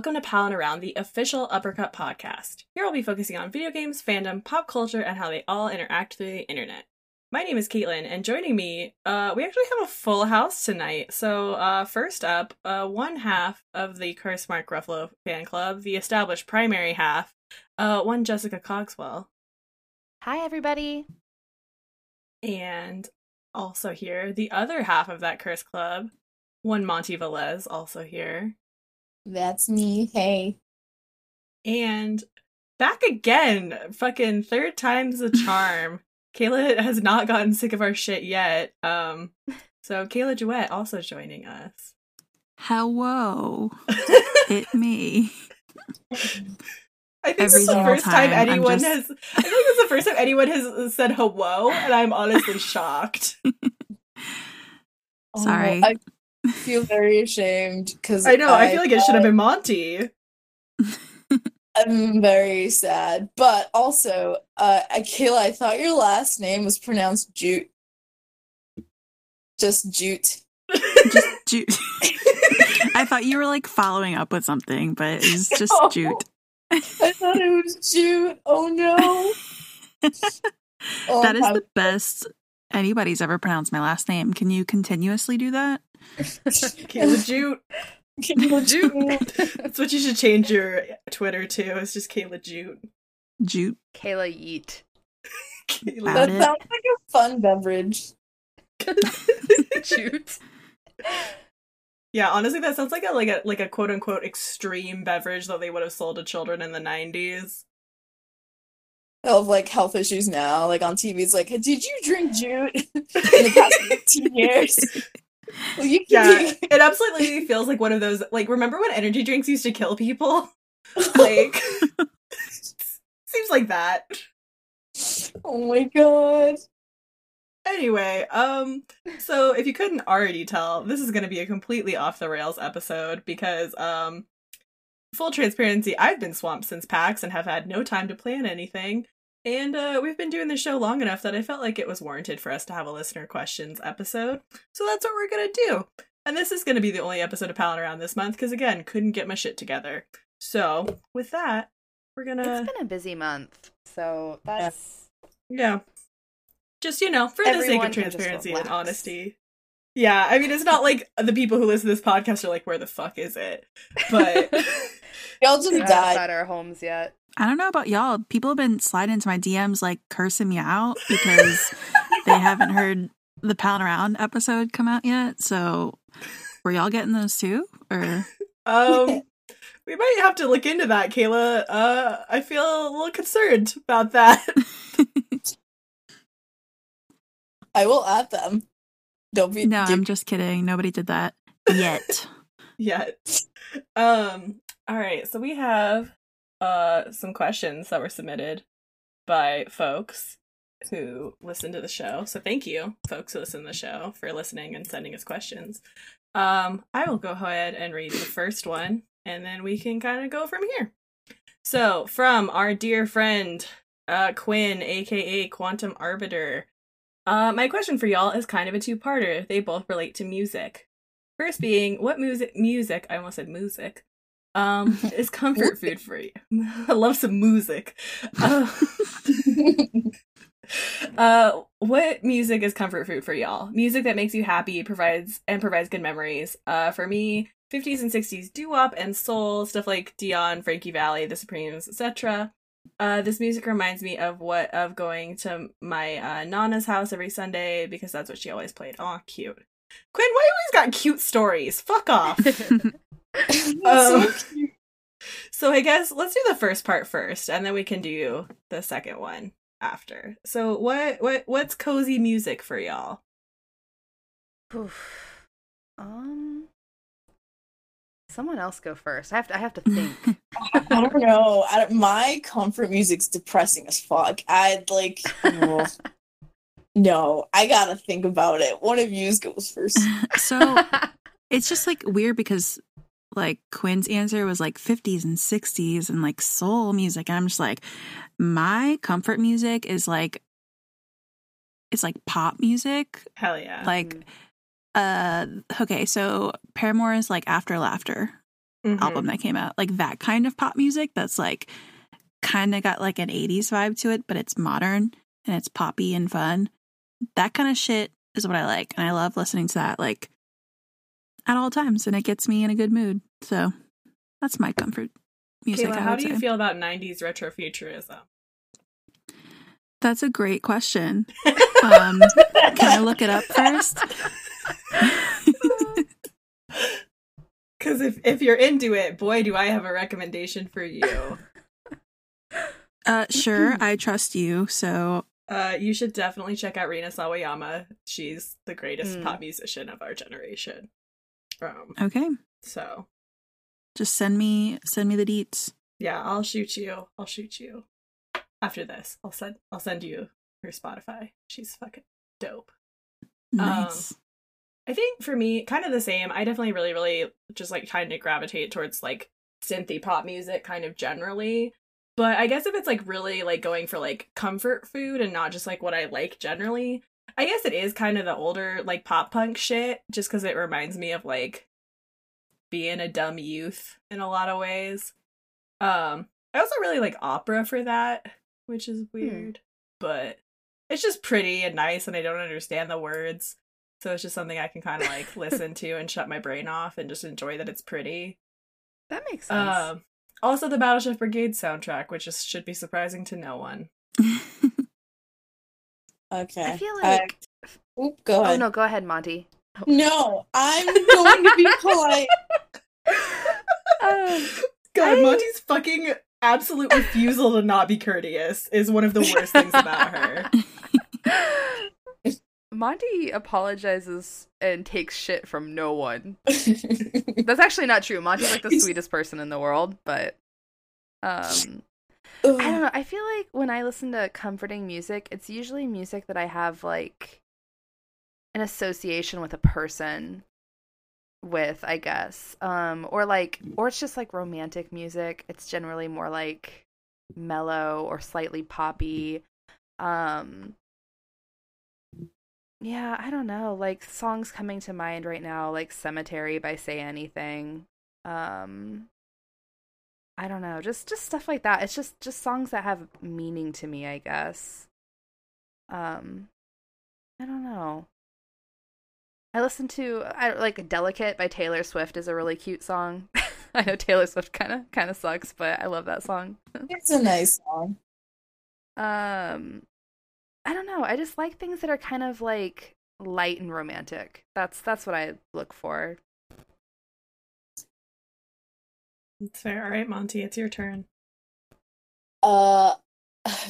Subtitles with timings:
[0.00, 2.64] welcome to Palin Around, the official Uppercut podcast.
[2.74, 6.14] Here I'll be focusing on video games, fandom, pop culture, and how they all interact
[6.14, 6.84] through the internet.
[7.30, 11.12] My name is Caitlin, and joining me, uh, we actually have a full house tonight.
[11.12, 15.96] So, uh, first up, uh, one half of the Curse Mark Ruffalo fan club, the
[15.96, 17.34] established primary half,
[17.76, 19.28] uh, one Jessica Cogswell.
[20.22, 21.04] Hi, everybody.
[22.42, 23.06] And
[23.52, 26.08] also here, the other half of that Curse club,
[26.62, 28.54] one Monty Velez, also here.
[29.26, 30.10] That's me.
[30.12, 30.56] Hey.
[31.64, 32.22] And
[32.78, 36.00] back again, fucking third time's a charm.
[36.36, 38.72] Kayla has not gotten sick of our shit yet.
[38.82, 39.32] Um,
[39.82, 41.94] so Kayla Duet also joining us.
[42.58, 45.32] Hello, it me.
[46.12, 46.50] I think
[47.24, 49.10] Every this is the first time, time, anyone just- has.
[49.36, 53.38] I think this is the first time anyone has said hello, and I'm honestly shocked.
[55.34, 55.82] Oh, Sorry.
[56.46, 58.52] I feel very ashamed because I know.
[58.54, 60.08] I feel like it should have been Monty.
[61.76, 67.70] I'm very sad, but also, uh, Kayla, I thought your last name was pronounced Jute.
[69.58, 70.40] Just Jute.
[71.12, 71.78] Just Jute.
[72.94, 75.88] I thought you were like following up with something, but it's just No.
[75.90, 76.24] Jute.
[76.70, 78.38] I thought it was Jute.
[78.46, 80.08] Oh no.
[81.10, 82.26] Oh, that is how- the best
[82.72, 84.32] anybody's ever pronounced my last name.
[84.32, 85.82] Can you continuously do that?
[86.18, 87.60] Kayla Jute.
[88.22, 89.54] Kayla Jute.
[89.62, 91.78] That's what you should change your Twitter to.
[91.78, 92.78] It's just Kayla Jute.
[93.42, 93.78] Jute.
[93.94, 94.82] Kayla Yeet.
[95.68, 96.42] Kayla That it.
[96.42, 98.12] sounds like a fun beverage.
[99.82, 100.38] Jute.
[102.12, 105.60] Yeah, honestly, that sounds like a like a like a quote unquote extreme beverage that
[105.60, 107.64] they would have sold to children in the nineties.
[109.22, 113.04] Of like health issues now, like on TV, it's like, did you drink Jute in
[113.04, 114.78] the past 15 years?
[115.76, 118.22] Well, you Yeah, it absolutely feels like one of those.
[118.32, 120.48] Like, remember when energy drinks used to kill people?
[121.16, 121.54] Like,
[123.26, 124.10] seems like that.
[125.44, 126.56] Oh my god.
[127.66, 128.82] Anyway, um,
[129.18, 132.28] so if you couldn't already tell, this is going to be a completely off the
[132.28, 134.24] rails episode because, um,
[135.14, 139.06] full transparency, I've been swamped since PAX and have had no time to plan anything.
[139.44, 142.02] And uh, we've been doing the show long enough that I felt like it was
[142.02, 144.40] warranted for us to have a listener questions episode.
[144.72, 145.86] So that's what we're gonna do.
[146.26, 148.84] And this is gonna be the only episode of Palin Around this month because again,
[148.84, 150.06] couldn't get my shit together.
[150.40, 151.70] So with that,
[152.16, 155.08] we're gonna It's been a busy month, so that's
[155.48, 155.80] yeah.
[156.80, 159.36] Just, you know, for the sake of transparency and honesty.
[159.94, 162.66] Yeah, I mean, it's not like the people who listen to this podcast are like,
[162.66, 163.66] where the fuck is it?
[164.10, 164.50] But
[165.42, 165.90] Y'all just we're died.
[165.90, 167.14] outside our homes yet.
[167.36, 168.18] I don't know about y'all.
[168.28, 171.74] People have been sliding into my DMs like cursing me out because
[172.26, 173.10] they haven't heard
[173.42, 175.40] the Pound Around episode come out yet.
[175.40, 175.98] So
[176.64, 177.66] were y'all getting those too?
[177.90, 178.26] Or
[178.66, 179.22] um,
[179.86, 181.64] we might have to look into that, Kayla.
[181.68, 184.46] Uh, I feel a little concerned about that.
[187.74, 188.64] I will add them.
[189.34, 189.66] Don't be.
[189.66, 190.64] no, give- I'm just kidding.
[190.64, 191.34] Nobody did that
[191.72, 192.26] yet.
[192.78, 193.42] yet.
[193.94, 194.56] Um,
[194.88, 196.10] all right, so we have
[196.60, 198.64] uh some questions that were submitted
[199.26, 200.38] by folks
[200.90, 202.24] who listen to the show.
[202.24, 205.82] So thank you, folks who listen to the show, for listening and sending us questions.
[206.34, 210.24] Um, I will go ahead and read the first one, and then we can kind
[210.24, 210.92] of go from here.
[211.64, 213.66] So, from our dear friend
[214.08, 216.66] uh Quinn, aka Quantum Arbiter.
[217.26, 219.46] Uh, my question for y'all is kind of a two-parter.
[219.46, 220.88] They both relate to music.
[221.38, 224.04] First being, what music music, I almost said music,
[224.54, 226.30] um, is comfort food for you?
[226.88, 227.96] I love some music.
[228.40, 228.70] Uh,
[231.18, 233.70] uh, what music is comfort food for y'all?
[233.70, 236.56] Music that makes you happy, provides and provides good memories.
[236.66, 241.36] Uh, for me, 50s and 60s doo-wop and soul, stuff like Dion, Frankie Valli, The
[241.36, 242.52] Supremes, etc.
[242.98, 247.30] Uh, this music reminds me of what of going to my uh, nana's house every
[247.30, 248.96] Sunday because that's what she always played.
[248.98, 249.62] Aw, cute.
[250.12, 251.80] Quinn, why you always got cute stories?
[251.80, 252.40] Fuck off.
[253.34, 254.66] That's Um, so.
[255.52, 258.80] So I guess let's do the first part first, and then we can do the
[258.80, 260.36] second one after.
[260.46, 263.20] So what what what's cozy music for y'all?
[264.74, 265.46] Oof.
[265.98, 266.68] Um,
[268.30, 269.34] someone else go first.
[269.34, 269.56] I have to.
[269.56, 270.16] I have to think.
[270.74, 271.66] I don't know.
[271.70, 274.40] I don't, my comfort music's depressing as fuck.
[274.48, 275.20] I'd like.
[275.44, 275.86] oh.
[276.94, 278.80] no, I gotta think about it.
[278.80, 279.98] One of you goes first.
[280.36, 280.78] so
[281.50, 282.78] it's just like weird because
[283.36, 287.28] like Quinn's answer was like 50s and 60s and like soul music.
[287.28, 287.80] And I'm just like,
[288.38, 290.42] my comfort music is like,
[291.90, 293.22] it's like pop music.
[293.36, 293.82] Hell yeah.
[293.86, 294.16] Like,
[294.94, 295.46] uh,
[295.80, 298.30] okay, so Paramore is like After Laughter.
[298.84, 299.00] Mhm.
[299.02, 299.74] album that came out.
[299.76, 301.68] Like that kind of pop music that's like
[302.40, 305.10] kind of got like an 80s vibe to it, but it's modern
[305.44, 306.70] and it's poppy and fun.
[307.36, 308.94] That kind of shit is what I like.
[308.96, 310.30] And I love listening to that like
[311.50, 313.20] at all times and it gets me in a good mood.
[313.42, 313.72] So
[314.40, 315.10] that's my comfort
[315.66, 315.88] music.
[315.88, 316.40] Kayla, how do you say.
[316.40, 318.20] feel about 90s retrofuturism?
[320.00, 321.26] That's a great question.
[321.82, 322.20] Um,
[322.76, 323.98] can I look it up first?
[327.78, 331.38] Because if, if you're into it, boy, do I have a recommendation for you.
[333.06, 334.66] Uh, sure, I trust you.
[334.66, 337.86] So Uh, you should definitely check out Rina Sawayama.
[338.04, 339.22] She's the greatest Mm.
[339.22, 340.90] pop musician of our generation.
[341.62, 342.28] Um, okay,
[342.62, 343.06] so
[343.94, 345.72] just send me send me the deets.
[345.98, 347.06] yeah, I'll shoot you.
[347.18, 347.84] I'll shoot you
[348.62, 349.18] after this.
[349.24, 350.28] I'll send I'll send you
[350.62, 351.30] her Spotify.
[351.48, 352.04] She's fucking
[352.38, 352.70] dope.
[353.52, 354.14] Nice.
[354.86, 356.30] I think for me, kind of the same.
[356.32, 359.30] I definitely really, really just like kind of gravitate towards like
[359.62, 361.74] synthy pop music kind of generally.
[362.16, 365.52] But I guess if it's like really like going for like comfort food and not
[365.52, 367.02] just like what I like generally,
[367.36, 370.56] I guess it is kind of the older like pop punk shit just because it
[370.56, 371.68] reminds me of like
[372.70, 375.12] being a dumb youth in a lot of ways.
[375.80, 378.30] Um, I also really like opera for that,
[378.66, 379.60] which is weird,
[379.98, 380.38] but
[380.88, 383.56] it's just pretty and nice and I don't understand the words.
[384.02, 386.68] So it's just something I can kind of like listen to and shut my brain
[386.68, 388.38] off and just enjoy that it's pretty.
[389.10, 389.76] That makes sense.
[389.76, 390.02] Um,
[390.42, 393.88] also the Battleship Brigade soundtrack, which is, should be surprising to no one.
[396.32, 396.64] Okay.
[396.64, 397.38] I feel I- like.
[398.00, 399.46] oop, go oh no, go ahead, Monty.
[399.86, 402.28] No, I'm going to be polite.
[404.02, 404.46] Um,
[404.94, 406.12] God, I- Monty's fucking
[406.42, 410.50] absolute refusal to not be courteous is one of the worst things about her.
[412.72, 416.36] Monty apologizes and takes shit from no one.
[416.46, 418.20] That's actually not true.
[418.20, 420.36] Monty's like the sweetest person in the world, but
[421.22, 421.82] um
[422.44, 422.90] I don't know.
[422.92, 426.82] I feel like when I listen to comforting music, it's usually music that I have
[426.82, 427.40] like
[428.54, 430.44] an association with a person
[431.44, 432.56] with, I guess.
[432.60, 435.44] Um or like or it's just like romantic music.
[435.48, 436.86] It's generally more like
[437.36, 439.42] mellow or slightly poppy.
[439.98, 440.74] Um
[442.80, 443.74] yeah, I don't know.
[443.74, 447.84] Like songs coming to mind right now, like Cemetery by Say Anything.
[448.24, 449.09] Um
[450.40, 451.82] I don't know, just just stuff like that.
[451.82, 454.88] It's just just songs that have meaning to me, I guess.
[455.90, 456.48] Um
[457.38, 458.06] I don't know.
[459.52, 463.28] I listen to I like Delicate by Taylor Swift is a really cute song.
[463.74, 466.56] I know Taylor Swift kind of kind of sucks, but I love that song.
[466.88, 467.96] it's a nice song.
[468.96, 469.82] Um,
[470.64, 471.04] I don't know.
[471.04, 474.44] I just like things that are kind of like light and romantic.
[474.54, 476.16] That's that's what I look for.
[479.40, 479.84] It's fair.
[479.84, 481.06] All right, Monty, it's your turn.
[482.42, 482.94] Uh,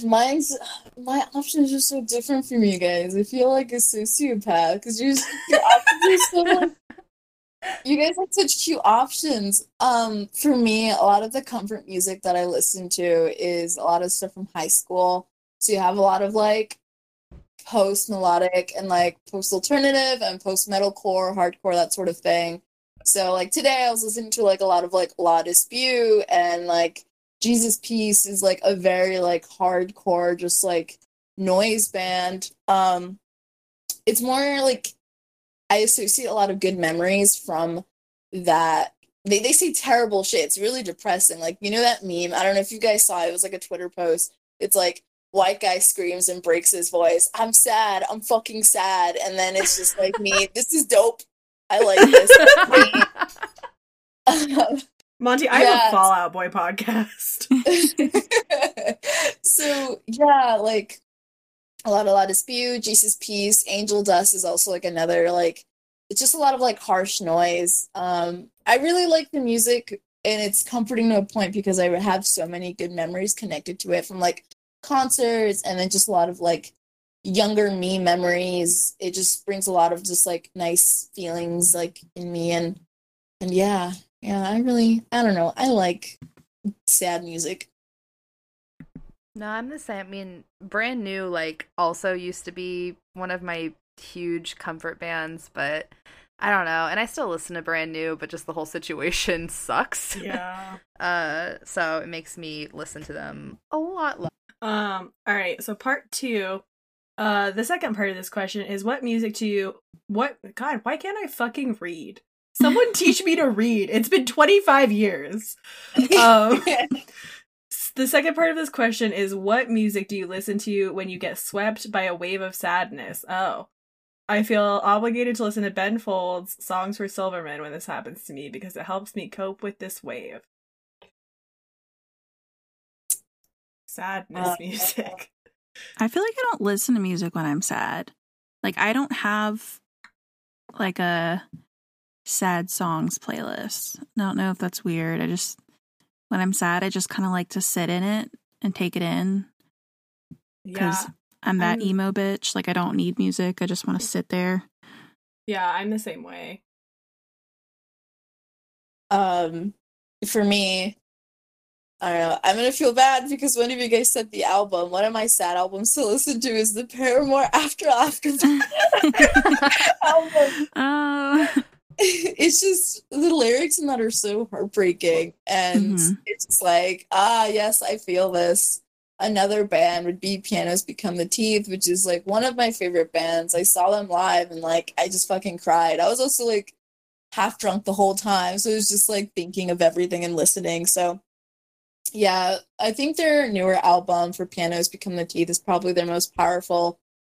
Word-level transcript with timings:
mine's 0.04 0.56
my 0.96 1.24
options 1.34 1.72
are 1.72 1.80
so 1.80 2.02
different 2.02 2.46
from 2.46 2.64
you 2.64 2.78
guys. 2.78 3.16
I 3.16 3.22
feel 3.22 3.50
like 3.50 3.72
a 3.72 3.76
sociopath 3.76 4.74
because 4.74 5.00
your 5.00 5.12
options 5.12 6.04
are 6.04 6.18
so 6.30 6.42
like 6.42 6.70
you 7.84 7.96
guys 7.96 8.16
have 8.18 8.28
such 8.30 8.64
cute 8.64 8.80
options. 8.84 9.68
Um, 9.80 10.28
for 10.34 10.56
me, 10.56 10.90
a 10.90 10.96
lot 10.96 11.22
of 11.22 11.32
the 11.32 11.42
comfort 11.42 11.86
music 11.86 12.22
that 12.22 12.36
I 12.36 12.46
listen 12.46 12.88
to 12.90 13.42
is 13.42 13.76
a 13.76 13.82
lot 13.82 14.02
of 14.02 14.12
stuff 14.12 14.34
from 14.34 14.48
high 14.54 14.68
school. 14.68 15.28
So 15.60 15.72
you 15.72 15.78
have 15.78 15.98
a 15.98 16.02
lot 16.02 16.22
of 16.22 16.34
like 16.34 16.78
post 17.66 18.08
melodic 18.10 18.72
and 18.76 18.88
like 18.88 19.18
post 19.30 19.52
alternative 19.52 20.22
and 20.22 20.40
post 20.40 20.68
metalcore, 20.68 21.36
hardcore, 21.36 21.74
that 21.74 21.92
sort 21.92 22.08
of 22.08 22.16
thing. 22.16 22.62
So 23.04 23.32
like 23.32 23.50
today 23.50 23.86
I 23.86 23.90
was 23.90 24.04
listening 24.04 24.30
to 24.32 24.42
like 24.42 24.60
a 24.60 24.66
lot 24.66 24.84
of 24.84 24.92
like 24.92 25.12
La 25.18 25.42
Dispute 25.42 26.24
and 26.28 26.66
like 26.66 27.04
Jesus 27.40 27.78
Piece 27.78 28.26
is 28.26 28.42
like 28.42 28.60
a 28.62 28.74
very 28.74 29.18
like 29.18 29.48
hardcore, 29.48 30.36
just 30.36 30.62
like 30.62 30.98
noise 31.36 31.88
band. 31.88 32.50
Um 32.68 33.18
it's 34.06 34.20
more 34.20 34.60
like 34.60 34.88
I 35.70 35.78
associate 35.78 36.26
a 36.26 36.34
lot 36.34 36.50
of 36.50 36.60
good 36.60 36.78
memories 36.78 37.36
from 37.36 37.84
that. 38.32 38.94
They 39.24 39.38
they 39.38 39.52
say 39.52 39.72
terrible 39.72 40.24
shit. 40.24 40.44
It's 40.44 40.58
really 40.58 40.82
depressing. 40.82 41.40
Like 41.40 41.58
you 41.60 41.70
know 41.70 41.80
that 41.80 42.04
meme. 42.04 42.34
I 42.34 42.42
don't 42.42 42.54
know 42.54 42.60
if 42.60 42.72
you 42.72 42.80
guys 42.80 43.06
saw 43.06 43.24
it. 43.24 43.28
It 43.28 43.32
was 43.32 43.42
like 43.42 43.52
a 43.54 43.58
Twitter 43.58 43.88
post. 43.88 44.32
It's 44.58 44.76
like 44.76 45.02
white 45.32 45.60
guy 45.60 45.78
screams 45.78 46.28
and 46.28 46.42
breaks 46.42 46.72
his 46.72 46.90
voice. 46.90 47.30
I'm 47.34 47.52
sad. 47.52 48.04
I'm 48.10 48.20
fucking 48.20 48.64
sad. 48.64 49.16
And 49.16 49.38
then 49.38 49.56
it's 49.56 49.76
just 49.76 49.98
like 49.98 50.18
me. 50.18 50.48
This 50.54 50.72
is 50.72 50.84
dope. 50.84 51.22
I 51.70 51.80
like 51.80 51.98
this. 52.10 52.30
Monty, 55.20 55.48
I 55.48 55.58
have 55.60 55.68
Yes. 55.68 55.92
a 55.92 55.96
Fall 55.96 56.12
Out 56.12 56.32
Boy 56.32 56.48
podcast. 56.48 57.46
so 59.42 60.00
yeah, 60.06 60.56
like 60.56 61.00
a 61.84 61.90
lot, 61.90 62.06
a 62.06 62.12
lot 62.12 62.30
of 62.30 62.36
spew, 62.36 62.78
Jesus 62.80 63.16
Piece, 63.20 63.64
Angel 63.68 64.02
Dust 64.02 64.34
is 64.34 64.44
also 64.44 64.70
like 64.70 64.84
another 64.84 65.30
like 65.30 65.64
it's 66.08 66.20
just 66.20 66.34
a 66.34 66.38
lot 66.38 66.54
of 66.54 66.60
like 66.60 66.78
harsh 66.80 67.20
noise. 67.20 67.88
Um, 67.94 68.48
I 68.66 68.78
really 68.78 69.06
like 69.06 69.30
the 69.30 69.40
music 69.40 70.00
and 70.24 70.42
it's 70.42 70.62
comforting 70.62 71.10
to 71.10 71.18
a 71.18 71.24
point 71.24 71.52
because 71.52 71.78
I 71.78 71.88
have 71.88 72.26
so 72.26 72.46
many 72.46 72.72
good 72.72 72.90
memories 72.90 73.32
connected 73.34 73.78
to 73.80 73.92
it 73.92 74.06
from 74.06 74.18
like 74.18 74.44
concerts 74.82 75.62
and 75.62 75.78
then 75.78 75.88
just 75.88 76.08
a 76.08 76.12
lot 76.12 76.28
of 76.28 76.40
like 76.40 76.72
younger 77.24 77.70
me 77.70 77.98
memories. 77.98 78.94
It 78.98 79.14
just 79.14 79.44
brings 79.46 79.66
a 79.66 79.72
lot 79.72 79.92
of 79.92 80.02
just 80.02 80.26
like 80.26 80.50
nice 80.54 81.08
feelings 81.14 81.74
like 81.74 82.00
in 82.16 82.32
me 82.32 82.52
and 82.52 82.80
and 83.40 83.52
yeah, 83.52 83.92
yeah, 84.20 84.48
I 84.48 84.58
really 84.60 85.02
I 85.12 85.22
don't 85.22 85.34
know. 85.34 85.52
I 85.56 85.68
like 85.68 86.18
sad 86.86 87.24
music. 87.24 87.68
No, 89.34 89.46
I'm 89.46 89.68
the 89.68 89.78
same. 89.78 90.06
I 90.06 90.08
mean, 90.08 90.44
brand 90.60 91.04
new 91.04 91.26
like 91.26 91.68
also 91.78 92.12
used 92.12 92.44
to 92.46 92.52
be 92.52 92.96
one 93.14 93.30
of 93.30 93.42
my 93.42 93.72
huge 94.00 94.56
comfort 94.56 94.98
bands, 94.98 95.50
but 95.52 95.88
I 96.38 96.50
don't 96.50 96.64
know. 96.64 96.88
And 96.90 96.98
I 96.98 97.06
still 97.06 97.28
listen 97.28 97.54
to 97.54 97.62
brand 97.62 97.92
new, 97.92 98.16
but 98.16 98.30
just 98.30 98.46
the 98.46 98.52
whole 98.52 98.66
situation 98.66 99.48
sucks. 99.48 100.16
yeah. 100.16 100.78
Uh, 101.00 101.54
so 101.64 102.00
it 102.00 102.08
makes 102.08 102.36
me 102.36 102.68
listen 102.74 103.02
to 103.02 103.14
them 103.14 103.56
a 103.70 103.78
lot 103.78 104.20
less. 104.20 104.30
Um, 104.60 105.14
all 105.26 105.34
right, 105.34 105.62
so 105.62 105.74
part 105.74 106.10
two. 106.10 106.62
Uh 107.20 107.50
the 107.52 107.64
second 107.64 107.94
part 107.94 108.10
of 108.10 108.16
this 108.16 108.30
question 108.30 108.62
is 108.66 108.82
what 108.82 109.04
music 109.04 109.34
to 109.34 109.46
you 109.46 109.74
what 110.08 110.38
god, 110.56 110.80
why 110.82 110.96
can't 110.96 111.18
I 111.22 111.28
fucking 111.28 111.76
read? 111.80 112.22
Someone 112.54 112.92
teach 112.94 113.22
me 113.22 113.36
to 113.36 113.48
read. 113.48 113.90
It's 113.92 114.08
been 114.08 114.26
25 114.26 114.90
years. 114.90 115.56
Um, 116.18 116.62
the 117.94 118.08
second 118.08 118.34
part 118.34 118.50
of 118.50 118.56
this 118.56 118.70
question 118.70 119.12
is 119.12 119.34
what 119.34 119.70
music 119.70 120.08
do 120.08 120.16
you 120.16 120.26
listen 120.26 120.58
to 120.58 120.90
when 120.92 121.08
you 121.08 121.18
get 121.18 121.38
swept 121.38 121.92
by 121.92 122.02
a 122.02 122.14
wave 122.14 122.40
of 122.40 122.54
sadness? 122.56 123.24
Oh. 123.28 123.68
I 124.28 124.42
feel 124.44 124.80
obligated 124.84 125.34
to 125.36 125.44
listen 125.44 125.64
to 125.64 125.70
Ben 125.72 125.98
Folds' 125.98 126.56
Songs 126.64 126.96
for 126.98 127.08
Silverman 127.08 127.62
when 127.62 127.72
this 127.72 127.86
happens 127.86 128.22
to 128.24 128.32
me 128.32 128.48
because 128.48 128.76
it 128.76 128.84
helps 128.86 129.16
me 129.16 129.28
cope 129.28 129.60
with 129.62 129.78
this 129.78 130.04
wave. 130.04 130.40
Sadness 133.86 134.48
Uh, 134.48 134.56
music. 134.60 135.30
I 135.98 136.08
feel 136.08 136.22
like 136.22 136.34
I 136.38 136.46
don't 136.50 136.60
listen 136.62 136.94
to 136.94 137.00
music 137.00 137.34
when 137.34 137.44
I'm 137.46 137.62
sad. 137.62 138.12
Like 138.62 138.78
I 138.78 138.92
don't 138.92 139.12
have 139.12 139.80
like 140.78 140.98
a 140.98 141.42
sad 142.24 142.70
songs 142.70 143.18
playlist. 143.18 143.98
I 144.00 144.04
don't 144.16 144.36
know 144.36 144.50
if 144.50 144.58
that's 144.58 144.84
weird. 144.84 145.20
I 145.20 145.26
just 145.26 145.58
when 146.28 146.40
I'm 146.40 146.52
sad, 146.52 146.84
I 146.84 146.88
just 146.90 147.08
kind 147.08 147.26
of 147.26 147.32
like 147.32 147.48
to 147.50 147.60
sit 147.60 147.90
in 147.90 148.02
it 148.02 148.30
and 148.62 148.74
take 148.74 148.94
it 148.96 149.02
in 149.02 149.46
Yeah. 150.64 150.72
because 150.74 151.06
I'm 151.42 151.58
that 151.58 151.78
I'm- 151.78 151.82
emo 151.82 152.12
bitch. 152.12 152.54
Like 152.54 152.68
I 152.68 152.72
don't 152.72 152.96
need 152.96 153.18
music. 153.18 153.62
I 153.62 153.66
just 153.66 153.86
want 153.86 154.00
to 154.00 154.06
sit 154.06 154.28
there. 154.28 154.64
Yeah, 155.46 155.68
I'm 155.68 155.90
the 155.90 155.98
same 155.98 156.22
way. 156.22 156.62
Um, 159.10 159.74
for 160.26 160.44
me, 160.44 160.96
I 162.02 162.10
don't 162.12 162.20
know. 162.30 162.38
I'm 162.44 162.56
gonna 162.56 162.72
feel 162.72 162.92
bad 162.94 163.28
because 163.28 163.56
one 163.56 163.70
of 163.70 163.78
you 163.78 163.88
guys 163.88 164.10
said 164.12 164.30
the 164.30 164.44
album. 164.44 164.90
One 164.90 165.04
of 165.04 165.12
my 165.12 165.26
sad 165.26 165.56
albums 165.58 165.92
to 165.94 166.04
listen 166.06 166.40
to 166.40 166.48
is 166.48 166.72
the 166.72 166.84
Paramore 166.86 167.46
After 167.52 167.88
After 167.88 168.30
album. 168.30 168.62
Oh, 170.76 171.48
It's 172.02 172.60
just 172.62 173.02
the 173.10 173.18
lyrics 173.34 173.78
in 173.78 173.86
that 173.88 174.00
are 174.00 174.10
so 174.10 174.46
heartbreaking, 174.50 175.34
and 175.46 175.98
Mhm. 175.98 176.16
it's 176.24 176.46
just 176.46 176.62
like, 176.62 177.06
ah, 177.12 177.44
yes, 177.46 177.82
I 177.82 177.98
feel 177.98 178.30
this. 178.32 178.80
Another 179.18 179.64
band 179.64 180.06
would 180.06 180.18
be 180.18 180.38
Pianos 180.38 180.80
Become 180.82 181.16
the 181.16 181.26
Teeth, 181.28 181.68
which 181.68 181.86
is 181.86 182.06
like 182.06 182.22
one 182.24 182.42
of 182.44 182.56
my 182.56 182.70
favorite 182.70 183.12
bands. 183.12 183.54
I 183.54 183.64
saw 183.64 183.90
them 183.90 184.08
live 184.08 184.50
and 184.50 184.62
like 184.62 184.94
I 184.96 185.08
just 185.08 185.28
fucking 185.28 185.58
cried. 185.58 186.00
I 186.00 186.08
was 186.08 186.20
also 186.20 186.46
like 186.46 186.72
half 187.32 187.58
drunk 187.58 187.84
the 187.84 187.92
whole 187.92 188.14
time, 188.14 188.56
so 188.56 188.70
it 188.70 188.76
was 188.76 188.88
just 188.88 189.10
like 189.10 189.32
thinking 189.36 189.70
of 189.70 189.82
everything 189.82 190.24
and 190.24 190.34
listening. 190.36 190.86
So 190.86 191.20
yeah, 192.12 192.58
I 192.78 192.92
think 192.92 193.16
their 193.16 193.50
newer 193.50 193.74
album 193.84 194.32
for 194.32 194.46
Pianos 194.46 194.88
Become 194.88 195.16
the 195.16 195.24
Teeth 195.24 195.50
is 195.50 195.58
probably 195.58 195.92
their 195.92 196.06
most 196.06 196.34
powerful. 196.34 196.98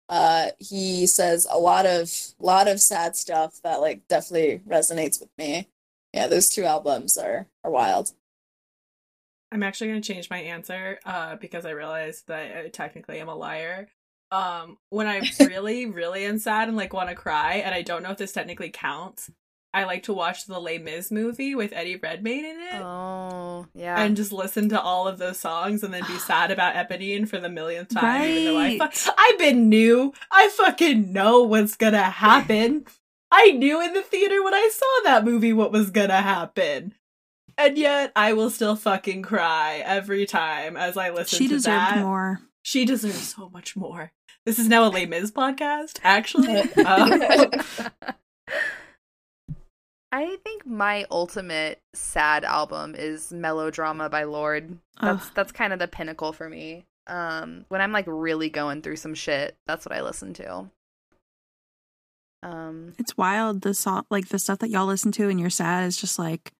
Uh, 0.09 0.49
he 0.59 1.07
says 1.07 1.47
a 1.49 1.57
lot 1.57 1.85
of 1.85 2.11
lot 2.39 2.67
of 2.67 2.81
sad 2.81 3.15
stuff 3.15 3.61
that 3.63 3.79
like 3.81 4.07
definitely 4.07 4.61
resonates 4.67 5.19
with 5.19 5.29
me. 5.37 5.69
Yeah, 6.13 6.27
those 6.27 6.49
two 6.49 6.65
albums 6.65 7.17
are 7.17 7.47
are 7.63 7.71
wild. 7.71 8.11
I'm 9.51 9.63
actually 9.63 9.87
going 9.87 10.01
to 10.01 10.13
change 10.13 10.29
my 10.29 10.39
answer 10.39 10.99
uh, 11.05 11.35
because 11.35 11.65
I 11.65 11.71
realized 11.71 12.27
that 12.27 12.57
I 12.57 12.69
technically 12.69 13.19
am 13.19 13.27
a 13.27 13.35
liar. 13.35 13.89
Um, 14.31 14.77
when 14.89 15.07
I'm 15.07 15.23
really, 15.39 15.85
really 15.85 16.25
am 16.25 16.39
sad 16.39 16.69
and 16.69 16.77
like 16.77 16.93
want 16.93 17.09
to 17.09 17.15
cry, 17.15 17.55
and 17.55 17.75
I 17.75 17.81
don't 17.81 18.01
know 18.03 18.11
if 18.11 18.17
this 18.17 18.31
technically 18.31 18.69
counts, 18.69 19.29
I 19.73 19.85
like 19.85 20.03
to 20.03 20.13
watch 20.13 20.45
the 20.47 20.59
Les 20.59 20.79
Mis 20.79 21.11
movie 21.11 21.55
with 21.55 21.71
Eddie 21.73 21.95
Redmayne 21.95 22.43
in 22.45 22.59
it. 22.59 22.81
Oh, 22.81 23.67
yeah. 23.73 24.01
And 24.01 24.17
just 24.17 24.31
listen 24.33 24.67
to 24.69 24.81
all 24.81 25.07
of 25.07 25.17
those 25.17 25.39
songs 25.39 25.81
and 25.83 25.93
then 25.93 26.03
be 26.07 26.17
sad 26.19 26.51
about 26.51 26.75
Eponine 26.75 27.27
for 27.27 27.37
the 27.39 27.47
millionth 27.49 27.89
time. 27.89 28.23
Even 28.29 28.53
though 28.53 28.59
I 28.59 28.89
fu- 28.91 29.11
I've 29.17 29.39
been 29.39 29.69
new. 29.69 30.13
I 30.31 30.49
fucking 30.49 31.13
know 31.13 31.43
what's 31.43 31.75
gonna 31.77 32.03
happen. 32.03 32.85
I 33.31 33.51
knew 33.51 33.81
in 33.81 33.93
the 33.93 34.01
theater 34.01 34.43
when 34.43 34.53
I 34.53 34.69
saw 34.73 35.03
that 35.09 35.23
movie 35.23 35.53
what 35.53 35.71
was 35.71 35.89
gonna 35.89 36.21
happen. 36.21 36.93
And 37.57 37.77
yet 37.77 38.11
I 38.15 38.33
will 38.33 38.49
still 38.49 38.75
fucking 38.75 39.21
cry 39.21 39.81
every 39.85 40.25
time 40.25 40.75
as 40.75 40.97
I 40.97 41.11
listen 41.11 41.37
she 41.37 41.47
to 41.47 41.53
deserved 41.55 41.75
that. 41.77 41.97
more. 41.99 42.41
She 42.61 42.83
deserves 42.85 43.33
so 43.35 43.49
much 43.49 43.75
more. 43.77 44.11
This 44.45 44.59
is 44.59 44.67
now 44.67 44.85
a 44.85 44.89
Les 44.89 45.05
Mis 45.05 45.31
podcast, 45.31 45.99
actually. 46.03 46.61
Um, 46.85 47.51
I 50.11 50.35
think 50.43 50.65
my 50.65 51.05
ultimate 51.09 51.79
sad 51.93 52.43
album 52.43 52.95
is 52.95 53.31
Melodrama 53.31 54.09
by 54.09 54.23
Lorde. 54.25 54.77
That's 55.01 55.27
Ugh. 55.27 55.31
that's 55.35 55.51
kind 55.51 55.71
of 55.73 55.79
the 55.79 55.87
pinnacle 55.87 56.33
for 56.33 56.49
me. 56.49 56.85
Um 57.07 57.65
when 57.69 57.81
I'm 57.81 57.91
like 57.93 58.05
really 58.07 58.49
going 58.49 58.81
through 58.81 58.97
some 58.97 59.13
shit, 59.15 59.55
that's 59.67 59.85
what 59.85 59.95
I 59.95 60.01
listen 60.01 60.33
to. 60.35 60.69
Um 62.43 62.93
It's 62.97 63.15
wild. 63.17 63.61
The 63.61 63.73
song, 63.73 64.05
like 64.09 64.29
the 64.29 64.39
stuff 64.39 64.59
that 64.59 64.69
y'all 64.69 64.85
listen 64.87 65.11
to 65.13 65.29
and 65.29 65.39
you're 65.39 65.49
sad 65.49 65.85
is 65.85 65.97
just 65.97 66.17
like 66.17 66.51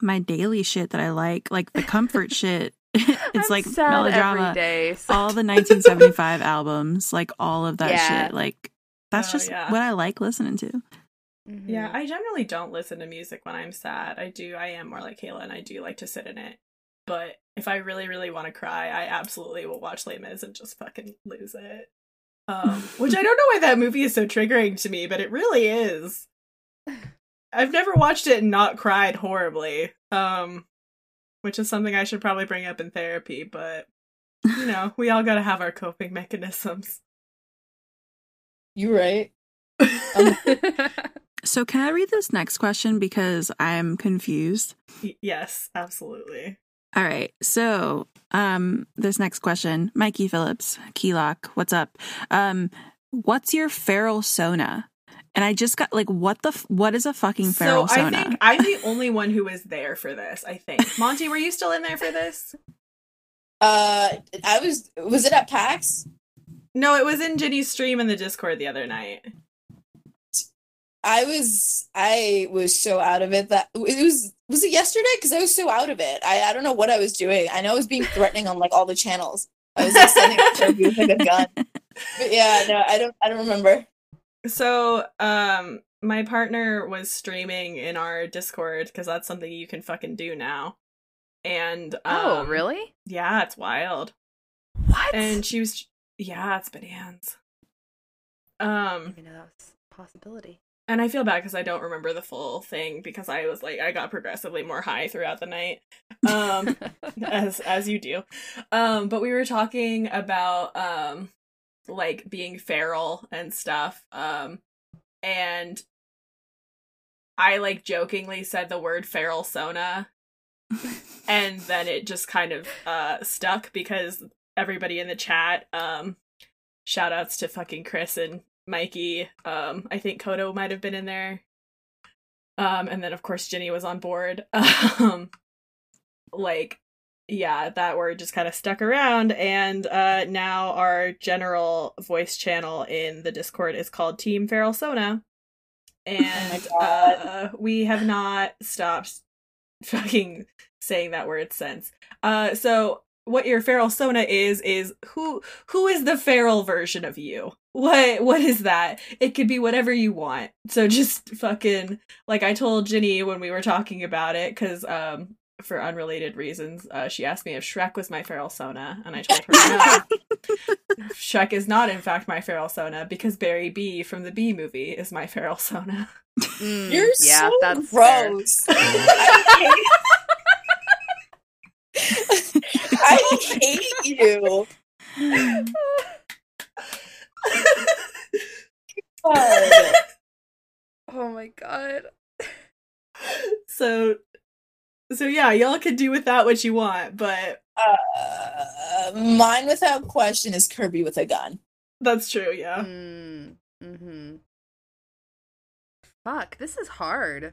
my 0.00 0.18
daily 0.18 0.62
shit 0.62 0.90
that 0.90 1.00
I 1.00 1.10
like, 1.10 1.50
like 1.50 1.72
the 1.72 1.82
comfort 1.82 2.32
shit. 2.40 2.74
it's 2.94 3.10
I'm 3.34 3.42
like 3.50 3.64
sad 3.64 3.90
melodrama. 3.90 4.40
every 4.50 4.54
day. 4.54 4.94
so- 4.94 5.12
all 5.14 5.28
the 5.28 5.42
1975 5.44 6.42
albums, 6.42 7.12
like 7.12 7.30
all 7.38 7.66
of 7.66 7.78
that 7.78 7.90
Yeah. 7.90 8.24
shit. 8.26 8.34
Like 8.34 8.70
that's 9.10 9.28
Oh, 9.28 9.32
just 9.32 9.50
yeah. 9.50 9.70
what 9.70 9.82
I 9.82 9.90
like 9.92 10.20
listening 10.20 10.56
to. 10.58 10.82
Mhm. 11.48 11.68
Yeah, 11.68 11.90
I 11.92 12.06
generally 12.06 12.44
don't 12.44 12.72
listen 12.72 13.00
to 13.00 13.06
music 13.06 13.40
when 13.44 13.54
I'm 13.56 13.72
sad. 13.72 14.18
I 14.18 14.30
do. 14.30 14.54
I 14.54 14.68
am 14.68 14.88
more 14.88 15.00
like 15.00 15.18
Kayla, 15.18 15.42
and 15.42 15.52
I 15.52 15.60
do 15.60 15.80
like 15.80 15.96
to 15.98 16.06
sit 16.06 16.26
in 16.26 16.38
it. 16.38 16.58
But 17.06 17.40
if 17.56 17.66
I 17.66 17.76
really, 17.76 18.06
really 18.08 18.30
want 18.30 18.46
to 18.46 18.52
cry, 18.52 18.88
I 18.88 19.06
absolutely 19.06 19.66
will 19.66 19.80
watch 19.80 20.06
Les 20.06 20.18
Mis 20.18 20.42
and 20.42 20.54
just 20.54 20.78
fucking 20.78 21.16
lose 21.24 21.54
it. 21.54 21.90
Um, 22.48 22.80
which 22.98 23.14
I 23.14 23.22
don't 23.22 23.36
know 23.36 23.54
why 23.54 23.58
that 23.60 23.78
movie 23.78 24.02
is 24.02 24.14
so 24.14 24.26
triggering 24.26 24.80
to 24.82 24.88
me, 24.88 25.06
but 25.06 25.20
it 25.20 25.32
really 25.32 25.66
is. 25.66 26.28
I've 27.52 27.72
never 27.72 27.92
watched 27.94 28.26
it 28.26 28.38
and 28.38 28.50
not 28.50 28.78
cried 28.78 29.16
horribly. 29.16 29.92
Um, 30.10 30.66
which 31.42 31.58
is 31.58 31.68
something 31.68 31.94
I 31.94 32.04
should 32.04 32.20
probably 32.20 32.44
bring 32.44 32.66
up 32.66 32.80
in 32.80 32.90
therapy. 32.92 33.42
But 33.42 33.86
you 34.44 34.66
know, 34.66 34.92
we 34.96 35.10
all 35.10 35.24
got 35.24 35.34
to 35.34 35.42
have 35.42 35.60
our 35.60 35.72
coping 35.72 36.12
mechanisms. 36.12 37.00
You 38.74 38.96
right? 38.96 39.32
Um, 39.80 40.36
So 41.44 41.64
can 41.64 41.80
I 41.80 41.90
read 41.90 42.10
this 42.10 42.32
next 42.32 42.58
question 42.58 42.98
because 42.98 43.50
I'm 43.58 43.96
confused? 43.96 44.74
Yes, 45.20 45.70
absolutely. 45.74 46.58
All 46.94 47.02
right. 47.02 47.32
So, 47.42 48.06
um, 48.32 48.86
this 48.96 49.18
next 49.18 49.38
question, 49.38 49.90
Mikey 49.94 50.28
Phillips, 50.28 50.78
Keylock, 50.94 51.50
what's 51.54 51.72
up? 51.72 51.96
Um, 52.30 52.70
what's 53.10 53.54
your 53.54 53.68
feral 53.68 54.22
sona? 54.22 54.88
And 55.34 55.44
I 55.44 55.54
just 55.54 55.78
got 55.78 55.92
like, 55.92 56.10
what 56.10 56.42
the, 56.42 56.50
f- 56.50 56.66
what 56.68 56.94
is 56.94 57.06
a 57.06 57.14
fucking 57.14 57.52
feral 57.52 57.88
so 57.88 57.94
I 57.94 58.10
think 58.10 58.36
I'm 58.42 58.58
the 58.62 58.80
only 58.84 59.08
one 59.08 59.30
who 59.30 59.44
was 59.44 59.62
there 59.62 59.96
for 59.96 60.14
this. 60.14 60.44
I 60.46 60.58
think 60.58 60.82
Monty, 60.98 61.28
were 61.28 61.38
you 61.38 61.50
still 61.50 61.72
in 61.72 61.82
there 61.82 61.96
for 61.96 62.12
this? 62.12 62.54
Uh, 63.60 64.16
I 64.44 64.58
was. 64.58 64.90
Was 64.96 65.24
it 65.24 65.32
at 65.32 65.48
PAX? 65.48 66.06
No, 66.74 66.96
it 66.96 67.04
was 67.04 67.20
in 67.20 67.38
Ginny's 67.38 67.70
stream 67.70 68.00
in 68.00 68.08
the 68.08 68.16
Discord 68.16 68.58
the 68.58 68.66
other 68.66 68.86
night. 68.86 69.24
I 71.04 71.24
was. 71.24 71.88
I 71.94 72.46
was 72.50 72.78
so 72.78 73.00
out 73.00 73.22
of 73.22 73.32
it 73.32 73.48
that 73.48 73.68
it 73.74 73.80
was. 73.80 74.32
Was 74.48 74.62
it 74.64 74.70
yesterday? 74.70 75.08
Because 75.16 75.32
I 75.32 75.38
was 75.40 75.54
so 75.54 75.68
out 75.70 75.90
of 75.90 76.00
it. 76.00 76.22
I 76.24 76.42
I 76.42 76.52
don't 76.52 76.64
know 76.64 76.72
what 76.72 76.90
I 76.90 76.98
was 76.98 77.12
doing. 77.14 77.48
I 77.52 77.60
know 77.60 77.72
I 77.72 77.74
was 77.74 77.86
being 77.86 78.04
threatening 78.04 78.46
on 78.46 78.58
like 78.58 78.72
all 78.72 78.86
the 78.86 78.94
channels. 78.94 79.48
I 79.76 79.86
was 79.86 79.94
like 79.94 80.08
sending 80.08 80.38
a 80.38 80.82
with 80.82 80.98
like 80.98 81.20
a 81.20 81.24
gun. 81.24 81.46
But 81.56 82.30
yeah, 82.32 82.64
no, 82.68 82.82
I 82.86 82.98
don't. 82.98 83.14
I 83.22 83.28
don't 83.28 83.38
remember. 83.38 83.86
So, 84.46 85.06
um, 85.20 85.80
my 86.02 86.24
partner 86.24 86.86
was 86.88 87.12
streaming 87.12 87.76
in 87.76 87.96
our 87.96 88.26
Discord 88.26 88.86
because 88.86 89.06
that's 89.06 89.26
something 89.28 89.50
you 89.50 89.66
can 89.66 89.82
fucking 89.82 90.16
do 90.16 90.34
now. 90.34 90.76
And 91.44 91.94
um, 91.94 92.00
oh, 92.04 92.44
really? 92.46 92.94
Yeah, 93.06 93.42
it's 93.42 93.56
wild. 93.56 94.12
What? 94.86 95.14
And 95.14 95.44
she 95.44 95.60
was, 95.60 95.86
yeah, 96.18 96.58
it's 96.58 96.68
bananas. 96.68 97.36
I 98.58 98.94
Um, 98.94 99.12
didn't 99.12 99.24
know 99.24 99.32
that 99.32 99.50
was 99.58 99.72
a 99.90 99.94
possibility. 99.94 100.60
And 100.88 101.00
I 101.00 101.08
feel 101.08 101.24
bad 101.24 101.36
because 101.36 101.54
I 101.54 101.62
don't 101.62 101.82
remember 101.82 102.12
the 102.12 102.22
full 102.22 102.60
thing 102.60 103.02
because 103.02 103.28
I 103.28 103.46
was 103.46 103.62
like 103.62 103.80
I 103.80 103.92
got 103.92 104.10
progressively 104.10 104.62
more 104.62 104.80
high 104.80 105.08
throughout 105.08 105.40
the 105.40 105.46
night. 105.46 105.80
Um, 106.28 106.76
as 107.22 107.60
as 107.60 107.88
you 107.88 107.98
do. 107.98 108.22
Um, 108.70 109.08
but 109.08 109.22
we 109.22 109.32
were 109.32 109.44
talking 109.44 110.08
about 110.10 110.76
um 110.76 111.30
like 111.88 112.28
being 112.28 112.58
feral 112.58 113.26
and 113.30 113.52
stuff. 113.52 114.04
Um, 114.12 114.58
and 115.22 115.80
I 117.38 117.58
like 117.58 117.84
jokingly 117.84 118.44
said 118.44 118.68
the 118.68 118.78
word 118.78 119.06
feral 119.06 119.44
sona, 119.44 120.08
and 121.28 121.60
then 121.60 121.88
it 121.88 122.06
just 122.06 122.28
kind 122.28 122.52
of 122.52 122.68
uh 122.86 123.22
stuck 123.22 123.72
because 123.72 124.22
everybody 124.56 124.98
in 124.98 125.08
the 125.08 125.16
chat 125.16 125.66
um 125.72 126.16
shout 126.84 127.12
outs 127.12 127.38
to 127.38 127.48
fucking 127.48 127.84
Chris 127.84 128.16
and 128.16 128.42
Mikey. 128.66 129.28
Um, 129.44 129.86
I 129.90 129.98
think 129.98 130.22
Kodo 130.22 130.54
might 130.54 130.70
have 130.70 130.80
been 130.80 130.94
in 130.94 131.04
there. 131.04 131.42
Um, 132.58 132.88
and 132.88 133.02
then 133.02 133.12
of 133.12 133.22
course 133.22 133.48
Ginny 133.48 133.70
was 133.70 133.84
on 133.84 133.98
board. 133.98 134.44
Um, 134.98 135.30
like 136.32 136.78
yeah, 137.28 137.70
that 137.70 137.96
word 137.96 138.18
just 138.18 138.34
kind 138.34 138.46
of 138.48 138.54
stuck 138.54 138.82
around, 138.82 139.32
and 139.32 139.86
uh, 139.86 140.24
now 140.24 140.72
our 140.72 141.12
general 141.12 141.94
voice 142.00 142.36
channel 142.36 142.82
in 142.82 143.22
the 143.22 143.32
Discord 143.32 143.74
is 143.74 143.88
called 143.90 144.18
Team 144.18 144.46
Feral 144.48 144.72
Sona. 144.72 145.22
and 146.06 146.66
Oh 146.72 146.78
uh, 146.80 147.48
we 147.58 147.84
have 147.84 148.04
not 148.04 148.54
stopped 148.60 149.20
fucking 149.84 150.46
saying 150.80 151.12
that 151.12 151.28
word 151.28 151.52
since. 151.52 151.92
Uh, 152.22 152.54
so 152.54 153.02
what 153.24 153.46
your 153.46 153.60
feral 153.60 153.88
sona 153.88 154.20
is 154.20 154.60
is 154.62 154.92
who 155.06 155.42
who 155.68 155.86
is 155.86 156.04
the 156.04 156.18
feral 156.18 156.64
version 156.64 157.04
of 157.04 157.18
you? 157.18 157.52
What 157.72 158.22
what 158.22 158.40
is 158.40 158.60
that? 158.60 159.00
It 159.18 159.30
could 159.30 159.48
be 159.48 159.58
whatever 159.58 159.92
you 159.92 160.12
want. 160.12 160.50
So 160.68 160.88
just 160.88 161.30
fucking 161.30 161.98
like 162.28 162.42
I 162.42 162.52
told 162.52 162.86
Ginny 162.86 163.22
when 163.22 163.40
we 163.40 163.50
were 163.50 163.62
talking 163.62 164.04
about 164.04 164.36
it 164.36 164.50
because 164.54 164.84
um 164.84 165.36
for 165.62 165.80
unrelated 165.80 166.36
reasons 166.36 166.86
uh, 166.90 167.08
she 167.08 167.24
asked 167.24 167.46
me 167.46 167.54
if 167.54 167.62
Shrek 167.62 167.94
was 167.96 168.10
my 168.10 168.22
feral 168.24 168.50
sona 168.50 169.00
and 169.04 169.14
I 169.14 169.22
told 169.22 169.44
her 169.44 169.52
no. 169.52 169.96
Shrek 171.14 171.52
is 171.52 171.68
not 171.68 171.88
in 171.88 172.00
fact 172.00 172.26
my 172.26 172.40
feral 172.40 172.68
sona 172.68 173.06
because 173.06 173.36
Barry 173.36 173.70
B 173.70 174.02
from 174.02 174.24
the 174.24 174.32
B 174.32 174.52
movie 174.52 174.90
is 174.90 175.12
my 175.12 175.26
feral 175.26 175.56
sona. 175.56 176.10
Mm, 176.40 176.90
You're 176.90 177.08
yeah, 177.20 177.48
so 177.48 177.58
that's 177.60 177.90
gross. 177.90 178.64
I 178.68 178.76
hate, 182.00 182.62
I 183.04 183.18
hate 183.60 184.18
you. 184.18 184.66
God. 189.24 189.94
Oh 191.14 191.28
my 191.30 191.48
god. 191.48 192.04
so 193.68 194.16
so 195.12 195.26
yeah, 195.26 195.52
y'all 195.52 195.78
can 195.78 195.94
do 195.94 196.10
with 196.10 196.24
that 196.24 196.46
what 196.46 196.64
you 196.64 196.72
want, 196.72 197.18
but 197.18 197.62
Uh, 197.76 199.12
mine 199.14 199.66
without 199.66 200.08
question 200.08 200.54
is 200.54 200.66
Kirby 200.68 201.02
with 201.02 201.18
a 201.18 201.26
gun. 201.26 201.58
that's 202.00 202.30
true, 202.30 202.50
yeah. 202.52 202.78
Mm, 202.78 203.56
mm-hmm. 203.84 204.36
Fuck, 206.24 206.56
this 206.58 206.78
is 206.78 206.88
hard. 206.88 207.52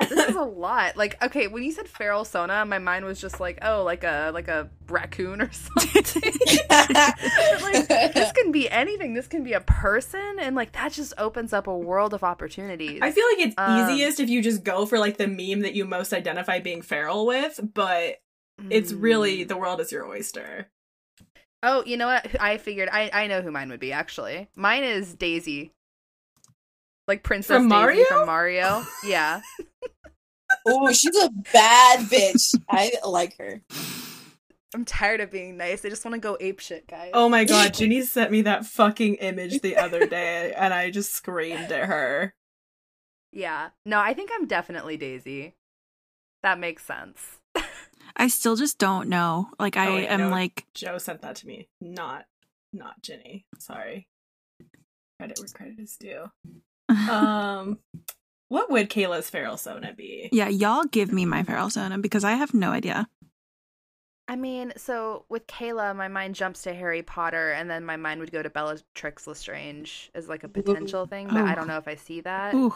This 0.00 0.28
is 0.30 0.36
a 0.36 0.42
lot. 0.42 0.96
Like, 0.96 1.22
okay, 1.22 1.46
when 1.46 1.62
you 1.62 1.70
said 1.70 1.88
feral 1.88 2.24
sona, 2.24 2.64
my 2.64 2.78
mind 2.78 3.04
was 3.04 3.20
just 3.20 3.38
like, 3.40 3.58
oh, 3.62 3.82
like 3.84 4.02
a 4.04 4.30
like 4.34 4.48
a 4.48 4.68
raccoon 4.88 5.40
or 5.42 5.50
something. 5.52 6.32
Like, 6.70 7.88
this 8.14 8.32
can 8.32 8.50
be 8.52 8.68
anything. 8.70 9.14
This 9.14 9.26
can 9.26 9.44
be 9.44 9.52
a 9.52 9.60
person, 9.60 10.38
and 10.40 10.56
like 10.56 10.72
that 10.72 10.92
just 10.92 11.12
opens 11.18 11.52
up 11.52 11.66
a 11.66 11.76
world 11.76 12.14
of 12.14 12.24
opportunities. 12.24 13.00
I 13.02 13.10
feel 13.10 13.24
like 13.26 13.46
it's 13.46 13.54
Um, 13.58 13.90
easiest 13.90 14.20
if 14.20 14.28
you 14.28 14.42
just 14.42 14.64
go 14.64 14.86
for 14.86 14.98
like 14.98 15.16
the 15.16 15.26
meme 15.28 15.60
that 15.60 15.74
you 15.74 15.84
most 15.84 16.12
identify 16.12 16.58
being 16.60 16.82
feral 16.82 17.26
with, 17.26 17.60
but 17.74 18.16
it's 18.70 18.92
really 18.92 19.44
Mm. 19.44 19.48
the 19.48 19.56
world 19.56 19.80
is 19.80 19.92
your 19.92 20.06
oyster. 20.06 20.68
Oh, 21.62 21.84
you 21.84 21.96
know 21.96 22.06
what? 22.06 22.40
I 22.40 22.56
figured. 22.58 22.88
I 22.90 23.10
I 23.12 23.26
know 23.26 23.42
who 23.42 23.50
mine 23.50 23.68
would 23.70 23.80
be. 23.80 23.92
Actually, 23.92 24.48
mine 24.56 24.84
is 24.84 25.14
Daisy. 25.14 25.72
Like 27.06 27.22
Princess 27.22 27.56
From 27.56 27.68
Daisy 27.68 27.78
Mario? 27.80 28.04
from 28.04 28.26
Mario. 28.26 28.84
Yeah. 29.04 29.40
Oh, 30.66 30.92
she's 30.92 31.16
a 31.16 31.30
bad 31.52 32.00
bitch. 32.06 32.54
I 32.68 32.92
like 33.06 33.36
her. 33.38 33.62
I'm 34.74 34.84
tired 34.84 35.20
of 35.20 35.30
being 35.30 35.56
nice. 35.56 35.84
I 35.84 35.88
just 35.88 36.04
want 36.04 36.14
to 36.14 36.20
go 36.20 36.36
ape 36.40 36.60
shit, 36.60 36.86
guys. 36.86 37.10
Oh 37.14 37.28
my 37.28 37.44
god, 37.44 37.72
Ginny 37.74 38.02
sent 38.02 38.30
me 38.30 38.42
that 38.42 38.66
fucking 38.66 39.14
image 39.16 39.60
the 39.60 39.76
other 39.76 40.06
day 40.06 40.52
and 40.56 40.74
I 40.74 40.90
just 40.90 41.14
screamed 41.14 41.72
at 41.72 41.86
her. 41.86 42.34
Yeah. 43.32 43.70
No, 43.86 43.98
I 44.00 44.12
think 44.14 44.30
I'm 44.34 44.46
definitely 44.46 44.96
Daisy. 44.96 45.54
That 46.42 46.58
makes 46.58 46.84
sense. 46.84 47.38
I 48.16 48.28
still 48.28 48.56
just 48.56 48.78
don't 48.78 49.08
know. 49.08 49.48
Like 49.58 49.76
I 49.76 49.86
Oh, 49.86 49.96
yeah, 49.96 50.12
am 50.14 50.20
no. 50.20 50.28
like 50.30 50.64
Joe 50.74 50.98
sent 50.98 51.22
that 51.22 51.36
to 51.36 51.46
me, 51.46 51.68
not 51.80 52.24
not 52.72 53.00
Ginny. 53.02 53.44
Sorry. 53.58 54.06
Credit 55.18 55.38
where 55.38 55.48
credit 55.48 55.78
is 55.78 55.96
due. 55.96 56.30
Um 57.10 57.78
what 58.48 58.70
would 58.70 58.88
Kayla's 58.90 59.30
feral 59.30 59.56
sona 59.56 59.92
be? 59.94 60.28
Yeah, 60.32 60.48
y'all 60.48 60.84
give 60.84 61.12
me 61.12 61.24
my 61.26 61.42
feral 61.42 61.70
sona 61.70 61.98
because 61.98 62.24
I 62.24 62.32
have 62.32 62.54
no 62.54 62.70
idea. 62.70 63.08
I 64.30 64.36
mean, 64.36 64.74
so 64.76 65.24
with 65.30 65.46
Kayla, 65.46 65.96
my 65.96 66.08
mind 66.08 66.34
jumps 66.34 66.60
to 66.64 66.74
Harry 66.74 67.02
Potter, 67.02 67.52
and 67.52 67.70
then 67.70 67.82
my 67.86 67.96
mind 67.96 68.20
would 68.20 68.30
go 68.30 68.42
to 68.42 68.50
Bellatrix 68.50 69.26
Lestrange 69.26 70.10
as 70.14 70.28
like 70.28 70.44
a 70.44 70.48
potential 70.48 71.06
thing, 71.06 71.28
but 71.28 71.38
I 71.38 71.52
Oh. 71.52 71.54
don't 71.54 71.66
know 71.66 71.78
if 71.78 71.88
I 71.88 71.94
see 71.94 72.20
that. 72.20 72.54
Ooh. 72.54 72.74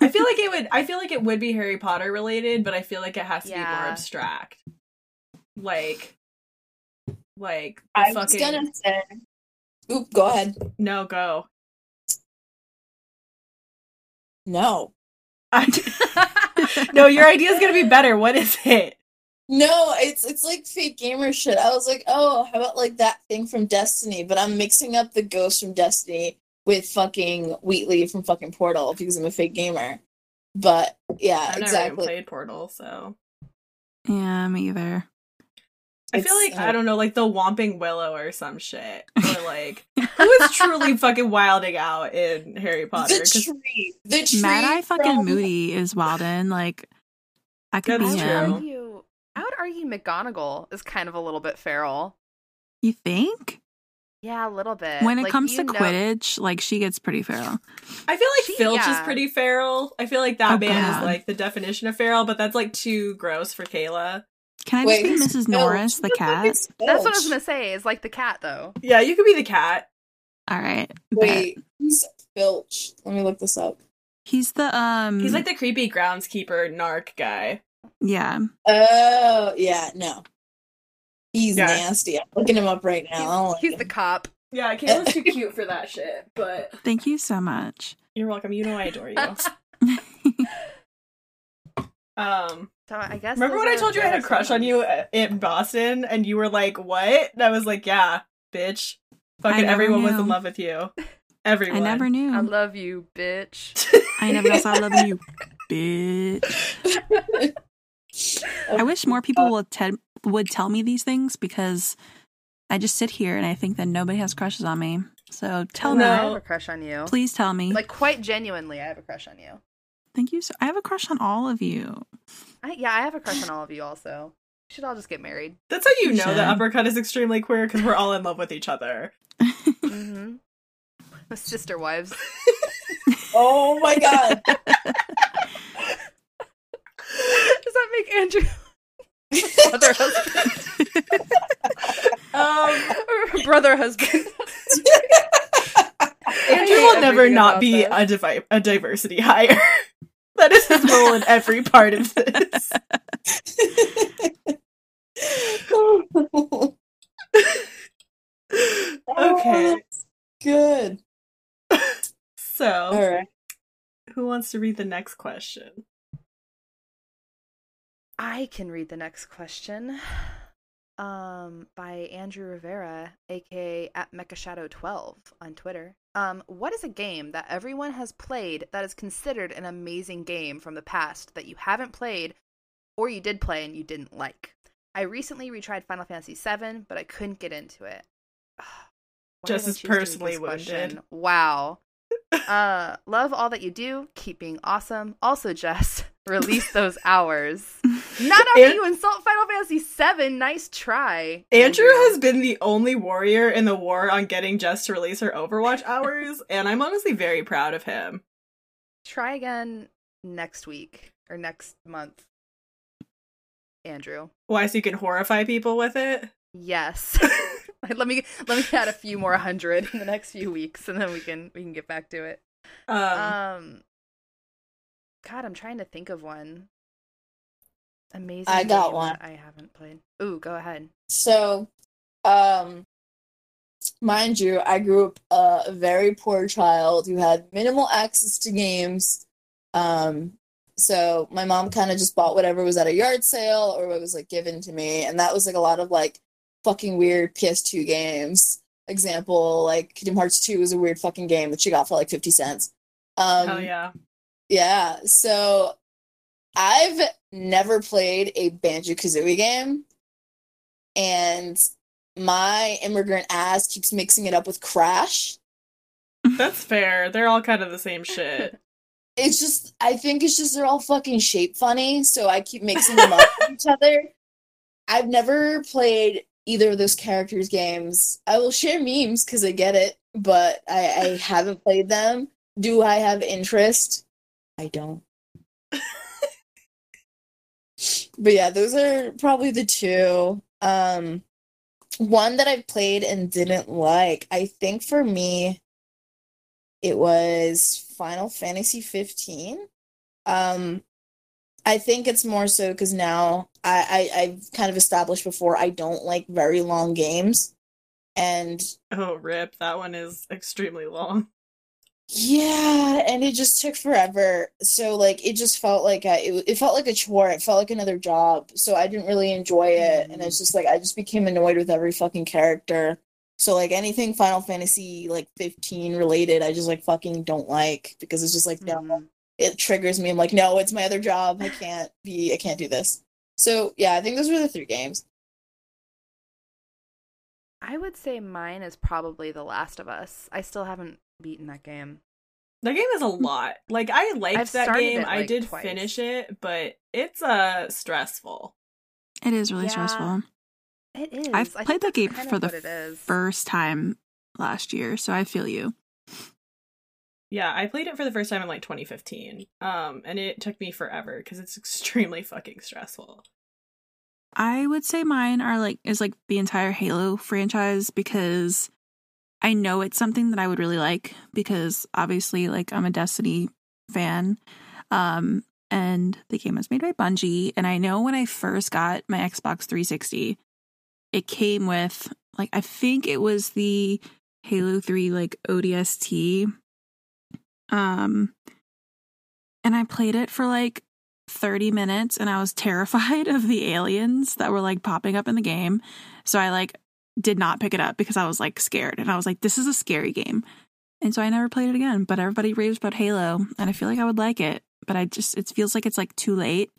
I 0.00 0.08
feel 0.08 0.24
like 0.24 0.38
it 0.40 0.50
would 0.50 0.68
I 0.72 0.84
feel 0.84 0.98
like 0.98 1.12
it 1.12 1.22
would 1.22 1.38
be 1.38 1.52
Harry 1.52 1.78
Potter 1.78 2.10
related, 2.10 2.64
but 2.64 2.74
I 2.74 2.82
feel 2.82 3.00
like 3.02 3.16
it 3.16 3.24
has 3.24 3.44
to 3.44 3.50
be 3.50 3.56
more 3.56 3.64
abstract. 3.66 4.56
Like 5.56 6.16
like 7.36 7.82
the 7.94 8.00
I 8.00 8.12
was 8.12 8.32
fucking 8.32 8.40
gonna 8.40 8.74
say. 8.74 9.02
Oop, 9.92 10.12
go 10.12 10.26
ahead. 10.26 10.56
no 10.78 11.04
go. 11.04 11.46
No. 14.46 14.92
I, 15.52 16.88
no, 16.92 17.06
your 17.06 17.26
idea 17.26 17.50
is 17.50 17.60
gonna 17.60 17.72
be 17.72 17.82
better. 17.82 18.16
What 18.16 18.36
is 18.36 18.56
it? 18.64 18.96
No, 19.48 19.94
it's 19.96 20.24
it's 20.24 20.44
like 20.44 20.64
fake 20.64 20.96
gamer 20.96 21.32
shit. 21.32 21.58
I 21.58 21.70
was 21.70 21.88
like, 21.88 22.04
oh, 22.06 22.44
how 22.44 22.60
about 22.60 22.76
like 22.76 22.98
that 22.98 23.18
thing 23.28 23.46
from 23.46 23.66
Destiny? 23.66 24.22
But 24.22 24.38
I'm 24.38 24.56
mixing 24.56 24.94
up 24.94 25.12
the 25.12 25.22
ghost 25.22 25.60
from 25.60 25.72
Destiny 25.72 26.38
with 26.66 26.86
fucking 26.86 27.56
Wheatley 27.62 28.06
from 28.06 28.22
fucking 28.22 28.52
Portal 28.52 28.94
because 28.94 29.16
I'm 29.16 29.26
a 29.26 29.30
fake 29.30 29.54
gamer. 29.54 29.98
But 30.54 30.96
yeah, 31.18 31.38
I've 31.38 31.46
never 31.46 31.56
even 31.58 31.62
exactly. 31.62 32.06
played 32.06 32.26
Portal, 32.26 32.68
so 32.68 33.16
Yeah, 34.06 34.46
me 34.48 34.68
either. 34.68 35.04
I 36.12 36.20
feel 36.20 36.34
like 36.34 36.56
uh, 36.56 36.62
I 36.68 36.72
don't 36.72 36.84
know, 36.84 36.96
like 36.96 37.14
the 37.14 37.22
Whomping 37.26 37.78
Willow 37.78 38.14
or 38.14 38.32
some 38.32 38.58
shit, 38.58 39.04
or 39.16 39.44
like 39.44 39.84
who 40.16 40.30
is 40.30 40.50
truly 40.52 40.96
fucking 40.96 41.30
wilding 41.30 41.76
out 41.76 42.14
in 42.14 42.56
Harry 42.56 42.86
Potter? 42.86 43.14
The 43.14 43.20
'Cause 43.20 43.44
tree, 43.44 43.94
the 44.04 44.24
tree. 44.24 44.42
Mad 44.42 44.64
Eye 44.64 44.82
fucking 44.82 45.16
from- 45.16 45.24
Moody 45.24 45.72
is 45.72 45.94
wilding. 45.94 46.48
Like 46.48 46.88
I 47.72 47.80
could 47.80 48.00
That's 48.00 48.14
be 48.14 48.20
I 48.20 48.24
true. 48.24 48.32
him. 48.32 48.52
argue. 48.54 49.02
I 49.36 49.42
would 49.44 49.54
argue 49.58 49.86
McGonagall 49.86 50.72
is 50.72 50.82
kind 50.82 51.08
of 51.08 51.14
a 51.14 51.20
little 51.20 51.40
bit 51.40 51.56
feral. 51.58 52.16
You 52.82 52.92
think? 52.92 53.60
Yeah, 54.22 54.46
a 54.46 54.50
little 54.50 54.74
bit. 54.74 55.02
When 55.02 55.18
it 55.18 55.22
Like, 55.22 55.32
comes 55.32 55.54
to 55.56 55.64
know- 55.64 55.72
Quidditch, 55.72 56.38
like 56.38 56.60
she 56.60 56.78
gets 56.80 56.98
pretty 56.98 57.22
feral. 57.22 57.58
I 58.08 58.16
feel 58.16 58.28
like 58.36 58.44
She- 58.46 58.56
Filch 58.56 58.86
is 58.86 58.98
pretty 59.00 59.28
feral. 59.28 59.94
I 59.98 60.04
feel 60.06 60.20
like 60.20 60.38
that 60.38 60.52
Oh, 60.52 60.58
man 60.58 60.82
God. 60.92 60.98
is 61.02 61.06
like 61.06 61.26
the 61.26 61.32
definition 61.34 61.86
of 61.88 61.96
feral, 61.96 62.24
but 62.24 62.36
that's 62.36 62.54
like 62.54 62.72
too 62.72 63.14
gross 63.14 63.52
for 63.54 63.64
Kayla. 63.64 64.24
Can 64.66 64.80
I 64.80 64.84
Wait, 64.86 65.04
just 65.06 65.32
be 65.34 65.38
Mrs. 65.38 65.44
Filch? 65.46 65.48
Norris, 65.48 66.00
the 66.00 66.10
cat? 66.10 66.46
is 66.46 66.68
That's 66.78 67.02
what 67.04 67.12
I 67.14 67.16
was 67.16 67.28
gonna 67.28 67.40
say. 67.40 67.72
Is 67.72 67.84
like 67.84 68.02
the 68.02 68.08
cat 68.08 68.38
though. 68.42 68.72
Yeah, 68.82 69.00
you 69.00 69.16
could 69.16 69.24
be 69.24 69.34
the 69.34 69.42
cat. 69.42 69.88
All 70.48 70.58
right. 70.60 70.88
bet. 70.88 70.96
Wait, 71.12 71.58
who's 71.78 72.04
Filch? 72.36 72.92
Let 73.04 73.14
me 73.14 73.22
look 73.22 73.38
this 73.38 73.56
up. 73.56 73.78
He's 74.24 74.52
the 74.52 74.76
um 74.76 75.20
He's 75.20 75.32
like 75.32 75.46
the 75.46 75.54
creepy 75.54 75.88
groundskeeper 75.90 76.72
narc 76.74 77.16
guy. 77.16 77.62
yeah. 78.00 78.38
Oh, 78.66 79.54
yeah, 79.56 79.90
no. 79.94 80.22
He's 81.32 81.56
Yeah. 81.56 81.66
nasty. 81.66 82.18
I'm 82.18 82.26
looking 82.36 82.56
him 82.56 82.66
up 82.66 82.84
right 82.84 83.06
now. 83.10 83.28
I 83.30 83.36
don't 83.36 83.48
like 83.52 83.60
He's 83.60 83.76
the 83.76 83.84
cop. 83.84 84.28
Yeah, 84.52 84.74
Kayla's 84.76 85.12
too 85.14 85.22
cute 85.24 85.54
for 85.54 85.64
that 85.64 85.88
shit, 85.88 86.26
but 86.34 86.72
Thank 86.84 87.06
you 87.06 87.18
so 87.18 87.40
much. 87.40 87.96
you're 88.14 88.28
welcome. 88.28 88.52
You 88.52 88.64
know 88.64 88.76
I 88.76 88.84
adore 88.86 89.08
you. 89.08 89.16
Um, 92.20 92.70
So 92.88 92.96
I 92.96 93.18
guess. 93.18 93.36
remember 93.38 93.58
when 93.58 93.68
I 93.68 93.76
told 93.76 93.94
you 93.94 94.02
I 94.02 94.06
had 94.06 94.18
a 94.20 94.22
crush 94.22 94.50
on 94.50 94.62
you 94.62 94.84
in 95.12 95.38
Boston, 95.38 96.04
and 96.04 96.26
you 96.26 96.36
were 96.36 96.48
like, 96.48 96.78
"What?" 96.78 97.32
And 97.34 97.42
I 97.42 97.50
was 97.50 97.64
like, 97.66 97.86
"Yeah, 97.86 98.20
bitch, 98.52 98.96
fucking 99.42 99.62
never 99.62 99.72
everyone 99.72 100.02
was 100.02 100.18
in 100.18 100.28
love 100.28 100.44
with 100.44 100.58
you. 100.58 100.90
Everyone. 101.44 101.80
I 101.82 101.84
never 101.84 102.10
knew. 102.10 102.34
I 102.34 102.40
love 102.40 102.76
you, 102.76 103.06
bitch. 103.14 103.94
I 104.20 104.30
never 104.30 104.52
else 104.52 104.66
I 104.66 104.78
love 104.78 104.94
you, 104.94 105.18
bitch. 105.70 107.54
I 108.68 108.82
wish 108.82 109.06
more 109.06 109.22
people 109.22 109.50
would 109.52 109.70
te- 109.70 109.92
would 110.24 110.50
tell 110.50 110.68
me 110.68 110.82
these 110.82 111.02
things 111.02 111.36
because 111.36 111.96
I 112.68 112.76
just 112.76 112.96
sit 112.96 113.10
here 113.10 113.36
and 113.38 113.46
I 113.46 113.54
think 113.54 113.78
that 113.78 113.88
nobody 113.88 114.18
has 114.18 114.34
crushes 114.34 114.64
on 114.64 114.78
me. 114.80 114.98
So 115.30 115.64
tell 115.72 115.94
No, 115.94 116.04
I 116.04 116.16
have 116.16 116.34
a 116.34 116.40
crush 116.40 116.68
on 116.68 116.82
you. 116.82 117.04
please 117.06 117.32
tell 117.32 117.54
me. 117.54 117.72
Like 117.72 117.88
quite 117.88 118.20
genuinely, 118.20 118.80
I 118.80 118.84
have 118.84 118.98
a 118.98 119.02
crush 119.02 119.26
on 119.26 119.38
you. 119.38 119.60
Thank 120.14 120.32
you. 120.32 120.40
So 120.42 120.54
I 120.60 120.66
have 120.66 120.76
a 120.76 120.82
crush 120.82 121.10
on 121.10 121.18
all 121.18 121.48
of 121.48 121.62
you. 121.62 122.04
I, 122.62 122.72
yeah, 122.72 122.92
I 122.92 123.00
have 123.02 123.14
a 123.14 123.20
crush 123.20 123.42
on 123.42 123.50
all 123.50 123.64
of 123.64 123.70
you. 123.70 123.82
Also, 123.82 124.32
we 124.68 124.74
should 124.74 124.84
all 124.84 124.94
just 124.94 125.08
get 125.08 125.20
married. 125.20 125.56
That's 125.68 125.86
how 125.86 125.92
you 126.00 126.12
know 126.12 126.24
Should. 126.24 126.36
that 126.36 126.48
uppercut 126.48 126.86
is 126.86 126.96
extremely 126.96 127.40
queer 127.40 127.66
because 127.66 127.82
we're 127.82 127.94
all 127.94 128.12
in 128.14 128.22
love 128.22 128.38
with 128.38 128.52
each 128.52 128.68
other. 128.68 129.12
Mm-hmm. 129.82 130.36
Sister 131.34 131.78
wives. 131.78 132.14
Oh 133.34 133.78
my 133.80 133.96
god. 133.96 134.40
Does 134.46 134.56
that 137.74 137.88
make 137.92 138.14
Andrew 138.14 138.42
brother 139.70 139.92
husband 139.96 141.06
Um, 142.34 142.80
brother 143.44 143.76
husband? 143.76 144.26
Andrew 146.50 146.76
will 146.76 147.00
never 147.00 147.28
not 147.30 147.60
be 147.60 147.82
this. 147.82 147.88
a, 147.90 148.06
divi- 148.06 148.42
a 148.50 148.60
diversity 148.60 149.20
hire. 149.20 149.58
That 150.82 150.84
is 150.84 150.90
his 150.90 150.90
role 150.90 151.12
in 151.14 151.24
every 151.24 151.62
part 151.62 151.94
of 151.94 152.14
this. 152.14 152.70
Oh, 159.06 159.38
okay, 159.40 159.82
Good. 160.42 161.00
so 162.36 162.66
All 162.66 163.10
right. 163.10 163.28
who 164.14 164.26
wants 164.26 164.50
to 164.52 164.60
read 164.60 164.76
the 164.76 164.84
next 164.84 165.16
question? 165.16 165.84
I 168.18 168.48
can 168.50 168.70
read 168.70 168.88
the 168.88 168.96
next 168.96 169.26
question. 169.26 170.00
Um, 171.00 171.66
by 171.76 172.10
Andrew 172.12 172.46
Rivera, 172.46 173.14
aka 173.30 173.90
at 173.94 174.12
Mecha 174.12 174.36
Shadow 174.36 174.68
12 174.68 175.16
on 175.40 175.54
Twitter. 175.54 175.96
Um, 176.14 176.42
what 176.46 176.74
is 176.74 176.84
a 176.84 176.88
game 176.88 177.32
that 177.32 177.46
everyone 177.48 177.92
has 177.92 178.12
played 178.12 178.66
that 178.72 178.84
is 178.84 178.92
considered 178.92 179.50
an 179.50 179.64
amazing 179.64 180.24
game 180.24 180.60
from 180.60 180.74
the 180.74 180.82
past 180.82 181.34
that 181.34 181.46
you 181.46 181.54
haven't 181.56 181.92
played 181.92 182.34
or 182.98 183.08
you 183.08 183.22
did 183.22 183.40
play 183.40 183.64
and 183.64 183.74
you 183.74 183.82
didn't 183.82 184.14
like? 184.14 184.54
I 184.94 185.02
recently 185.02 185.50
retried 185.50 185.86
Final 185.86 186.04
Fantasy 186.04 186.34
VII, 186.34 186.84
but 186.86 186.98
I 186.98 187.04
couldn't 187.04 187.38
get 187.38 187.54
into 187.54 187.84
it. 187.84 188.04
Why 189.40 189.46
Just 189.46 189.68
as 189.68 189.78
choose 189.78 189.82
to 189.82 189.88
read 189.88 189.98
personally 189.98 190.38
wounded. 190.38 190.98
Wow. 191.10 191.78
uh, 192.46 192.96
love 193.06 193.32
all 193.32 193.48
that 193.48 193.62
you 193.62 193.70
do. 193.70 194.08
Keep 194.14 194.38
being 194.38 194.58
awesome. 194.62 195.14
Also, 195.22 195.54
Jess, 195.54 196.04
release 196.30 196.72
those 196.72 196.96
hours. 197.04 197.74
Not 197.84 198.40
after 198.56 198.64
An- 198.64 198.72
you 198.74 198.84
insult 198.86 199.22
Final 199.24 199.46
Fantasy 199.46 199.78
VII. 199.78 200.28
Nice 200.38 200.68
try, 200.70 201.44
Andrew 201.52 201.86
has 201.88 202.18
been 202.18 202.40
the 202.40 202.56
only 202.60 202.94
warrior 202.94 203.50
in 203.50 203.64
the 203.64 203.74
war 203.74 204.10
on 204.10 204.26
getting 204.26 204.58
Jess 204.58 204.86
to 204.86 204.92
release 204.92 205.20
her 205.20 205.30
Overwatch 205.34 205.82
hours, 205.86 206.42
and 206.48 206.68
I'm 206.68 206.82
honestly 206.82 207.12
very 207.12 207.42
proud 207.42 207.74
of 207.74 207.82
him. 207.84 208.22
Try 209.04 209.34
again 209.34 209.88
next 210.24 210.66
week 210.66 211.10
or 211.30 211.36
next 211.38 211.76
month, 211.86 212.22
Andrew. 213.84 214.28
Why, 214.46 214.66
so 214.66 214.78
you 214.78 214.82
can 214.82 214.94
horrify 214.94 215.44
people 215.44 215.76
with 215.76 215.96
it? 215.96 216.28
Yes. 216.52 217.18
let 217.96 218.06
me 218.06 218.24
let 218.46 218.58
me 218.58 218.64
add 218.78 218.88
a 218.88 218.92
few 218.92 219.18
more 219.18 219.36
hundred 219.38 219.88
in 219.92 219.98
the 220.00 220.04
next 220.04 220.32
few 220.32 220.50
weeks, 220.50 220.88
and 220.88 221.00
then 221.00 221.12
we 221.12 221.20
can 221.20 221.50
we 221.54 221.62
can 221.62 221.72
get 221.72 221.86
back 221.86 222.10
to 222.10 222.24
it. 222.24 222.40
Um, 222.88 222.98
Um, 222.98 223.82
God, 225.28 225.44
I'm 225.44 225.54
trying 225.54 225.78
to 225.78 225.84
think 225.84 226.08
of 226.08 226.22
one. 226.22 226.68
Amazing. 228.12 228.46
I 228.48 228.64
got 228.64 228.86
game 228.86 228.94
one. 228.94 229.08
that 229.08 229.24
I 229.24 229.40
haven't 229.42 229.72
played. 229.74 229.98
Ooh, 230.22 230.40
go 230.40 230.56
ahead. 230.56 230.88
So, 231.08 231.68
um, 232.24 232.84
mind 234.00 234.40
you, 234.40 234.60
I 234.60 234.78
grew 234.78 235.06
up 235.06 235.20
uh, 235.30 235.62
a 235.66 235.72
very 235.72 236.14
poor 236.14 236.48
child 236.48 237.06
who 237.06 237.16
had 237.16 237.46
minimal 237.52 237.88
access 237.88 238.38
to 238.38 238.52
games. 238.52 239.26
Um, 239.74 240.32
so 240.76 241.28
my 241.30 241.44
mom 241.44 241.70
kind 241.70 241.90
of 241.90 241.98
just 241.98 242.16
bought 242.16 242.34
whatever 242.34 242.64
was 242.64 242.76
at 242.76 242.86
a 242.86 242.94
yard 242.94 243.22
sale 243.22 243.76
or 243.78 243.86
what 243.86 244.00
was 244.00 244.14
like 244.14 244.28
given 244.28 244.60
to 244.62 244.72
me, 244.72 245.04
and 245.04 245.18
that 245.20 245.32
was 245.32 245.46
like 245.46 245.54
a 245.54 245.60
lot 245.60 245.78
of 245.78 245.90
like 245.90 246.18
fucking 246.64 246.96
weird 246.96 247.34
PS2 247.34 247.86
games. 247.86 248.62
Example, 248.88 249.64
like 249.64 249.94
Kingdom 249.94 250.16
Hearts 250.16 250.40
2 250.40 250.58
was 250.58 250.72
a 250.72 250.78
weird 250.78 250.98
fucking 250.98 251.28
game 251.28 251.50
that 251.52 251.60
she 251.60 251.70
got 251.70 251.86
for 251.86 251.94
like 251.94 252.10
50 252.10 252.30
cents. 252.32 252.72
Um, 253.16 253.46
hell 253.46 253.60
yeah. 253.60 253.92
Yeah, 254.50 254.96
so 255.04 255.74
I've 256.56 257.00
never 257.32 257.80
played 257.80 258.32
a 258.34 258.50
Banjo 258.50 258.94
Kazooie 258.94 259.36
game, 259.36 259.84
and 260.96 261.58
my 262.18 262.76
immigrant 262.82 263.26
ass 263.30 263.68
keeps 263.68 263.92
mixing 263.92 264.26
it 264.26 264.34
up 264.34 264.46
with 264.46 264.60
Crash. 264.60 265.38
That's 266.36 266.62
fair. 266.62 267.10
They're 267.10 267.28
all 267.28 267.40
kind 267.40 267.62
of 267.62 267.70
the 267.70 267.78
same 267.78 268.04
shit. 268.04 268.58
It's 269.16 269.38
just, 269.38 269.74
I 269.80 269.96
think 269.96 270.22
it's 270.22 270.36
just 270.36 270.54
they're 270.54 270.64
all 270.64 270.80
fucking 270.80 271.18
shape 271.18 271.54
funny, 271.54 272.04
so 272.04 272.28
I 272.28 272.40
keep 272.40 272.62
mixing 272.62 272.96
them 272.96 273.12
up 273.12 273.28
with 273.40 273.50
each 273.50 273.66
other. 273.66 274.04
I've 274.88 275.08
never 275.08 275.62
played 275.64 276.22
either 276.46 276.70
of 276.70 276.78
those 276.78 276.94
characters' 276.94 277.48
games. 277.48 278.20
I 278.26 278.38
will 278.38 278.52
share 278.52 278.80
memes 278.80 279.24
because 279.24 279.44
I 279.44 279.50
get 279.50 279.74
it, 279.74 279.98
but 280.14 280.60
I, 280.66 280.78
I 280.78 281.18
haven't 281.20 281.62
played 281.62 281.88
them. 281.88 282.28
Do 282.58 282.82
I 282.82 282.94
have 282.94 283.20
interest? 283.22 284.06
I 284.60 284.66
don't. 284.68 285.02
but 288.18 288.32
yeah, 288.34 288.50
those 288.50 288.74
are 288.74 289.12
probably 289.12 289.50
the 289.50 289.64
two. 289.64 290.42
Um, 290.60 291.22
one 291.96 292.36
that 292.36 292.46
I've 292.46 292.66
played 292.66 293.02
and 293.02 293.30
didn't 293.30 293.70
like. 293.70 294.26
I 294.30 294.44
think 294.46 294.82
for 294.82 295.02
me, 295.02 295.58
it 296.82 296.98
was 296.98 297.86
Final 297.96 298.28
Fantasy 298.28 298.82
15. 298.82 299.66
Um, 300.26 300.82
I 301.64 301.78
think 301.78 302.06
it's 302.06 302.24
more 302.24 302.46
so 302.46 302.72
because 302.72 302.92
now 302.92 303.48
I, 303.64 304.10
I 304.14 304.20
I've 304.20 304.50
kind 304.52 304.70
of 304.70 304.76
established 304.76 305.24
before 305.24 305.56
I 305.56 305.70
don't 305.70 306.04
like 306.04 306.26
very 306.28 306.60
long 306.60 306.92
games, 306.92 307.54
and 308.14 308.62
Oh, 308.90 309.14
rip. 309.14 309.56
That 309.58 309.78
one 309.78 309.94
is 309.94 310.26
extremely 310.30 310.84
long. 310.86 311.28
Yeah, 312.12 313.04
and 313.06 313.22
it 313.22 313.34
just 313.34 313.60
took 313.60 313.76
forever. 313.76 314.50
So 314.62 314.96
like 314.96 315.24
it 315.24 315.34
just 315.36 315.58
felt 315.60 315.84
like 315.84 316.04
I, 316.06 316.18
it, 316.18 316.44
it 316.48 316.58
felt 316.58 316.74
like 316.74 316.86
a 316.88 316.94
chore. 316.94 317.30
It 317.30 317.42
felt 317.42 317.58
like 317.58 317.70
another 317.70 317.98
job. 317.98 318.50
So 318.56 318.74
I 318.74 318.86
didn't 318.88 319.06
really 319.06 319.32
enjoy 319.32 319.68
it, 319.68 320.10
and 320.10 320.20
it's 320.22 320.38
just 320.38 320.54
like 320.54 320.66
I 320.66 320.78
just 320.78 320.96
became 320.96 321.26
annoyed 321.28 321.56
with 321.56 321.70
every 321.70 321.92
fucking 321.92 322.24
character. 322.24 322.98
So 323.38 323.54
like 323.54 323.70
anything 323.72 324.14
Final 324.14 324.40
Fantasy 324.40 325.08
like 325.08 325.28
15 325.38 325.96
related, 325.96 326.42
I 326.42 326.52
just 326.52 326.68
like 326.68 326.82
fucking 326.82 327.22
don't 327.24 327.48
like 327.48 327.96
because 328.00 328.22
it's 328.22 328.32
just 328.32 328.46
like 328.46 328.62
no, 328.62 328.82
Mhm. 328.82 329.08
it 329.38 329.58
triggers 329.58 330.00
me. 330.00 330.10
I'm 330.10 330.16
like, 330.16 330.32
no, 330.32 330.58
it's 330.58 330.72
my 330.72 330.84
other 330.84 331.00
job. 331.00 331.40
I 331.42 331.48
can't 331.50 331.90
be, 332.04 332.32
I 332.34 332.36
can't 332.38 332.58
do 332.58 332.68
this. 332.68 333.02
So 333.38 333.72
yeah, 333.78 333.94
I 333.94 334.00
think 334.02 334.16
those 334.16 334.30
were 334.30 334.38
the 334.38 334.48
three 334.48 334.66
games. 334.66 335.04
I 337.62 337.76
would 337.78 337.96
say 337.96 338.20
mine 338.20 338.62
is 338.62 338.76
probably 338.76 339.32
The 339.32 339.44
Last 339.44 339.80
of 339.80 339.88
Us. 339.88 340.28
I 340.32 340.40
still 340.40 340.64
haven't 340.64 340.98
beaten 341.22 341.46
that 341.46 341.62
game. 341.62 342.00
That 342.62 342.74
game 342.74 342.86
is 342.94 343.02
a 343.02 343.06
lot. 343.06 343.54
Like 343.68 343.88
I 343.90 344.12
liked 344.12 344.38
I've 344.38 344.52
that 344.52 344.76
game. 344.78 345.00
it, 345.00 345.06
I 345.08 345.22
did 345.24 345.44
twice. 345.46 345.62
finish 345.62 345.98
it, 345.98 346.40
but 346.40 346.78
it's 346.92 347.22
uh 347.22 347.68
stressful. 347.70 348.54
It 349.24 349.32
is 349.32 349.50
really 349.52 349.64
Yeah. 349.64 349.70
stressful. 349.70 350.22
It 350.94 351.12
is. 351.12 351.34
I've 351.34 351.56
I 351.56 351.64
played 351.64 351.80
think 351.80 351.82
that 351.82 351.94
game 351.94 352.10
for 352.10 352.38
the 352.38 352.48
it 352.54 352.64
is. 352.64 352.98
First 352.98 353.46
time 353.46 353.96
last 354.38 354.72
year, 354.72 354.96
so 354.96 355.12
I 355.12 355.24
feel 355.24 355.46
you. 355.48 355.74
Yeah, 357.30 357.52
I 357.54 357.66
played 357.66 357.86
it 357.86 357.96
for 357.96 358.04
the 358.04 358.10
first 358.12 358.28
time 358.28 358.42
in 358.42 358.48
like 358.48 358.62
2015. 358.62 359.46
Um 359.60 360.02
and 360.04 360.18
it 360.18 360.40
took 360.40 360.60
me 360.60 360.70
forever 360.70 361.22
cuz 361.22 361.38
it's 361.38 361.56
extremely 361.58 362.22
fucking 362.22 362.60
stressful. 362.60 363.24
I 364.34 364.66
would 364.66 364.84
say 364.84 365.02
mine 365.02 365.40
are 365.40 365.58
like 365.58 365.78
is 365.84 366.00
like 366.00 366.14
the 366.28 366.38
entire 366.38 366.72
Halo 366.72 367.16
franchise 367.16 367.90
because 367.90 368.70
I 369.42 369.54
know 369.54 369.80
it's 369.80 369.96
something 369.96 370.30
that 370.30 370.38
I 370.38 370.46
would 370.46 370.58
really 370.58 370.78
like 370.78 371.14
because 371.32 371.86
obviously 371.94 372.48
like 372.48 372.72
I'm 372.72 372.84
a 372.84 372.90
Destiny 372.90 373.48
fan. 373.90 374.38
Um 374.90 375.44
and 375.70 376.18
the 376.30 376.38
game 376.38 376.56
was 376.56 376.70
made 376.70 376.80
by 376.80 376.92
Bungie 376.92 377.52
and 377.56 377.66
I 377.66 377.78
know 377.78 378.02
when 378.02 378.14
I 378.14 378.26
first 378.26 378.70
got 378.70 379.04
my 379.08 379.18
Xbox 379.18 379.64
360 379.64 380.36
it 381.12 381.26
came 381.26 381.66
with 381.66 382.12
like 382.36 382.50
I 382.52 382.60
think 382.60 383.06
it 383.06 383.20
was 383.20 383.50
the 383.50 384.00
Halo 384.42 384.80
3 384.80 385.10
like 385.10 385.36
ODST 385.48 386.52
um 387.70 388.34
and 389.62 389.76
I 389.76 389.84
played 389.84 390.14
it 390.14 390.30
for 390.30 390.46
like 390.46 390.82
30 391.28 391.70
minutes 391.70 392.16
and 392.16 392.28
I 392.28 392.40
was 392.40 392.52
terrified 392.54 393.28
of 393.28 393.46
the 393.46 393.72
aliens 393.72 394.36
that 394.36 394.50
were 394.50 394.60
like 394.60 394.82
popping 394.82 395.16
up 395.16 395.28
in 395.28 395.34
the 395.34 395.40
game. 395.40 395.80
So 396.24 396.38
I 396.38 396.50
like 396.50 396.76
did 397.18 397.38
not 397.38 397.60
pick 397.60 397.72
it 397.74 397.80
up 397.80 397.96
because 397.96 398.16
I 398.16 398.26
was 398.26 398.38
like 398.40 398.60
scared 398.60 398.98
and 398.98 399.10
I 399.10 399.16
was 399.16 399.26
like, 399.26 399.40
this 399.40 399.56
is 399.58 399.66
a 399.66 399.74
scary 399.74 400.12
game. 400.12 400.44
And 401.02 401.14
so 401.14 401.22
I 401.22 401.30
never 401.30 401.48
played 401.48 401.70
it 401.70 401.74
again. 401.76 402.04
But 402.04 402.18
everybody 402.18 402.52
raves 402.52 402.76
about 402.78 402.94
Halo 402.94 403.46
and 403.58 403.70
I 403.70 403.72
feel 403.72 403.88
like 403.88 403.98
I 403.98 404.04
would 404.04 404.18
like 404.18 404.40
it. 404.40 404.62
But 404.86 404.96
I 404.96 405.04
just, 405.06 405.36
it 405.38 405.48
feels 405.48 405.74
like 405.74 405.86
it's 405.86 405.98
like 405.98 406.14
too 406.16 406.34
late 406.34 406.70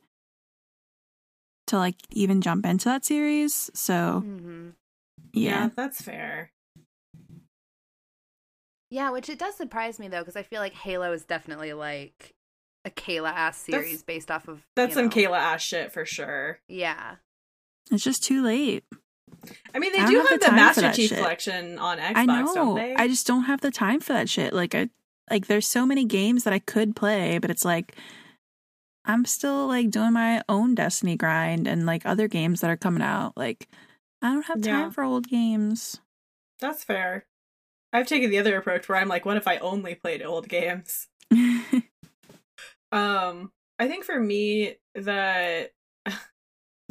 to 1.67 1.77
like 1.77 1.95
even 2.11 2.41
jump 2.41 2.65
into 2.65 2.85
that 2.85 3.05
series. 3.05 3.69
So 3.73 4.23
Mhm. 4.25 4.73
yeah. 5.33 5.69
that's 5.75 6.01
fair. 6.01 6.51
Yeah, 8.89 9.11
which 9.11 9.29
it 9.29 9.39
does 9.39 9.55
surprise 9.55 9.99
me 9.99 10.07
though, 10.07 10.19
because 10.19 10.35
I 10.35 10.43
feel 10.43 10.59
like 10.59 10.73
Halo 10.73 11.13
is 11.13 11.23
definitely 11.23 11.73
like 11.73 12.33
a 12.83 12.89
Kayla 12.89 13.31
ass 13.31 13.57
series 13.57 14.03
based 14.03 14.29
off 14.31 14.47
of 14.47 14.61
That's 14.75 14.89
you 14.89 14.95
some 14.95 15.05
know- 15.05 15.11
Kayla 15.11 15.37
ass 15.39 15.61
shit 15.61 15.91
for 15.93 16.05
sure. 16.05 16.59
Yeah. 16.67 17.15
It's 17.91 18.03
just 18.03 18.23
too 18.23 18.43
late. 18.43 18.83
I 19.73 19.79
mean, 19.79 19.91
they 19.93 19.99
I 19.99 20.05
don't 20.05 20.15
have 20.21 20.29
have 20.29 20.39
the 20.39 20.45
the 20.47 20.51
Master 20.51 20.91
Chief 20.93 21.09
shit. 21.09 21.17
collection 21.17 21.77
on 21.79 21.97
Xbox, 21.97 22.13
I 22.15 22.25
know. 22.25 22.53
don't 22.53 22.75
they? 22.75 22.95
I 22.95 23.07
just 23.07 23.25
don't 23.27 23.43
have 23.43 23.61
the 23.61 23.71
time 23.71 23.99
for 23.99 24.13
that 24.13 24.29
shit. 24.29 24.53
Like 24.53 24.75
I 24.75 24.89
like 25.29 25.47
there's 25.47 25.67
so 25.67 25.85
many 25.85 26.05
games 26.05 26.43
that 26.43 26.53
I 26.53 26.59
could 26.59 26.95
play, 26.95 27.37
but 27.37 27.49
it's 27.51 27.65
like 27.65 27.95
I'm 29.05 29.25
still 29.25 29.67
like 29.67 29.89
doing 29.89 30.13
my 30.13 30.43
own 30.47 30.75
Destiny 30.75 31.15
grind 31.15 31.67
and 31.67 31.85
like 31.85 32.05
other 32.05 32.27
games 32.27 32.61
that 32.61 32.69
are 32.69 32.77
coming 32.77 33.01
out. 33.01 33.33
Like 33.35 33.67
I 34.21 34.31
don't 34.33 34.45
have 34.45 34.61
time 34.61 34.79
Yeah. 34.85 34.89
for 34.91 35.03
old 35.03 35.27
games. 35.27 35.99
That's 36.59 36.83
fair. 36.83 37.25
I've 37.93 38.07
taken 38.07 38.29
the 38.29 38.37
other 38.39 38.55
approach 38.57 38.87
where 38.87 38.97
I'm 38.99 39.07
like, 39.09 39.25
what 39.25 39.37
if 39.37 39.47
I 39.47 39.57
only 39.57 39.95
played 39.95 40.21
old 40.21 40.47
games? 40.47 41.07
Um, 42.91 43.51
I 43.79 43.87
think 43.87 44.03
for 44.03 44.19
me, 44.19 44.75
the 44.95 45.69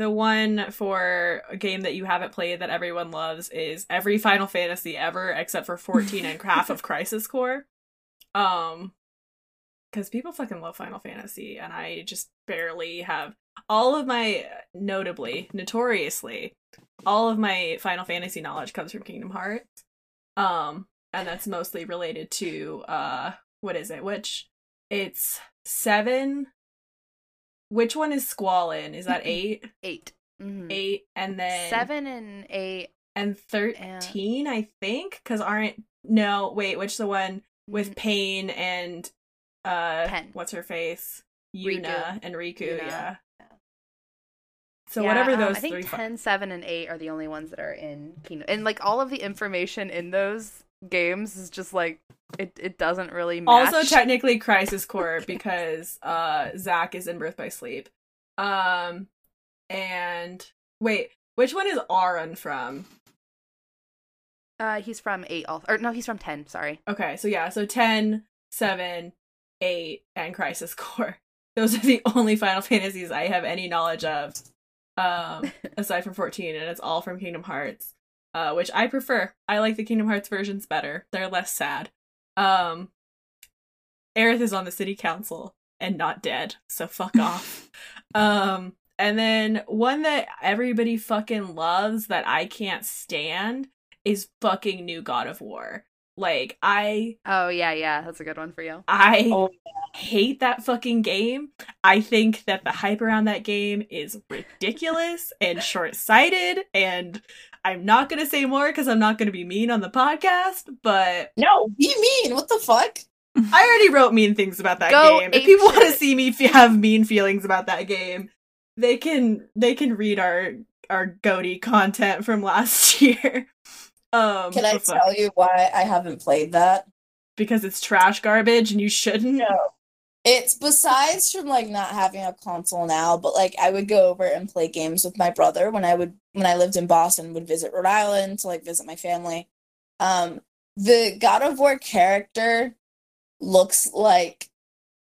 the 0.01 0.11
one 0.11 0.71
for 0.71 1.43
a 1.49 1.57
game 1.57 1.83
that 1.83 1.95
you 1.95 2.05
haven't 2.05 2.33
played 2.33 2.61
that 2.61 2.71
everyone 2.71 3.11
loves 3.11 3.49
is 3.51 3.87
every 3.89 4.19
Final 4.19 4.47
Fantasy 4.47 4.97
ever 4.97 5.31
except 5.31 5.67
for 5.67 5.77
14 5.77 6.25
and 6.25 6.39
Craft 6.41 6.71
of 6.71 6.83
Crisis 6.83 7.27
Core. 7.27 7.67
Um, 8.35 8.93
because 9.91 10.09
people 10.09 10.33
fucking 10.33 10.61
love 10.61 10.77
Final 10.77 11.01
Fantasy, 11.01 11.59
and 11.59 11.73
I 11.73 12.03
just 12.03 12.31
barely 12.47 13.01
have 13.01 13.35
all 13.69 13.97
of 13.97 14.07
my 14.07 14.47
notably, 14.73 15.51
notoriously, 15.53 16.55
all 17.05 17.29
of 17.29 17.39
my 17.39 17.77
Final 17.81 18.05
Fantasy 18.05 18.41
knowledge 18.41 18.73
comes 18.73 18.93
from 18.93 19.03
Kingdom 19.03 19.31
Hearts. 19.31 19.85
Um, 20.37 20.87
and 21.13 21.27
that's 21.27 21.47
mostly 21.47 21.85
related 21.85 22.31
to 22.31 22.85
uh 22.87 23.33
what 23.61 23.77
is 23.77 23.91
it? 23.91 24.03
Which 24.03 24.49
it's 24.91 25.41
seven. 25.65 26.47
Which 27.71 27.97
one 27.97 28.13
is 28.13 28.27
Squall 28.29 28.71
in? 28.73 28.95
Is 28.95 29.07
that 29.07 29.23
eight? 29.25 29.65
8 29.83 30.13
Mhm. 30.43 30.71
Eight 30.71 31.05
and 31.17 31.39
then 31.41 31.71
Seven 31.71 32.07
and 32.07 32.47
eight. 32.51 32.89
and 33.15 33.39
thirteen, 33.39 34.47
I 34.47 34.69
think. 34.81 35.21
Because 35.23 35.41
aren't 35.41 35.83
no 36.05 36.53
wait, 36.53 36.79
which 36.79 36.97
the 36.97 37.07
one 37.07 37.43
with 37.69 37.95
Paine 37.97 38.49
and 38.51 39.11
uh 39.65 40.07
Pen. 40.09 40.31
what's 40.33 40.53
her 40.53 40.63
face? 40.63 41.23
Rikku. 41.55 41.85
Yuna 41.85 42.21
and 42.23 42.35
Rikku, 42.35 42.61
Yuna. 42.79 42.87
yeah. 42.87 43.17
So 44.89 45.03
Yeah, 45.03 45.09
whatever 45.09 45.33
um, 45.35 45.41
those 45.41 45.57
I 45.57 45.61
think 45.61 45.73
three. 45.75 45.83
fu- 45.83 45.97
10, 45.97 46.17
7, 46.17 46.51
and 46.51 46.65
8 46.65 46.89
are 46.89 46.99
the 46.99 47.11
only 47.11 47.29
ones 47.29 47.51
that 47.51 47.61
are 47.61 47.73
in 47.73 48.15
Kingdom. 48.25 48.47
And 48.49 48.65
like 48.65 48.85
all 48.85 49.01
of 49.01 49.11
the 49.11 49.19
information 49.19 49.89
in 49.91 50.11
those 50.11 50.65
games 50.89 51.37
is 51.37 51.51
just 51.51 51.75
like 51.75 52.01
it 52.39 52.53
it 52.61 52.79
doesn't 52.79 53.13
really 53.13 53.41
match. 53.41 53.73
also 53.75 53.83
technically 53.89 54.39
Crisis 54.39 54.85
Core 54.85 55.21
because 55.27 55.99
uh 56.03 56.51
Zack 56.57 56.95
is 56.95 57.07
in 57.07 57.19
Birth 57.19 57.37
by 57.37 57.49
Sleep. 57.49 57.89
Um 58.39 59.09
and 59.69 60.45
wait, 60.81 61.11
which 61.37 61.55
one 61.55 61.67
is 61.67 61.79
Auron 61.91 62.35
from? 62.35 62.87
uh 64.59 64.81
he's 64.81 65.01
from 65.01 65.25
8 65.29 65.47
also. 65.47 65.67
Or 65.69 65.79
no, 65.79 65.91
he's 65.93 66.07
from 66.07 66.19
10, 66.19 66.47
sorry. 66.47 66.81
Okay, 66.89 67.17
so 67.17 67.29
yeah, 67.29 67.49
so 67.49 67.65
10, 67.67 68.25
7, 68.51 69.13
8, 69.61 70.03
and 70.17 70.35
Crisis 70.35 70.75
Core. 70.75 71.19
Those 71.57 71.75
are 71.77 71.81
the 71.81 72.01
only 72.15 72.37
Final 72.37 72.63
Fantasies 72.63 73.11
I 73.11 73.27
have 73.27 73.45
any 73.45 73.69
knowledge 73.69 74.05
of. 74.05 74.35
Um 74.97 75.51
aside 75.77 76.05
from 76.05 76.15
14 76.15 76.55
and 76.55 76.65
it's 76.65 76.81
all 76.81 77.03
from 77.03 77.19
Kingdom 77.21 77.43
Hearts. 77.43 77.95
Uh 78.35 78.53
which 78.55 78.71
I 78.75 78.87
prefer. 78.87 79.33
I 79.49 79.59
like 79.59 79.77
the 79.77 79.85
Kingdom 79.85 80.09
Hearts 80.09 80.29
versions 80.29 80.67
better. 80.67 81.07
They're 81.13 81.29
less 81.29 81.53
sad. 81.53 81.91
Um 82.37 82.91
Aerith 84.17 84.41
is 84.41 84.53
on 84.53 84.65
the 84.65 84.71
city 84.71 84.95
council 84.97 85.55
and 85.79 85.97
not 85.97 86.23
dead, 86.23 86.57
so 86.69 86.87
fuck 86.87 87.17
off. 87.19 87.71
Um 88.15 88.75
and 88.99 89.19
then 89.19 89.63
one 89.67 90.03
that 90.03 90.29
everybody 90.43 90.97
fucking 90.99 91.55
loves 91.55 92.09
that 92.09 92.27
I 92.29 92.45
can't 92.47 92.85
stand 92.85 93.69
is 94.05 94.29
fucking 94.43 94.85
new 94.85 95.01
God 95.03 95.27
of 95.27 95.41
War. 95.41 95.85
Like 96.17 96.59
I 96.63 97.17
Oh 97.25 97.49
yeah, 97.49 97.73
yeah, 97.73 98.03
that's 98.03 98.21
a 98.21 98.25
good 98.25 98.37
one 98.37 98.53
for 98.53 98.63
you. 98.63 98.85
I 98.89 99.31
Oh, 99.33 99.51
hate 99.95 100.41
that 100.41 100.65
fucking 100.65 101.03
game. 101.03 101.49
I 101.83 102.01
think 102.01 102.45
that 102.45 102.63
the 102.65 102.71
hype 102.73 103.01
around 103.01 103.25
that 103.25 103.43
game 103.43 103.85
is 103.91 104.21
ridiculous 104.29 105.33
and 105.41 105.63
short-sighted 105.63 106.61
and 106.75 107.23
I'm 107.65 107.85
not 107.85 108.09
going 108.09 108.21
to 108.21 108.27
say 108.31 108.45
more 108.47 108.73
cuz 108.73 108.89
I'm 108.89 108.99
not 108.99 109.19
going 109.19 109.27
to 109.27 109.33
be 109.33 109.45
mean 109.45 109.71
on 109.71 109.81
the 109.81 109.91
podcast, 109.91 110.65
but 110.83 111.33
No, 111.37 111.69
be 111.79 111.95
mean. 112.01 112.35
What 112.35 112.49
the 112.49 112.59
fuck? 112.59 112.99
I 113.37 113.65
already 113.65 113.91
wrote 113.91 114.13
mean 114.13 114.35
things 114.35 114.59
about 114.61 114.81
that 114.81 114.91
Go 114.91 115.21
game. 115.21 115.31
If 115.33 115.45
people 115.45 115.67
want 115.67 115.87
to 115.87 115.93
see 115.93 116.15
me 116.15 116.29
f- 116.29 116.39
have 116.53 116.77
mean 116.79 117.05
feelings 117.05 117.45
about 117.45 117.67
that 117.67 117.85
game, 117.85 118.31
they 118.77 118.97
can 118.97 119.49
they 119.55 119.75
can 119.75 119.95
read 119.97 120.19
our 120.19 120.53
our 120.89 121.07
GOTY 121.07 121.59
content 121.59 122.25
from 122.25 122.43
last 122.43 123.01
year. 123.03 123.47
Um 124.13 124.53
Can 124.53 124.65
I 124.65 124.79
tell 124.79 125.15
you 125.15 125.31
why 125.35 125.71
I 125.73 125.83
haven't 125.83 126.21
played 126.23 126.53
that? 126.53 126.87
because 127.37 127.65
it's 127.65 127.81
trash 127.81 128.21
garbage 128.21 128.71
and 128.71 128.83
you 128.83 128.89
shouldn't. 128.91 129.37
No. 129.37 129.47
It's 130.25 130.55
besides 130.55 131.33
from 131.33 131.47
like 131.47 131.69
not 131.69 131.91
having 131.93 132.23
a 132.23 132.35
console 132.35 132.87
now, 132.87 133.17
but 133.17 133.35
like 133.35 133.55
I 133.61 133.71
would 133.71 133.89
go 133.89 134.11
over 134.11 134.25
and 134.25 134.49
play 134.53 134.69
games 134.69 135.05
with 135.05 135.17
my 135.17 135.31
brother 135.31 135.71
when 135.71 135.85
I 135.85 135.95
would 135.95 136.15
when 136.33 136.47
I 136.47 136.57
lived 136.57 136.77
in 136.77 136.87
Boston, 136.87 137.33
would 137.35 137.49
visit 137.49 137.73
Rhode 137.73 137.87
Island 137.87 138.41
to 138.41 138.49
like 138.49 138.65
visit 138.65 138.87
my 138.87 138.97
family. 138.97 139.49
Um 139.99 140.41
the 140.77 141.17
God 141.19 141.43
of 141.43 141.59
War 141.59 141.79
character 141.79 142.77
looks 143.41 143.93
like 143.93 144.49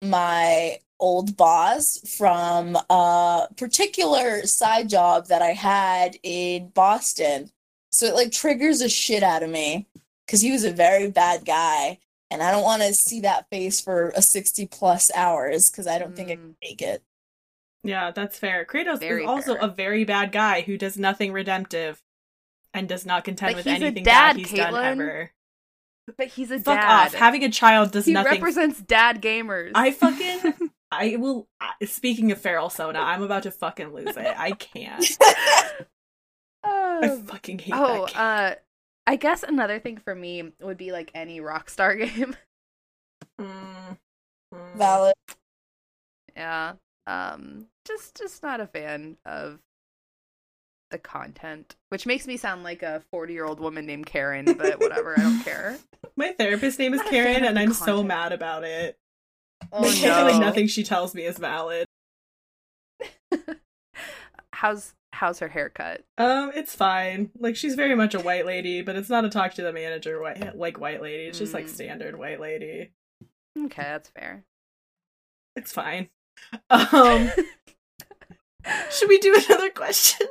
my 0.02 0.78
old 1.00 1.36
boss 1.36 1.98
from 2.16 2.76
a 2.90 3.48
particular 3.56 4.46
side 4.46 4.88
job 4.88 5.26
that 5.28 5.42
I 5.42 5.52
had 5.52 6.18
in 6.22 6.68
Boston. 6.70 7.50
So 7.90 8.06
it 8.06 8.14
like 8.14 8.32
triggers 8.32 8.80
the 8.80 8.88
shit 8.88 9.22
out 9.22 9.42
of 9.42 9.50
me 9.50 9.86
because 10.26 10.40
he 10.42 10.52
was 10.52 10.64
a 10.64 10.72
very 10.72 11.10
bad 11.10 11.44
guy 11.44 11.98
and 12.30 12.42
I 12.42 12.50
don't 12.50 12.62
want 12.64 12.82
to 12.82 12.92
see 12.94 13.20
that 13.20 13.48
face 13.50 13.80
for 13.80 14.12
a 14.16 14.22
60 14.22 14.66
plus 14.66 15.10
hours 15.14 15.70
because 15.70 15.86
I 15.86 15.98
don't 15.98 16.14
think 16.16 16.30
I 16.30 16.34
Mm. 16.36 16.40
can 16.40 16.56
make 16.62 16.82
it. 16.82 17.02
Yeah, 17.84 18.10
that's 18.10 18.38
fair. 18.38 18.64
Kratos 18.64 18.98
Very 19.00 19.22
is 19.22 19.28
also 19.28 19.54
fair. 19.54 19.62
a 19.64 19.68
very 19.68 20.04
bad 20.04 20.32
guy 20.32 20.62
who 20.62 20.76
does 20.76 20.96
nothing 20.98 21.32
redemptive 21.32 22.02
and 22.74 22.88
does 22.88 23.06
not 23.06 23.24
contend 23.24 23.50
But 23.52 23.56
with 23.58 23.64
he's 23.66 23.80
anything 23.82 24.02
dad, 24.02 24.36
bad 24.36 24.46
he's 24.46 24.52
done 24.52 24.74
ever. 24.74 25.32
But 26.18 26.28
he's 26.28 26.50
a 26.50 26.58
Fuck 26.58 26.80
dad. 26.80 27.06
off. 27.06 27.14
Having 27.14 27.44
a 27.44 27.48
child 27.50 27.90
does 27.92 28.06
he 28.06 28.12
nothing. 28.12 28.32
represents 28.32 28.80
dad 28.80 29.22
gamers. 29.22 29.72
I 29.74 29.90
fucking 29.92 30.70
I 30.92 31.16
will 31.16 31.48
speaking 31.84 32.30
of 32.32 32.40
feral 32.40 32.70
Sona, 32.70 32.98
I'm 33.00 33.22
about 33.22 33.42
to 33.44 33.50
fucking 33.50 33.92
lose 33.92 34.16
it. 34.16 34.34
I 34.36 34.50
can't. 34.52 35.04
I 36.64 37.08
Um, 37.08 37.22
fucking 37.22 37.58
hate 37.60 37.74
oh, 37.76 38.06
that 38.06 38.12
game. 38.12 38.16
uh, 38.16 38.54
I 39.06 39.16
guess 39.16 39.42
another 39.42 39.78
thing 39.78 39.98
for 39.98 40.14
me 40.14 40.52
would 40.60 40.76
be 40.76 40.92
like 40.92 41.10
any 41.14 41.40
Rockstar 41.40 41.98
game. 42.16 42.36
Mm, 43.40 43.96
mm. 44.54 44.74
Valid. 44.76 45.14
yeah. 46.36 46.72
Um, 47.06 47.66
just 47.86 48.16
just 48.16 48.42
not 48.42 48.60
a 48.60 48.66
fan 48.66 49.16
of 49.24 49.60
the 50.90 50.98
content, 50.98 51.76
which 51.90 52.06
makes 52.06 52.26
me 52.26 52.36
sound 52.36 52.64
like 52.64 52.82
a 52.82 53.02
forty-year-old 53.12 53.60
woman 53.60 53.86
named 53.86 54.06
Karen. 54.06 54.44
But 54.44 54.80
whatever, 54.80 55.14
I 55.18 55.22
don't 55.22 55.42
care. 55.44 55.76
My 56.16 56.32
therapist 56.32 56.78
name 56.78 56.94
is 56.94 57.00
Not 57.00 57.10
Karen 57.10 57.44
and 57.44 57.58
I'm 57.58 57.72
so 57.72 58.02
mad 58.02 58.32
about 58.32 58.64
it. 58.64 58.98
Oh 59.72 59.84
I 59.84 60.22
like 60.22 60.34
no! 60.34 60.38
nothing 60.40 60.66
she 60.66 60.82
tells 60.82 61.14
me 61.14 61.22
is 61.24 61.38
valid. 61.38 61.86
how's 64.52 64.94
how's 65.16 65.38
her 65.40 65.48
haircut? 65.48 66.04
Um, 66.18 66.52
it's 66.54 66.74
fine. 66.74 67.30
Like 67.38 67.56
she's 67.56 67.74
very 67.74 67.94
much 67.94 68.14
a 68.14 68.20
white 68.20 68.46
lady, 68.46 68.82
but 68.82 68.96
it's 68.96 69.08
not 69.10 69.24
a 69.24 69.30
talk 69.30 69.54
to 69.54 69.62
the 69.62 69.72
manager 69.72 70.20
white 70.20 70.56
like 70.56 70.78
white 70.78 71.02
lady. 71.02 71.24
It's 71.24 71.38
just 71.38 71.54
like 71.54 71.66
Mm. 71.66 71.70
standard 71.70 72.18
white 72.18 72.40
lady. 72.40 72.90
Okay, 73.58 73.82
that's 73.82 74.10
fair. 74.10 74.44
It's 75.56 75.72
fine. 75.72 76.10
Um, 76.70 77.30
should 78.90 79.08
we 79.08 79.18
do 79.18 79.34
another 79.48 79.70
question? 79.70 80.26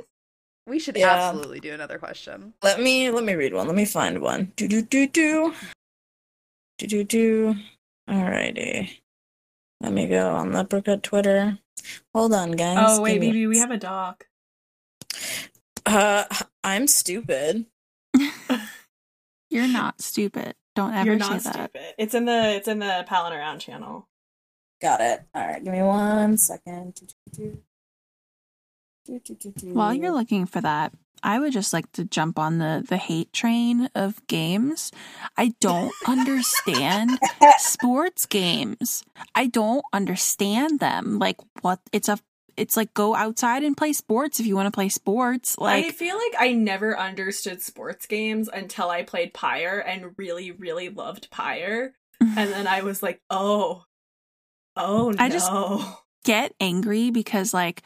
we 0.68 0.80
should 0.80 0.96
Yeah. 0.98 1.10
absolutely 1.30 1.60
do 1.60 1.74
another 1.74 1.98
question. 2.00 2.54
Let 2.64 2.80
me 2.80 3.10
let 3.12 3.24
me 3.24 3.34
read 3.34 3.54
one. 3.54 3.68
Let 3.68 3.76
me 3.76 3.86
find 3.86 4.22
one. 4.22 4.52
Do 4.56 4.68
do 4.68 4.82
do 4.82 5.08
do. 5.08 5.54
Do 6.78 6.88
do 6.88 7.04
do. 7.04 7.56
Alrighty. 8.10 9.00
Let 9.82 9.94
me 9.94 10.08
go 10.08 10.30
on 10.36 10.52
Leprechaun 10.54 11.02
Twitter. 11.02 11.58
Hold 12.14 12.34
on, 12.34 12.52
guys. 12.52 12.78
Oh 12.80 13.02
wait, 13.02 13.20
Give 13.22 13.34
me- 13.34 13.48
we 13.48 13.60
have 13.60 13.72
a 13.72 13.78
doc. 13.78 14.26
Uh, 15.86 16.24
I'm 16.64 16.88
stupid. 16.88 17.66
You're 19.50 19.68
not 19.68 20.02
stupid. 20.02 20.56
Don't 20.76 20.94
ever 20.94 21.12
You're 21.12 21.20
say 21.20 21.38
that. 21.38 21.54
stupid. 21.54 21.94
It's 21.98 22.14
in 22.14 22.26
the 22.26 22.56
it's 22.56 22.68
in 22.68 22.80
the 22.80 23.06
Palin 23.08 23.34
Around 23.34 23.60
channel. 23.60 24.08
Got 24.82 25.02
it. 25.02 25.22
All 25.34 25.46
right, 25.48 25.64
give 25.64 25.74
me 25.74 25.82
one 25.82 26.38
second. 26.38 27.00
While 29.64 29.94
you're 29.94 30.12
looking 30.12 30.46
for 30.46 30.62
that, 30.62 30.94
I 31.24 31.40
would 31.40 31.54
just 31.54 31.74
like 31.74 31.92
to 31.94 32.04
jump 32.06 32.38
on 32.38 32.58
the 32.58 32.84
the 32.88 32.98
hate 32.98 33.32
train 33.32 33.90
of 33.96 34.26
games. 34.28 34.92
I 35.38 35.54
don't 35.62 35.94
understand 36.08 37.20
sports 37.58 38.26
games. 38.26 39.04
I 39.34 39.48
don't 39.48 39.84
understand 39.94 40.80
them. 40.80 41.20
Like 41.20 41.38
what 41.62 41.80
it's 41.92 42.10
a 42.10 42.20
it's 42.58 42.78
like 42.78 42.94
go 42.94 43.16
outside 43.16 43.64
and 43.64 43.76
play 43.76 43.94
sports 43.94 44.40
if 44.40 44.46
you 44.46 44.56
want 44.56 44.68
to 44.68 44.72
play 44.72 44.90
sports. 44.90 45.58
Like 45.58 45.86
I 45.86 45.90
feel 45.92 46.16
like 46.18 46.34
I 46.40 46.54
never 46.54 46.98
understood 46.98 47.62
sports 47.62 48.06
games 48.06 48.50
until 48.52 48.90
I 48.90 49.04
played 49.04 49.34
Pyre 49.34 49.80
and 49.80 50.14
really, 50.18 50.52
really 50.52 50.90
loved 50.90 51.30
Pyre. 51.32 51.94
And 52.22 52.50
then 52.50 52.66
I 52.66 52.82
was 52.82 53.04
like, 53.04 53.20
oh, 53.30 53.84
oh 54.78 55.12
no. 55.12 55.24
I 55.24 55.30
just- 55.30 55.52
get 56.24 56.54
angry 56.60 57.12
because 57.12 57.54
like 57.54 57.84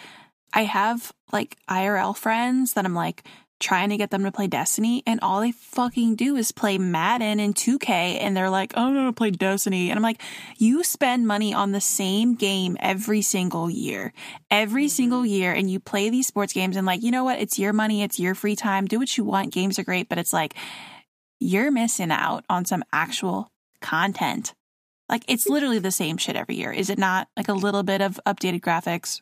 I 0.54 0.64
have 0.64 1.12
like 1.32 1.58
IRL 1.70 2.16
friends 2.16 2.74
that 2.74 2.86
I'm 2.86 2.94
like 2.96 3.24
trying 3.60 3.90
to 3.90 3.98
get 3.98 4.10
them 4.10 4.24
to 4.24 4.32
play 4.32 4.48
Destiny 4.48 5.04
and 5.06 5.20
all 5.22 5.42
they 5.42 5.52
fucking 5.52 6.16
do 6.16 6.36
is 6.36 6.52
play 6.52 6.78
Madden 6.78 7.40
and 7.40 7.54
2K 7.54 8.20
and 8.20 8.36
they're 8.36 8.50
like, 8.50 8.74
"Oh, 8.76 8.88
I'm 8.88 8.96
to 9.06 9.14
play 9.14 9.32
Destiny." 9.32 9.90
And 9.90 9.98
I'm 9.98 10.04
like, 10.04 10.22
"You 10.58 10.84
spend 10.84 11.28
money 11.28 11.54
on 11.54 11.72
the 11.72 11.82
same 11.82 12.36
game 12.36 12.78
every 12.80 13.22
single 13.22 13.70
year. 13.70 14.14
Every 14.50 14.86
mm-hmm. 14.86 14.90
single 14.90 15.26
year 15.26 15.54
and 15.54 15.70
you 15.70 15.80
play 15.80 16.10
these 16.10 16.28
sports 16.28 16.54
games 16.54 16.78
and 16.78 16.88
like, 16.88 17.04
you 17.04 17.12
know 17.12 17.24
what? 17.24 17.40
It's 17.40 17.60
your 17.60 17.74
money, 17.74 18.04
it's 18.04 18.20
your 18.20 18.36
free 18.36 18.56
time. 18.56 18.86
Do 18.86 19.00
what 19.00 19.18
you 19.18 19.24
want. 19.24 19.54
Games 19.54 19.78
are 19.78 19.84
great, 19.84 20.10
but 20.10 20.18
it's 20.18 20.34
like 20.34 20.56
you're 21.40 21.72
missing 21.72 22.12
out 22.12 22.46
on 22.50 22.66
some 22.66 22.84
actual 22.94 23.50
content." 23.82 24.54
Like 25.10 25.24
it's 25.28 25.50
literally 25.50 25.80
the 25.80 25.92
same 25.92 26.18
shit 26.18 26.36
every 26.36 26.56
year, 26.56 26.72
is 26.72 26.90
it 26.90 27.00
not? 27.00 27.28
Like 27.36 27.48
a 27.48 27.54
little 27.54 27.82
bit 27.82 28.00
of 28.02 28.20
updated 28.28 28.62
graphics 28.62 29.22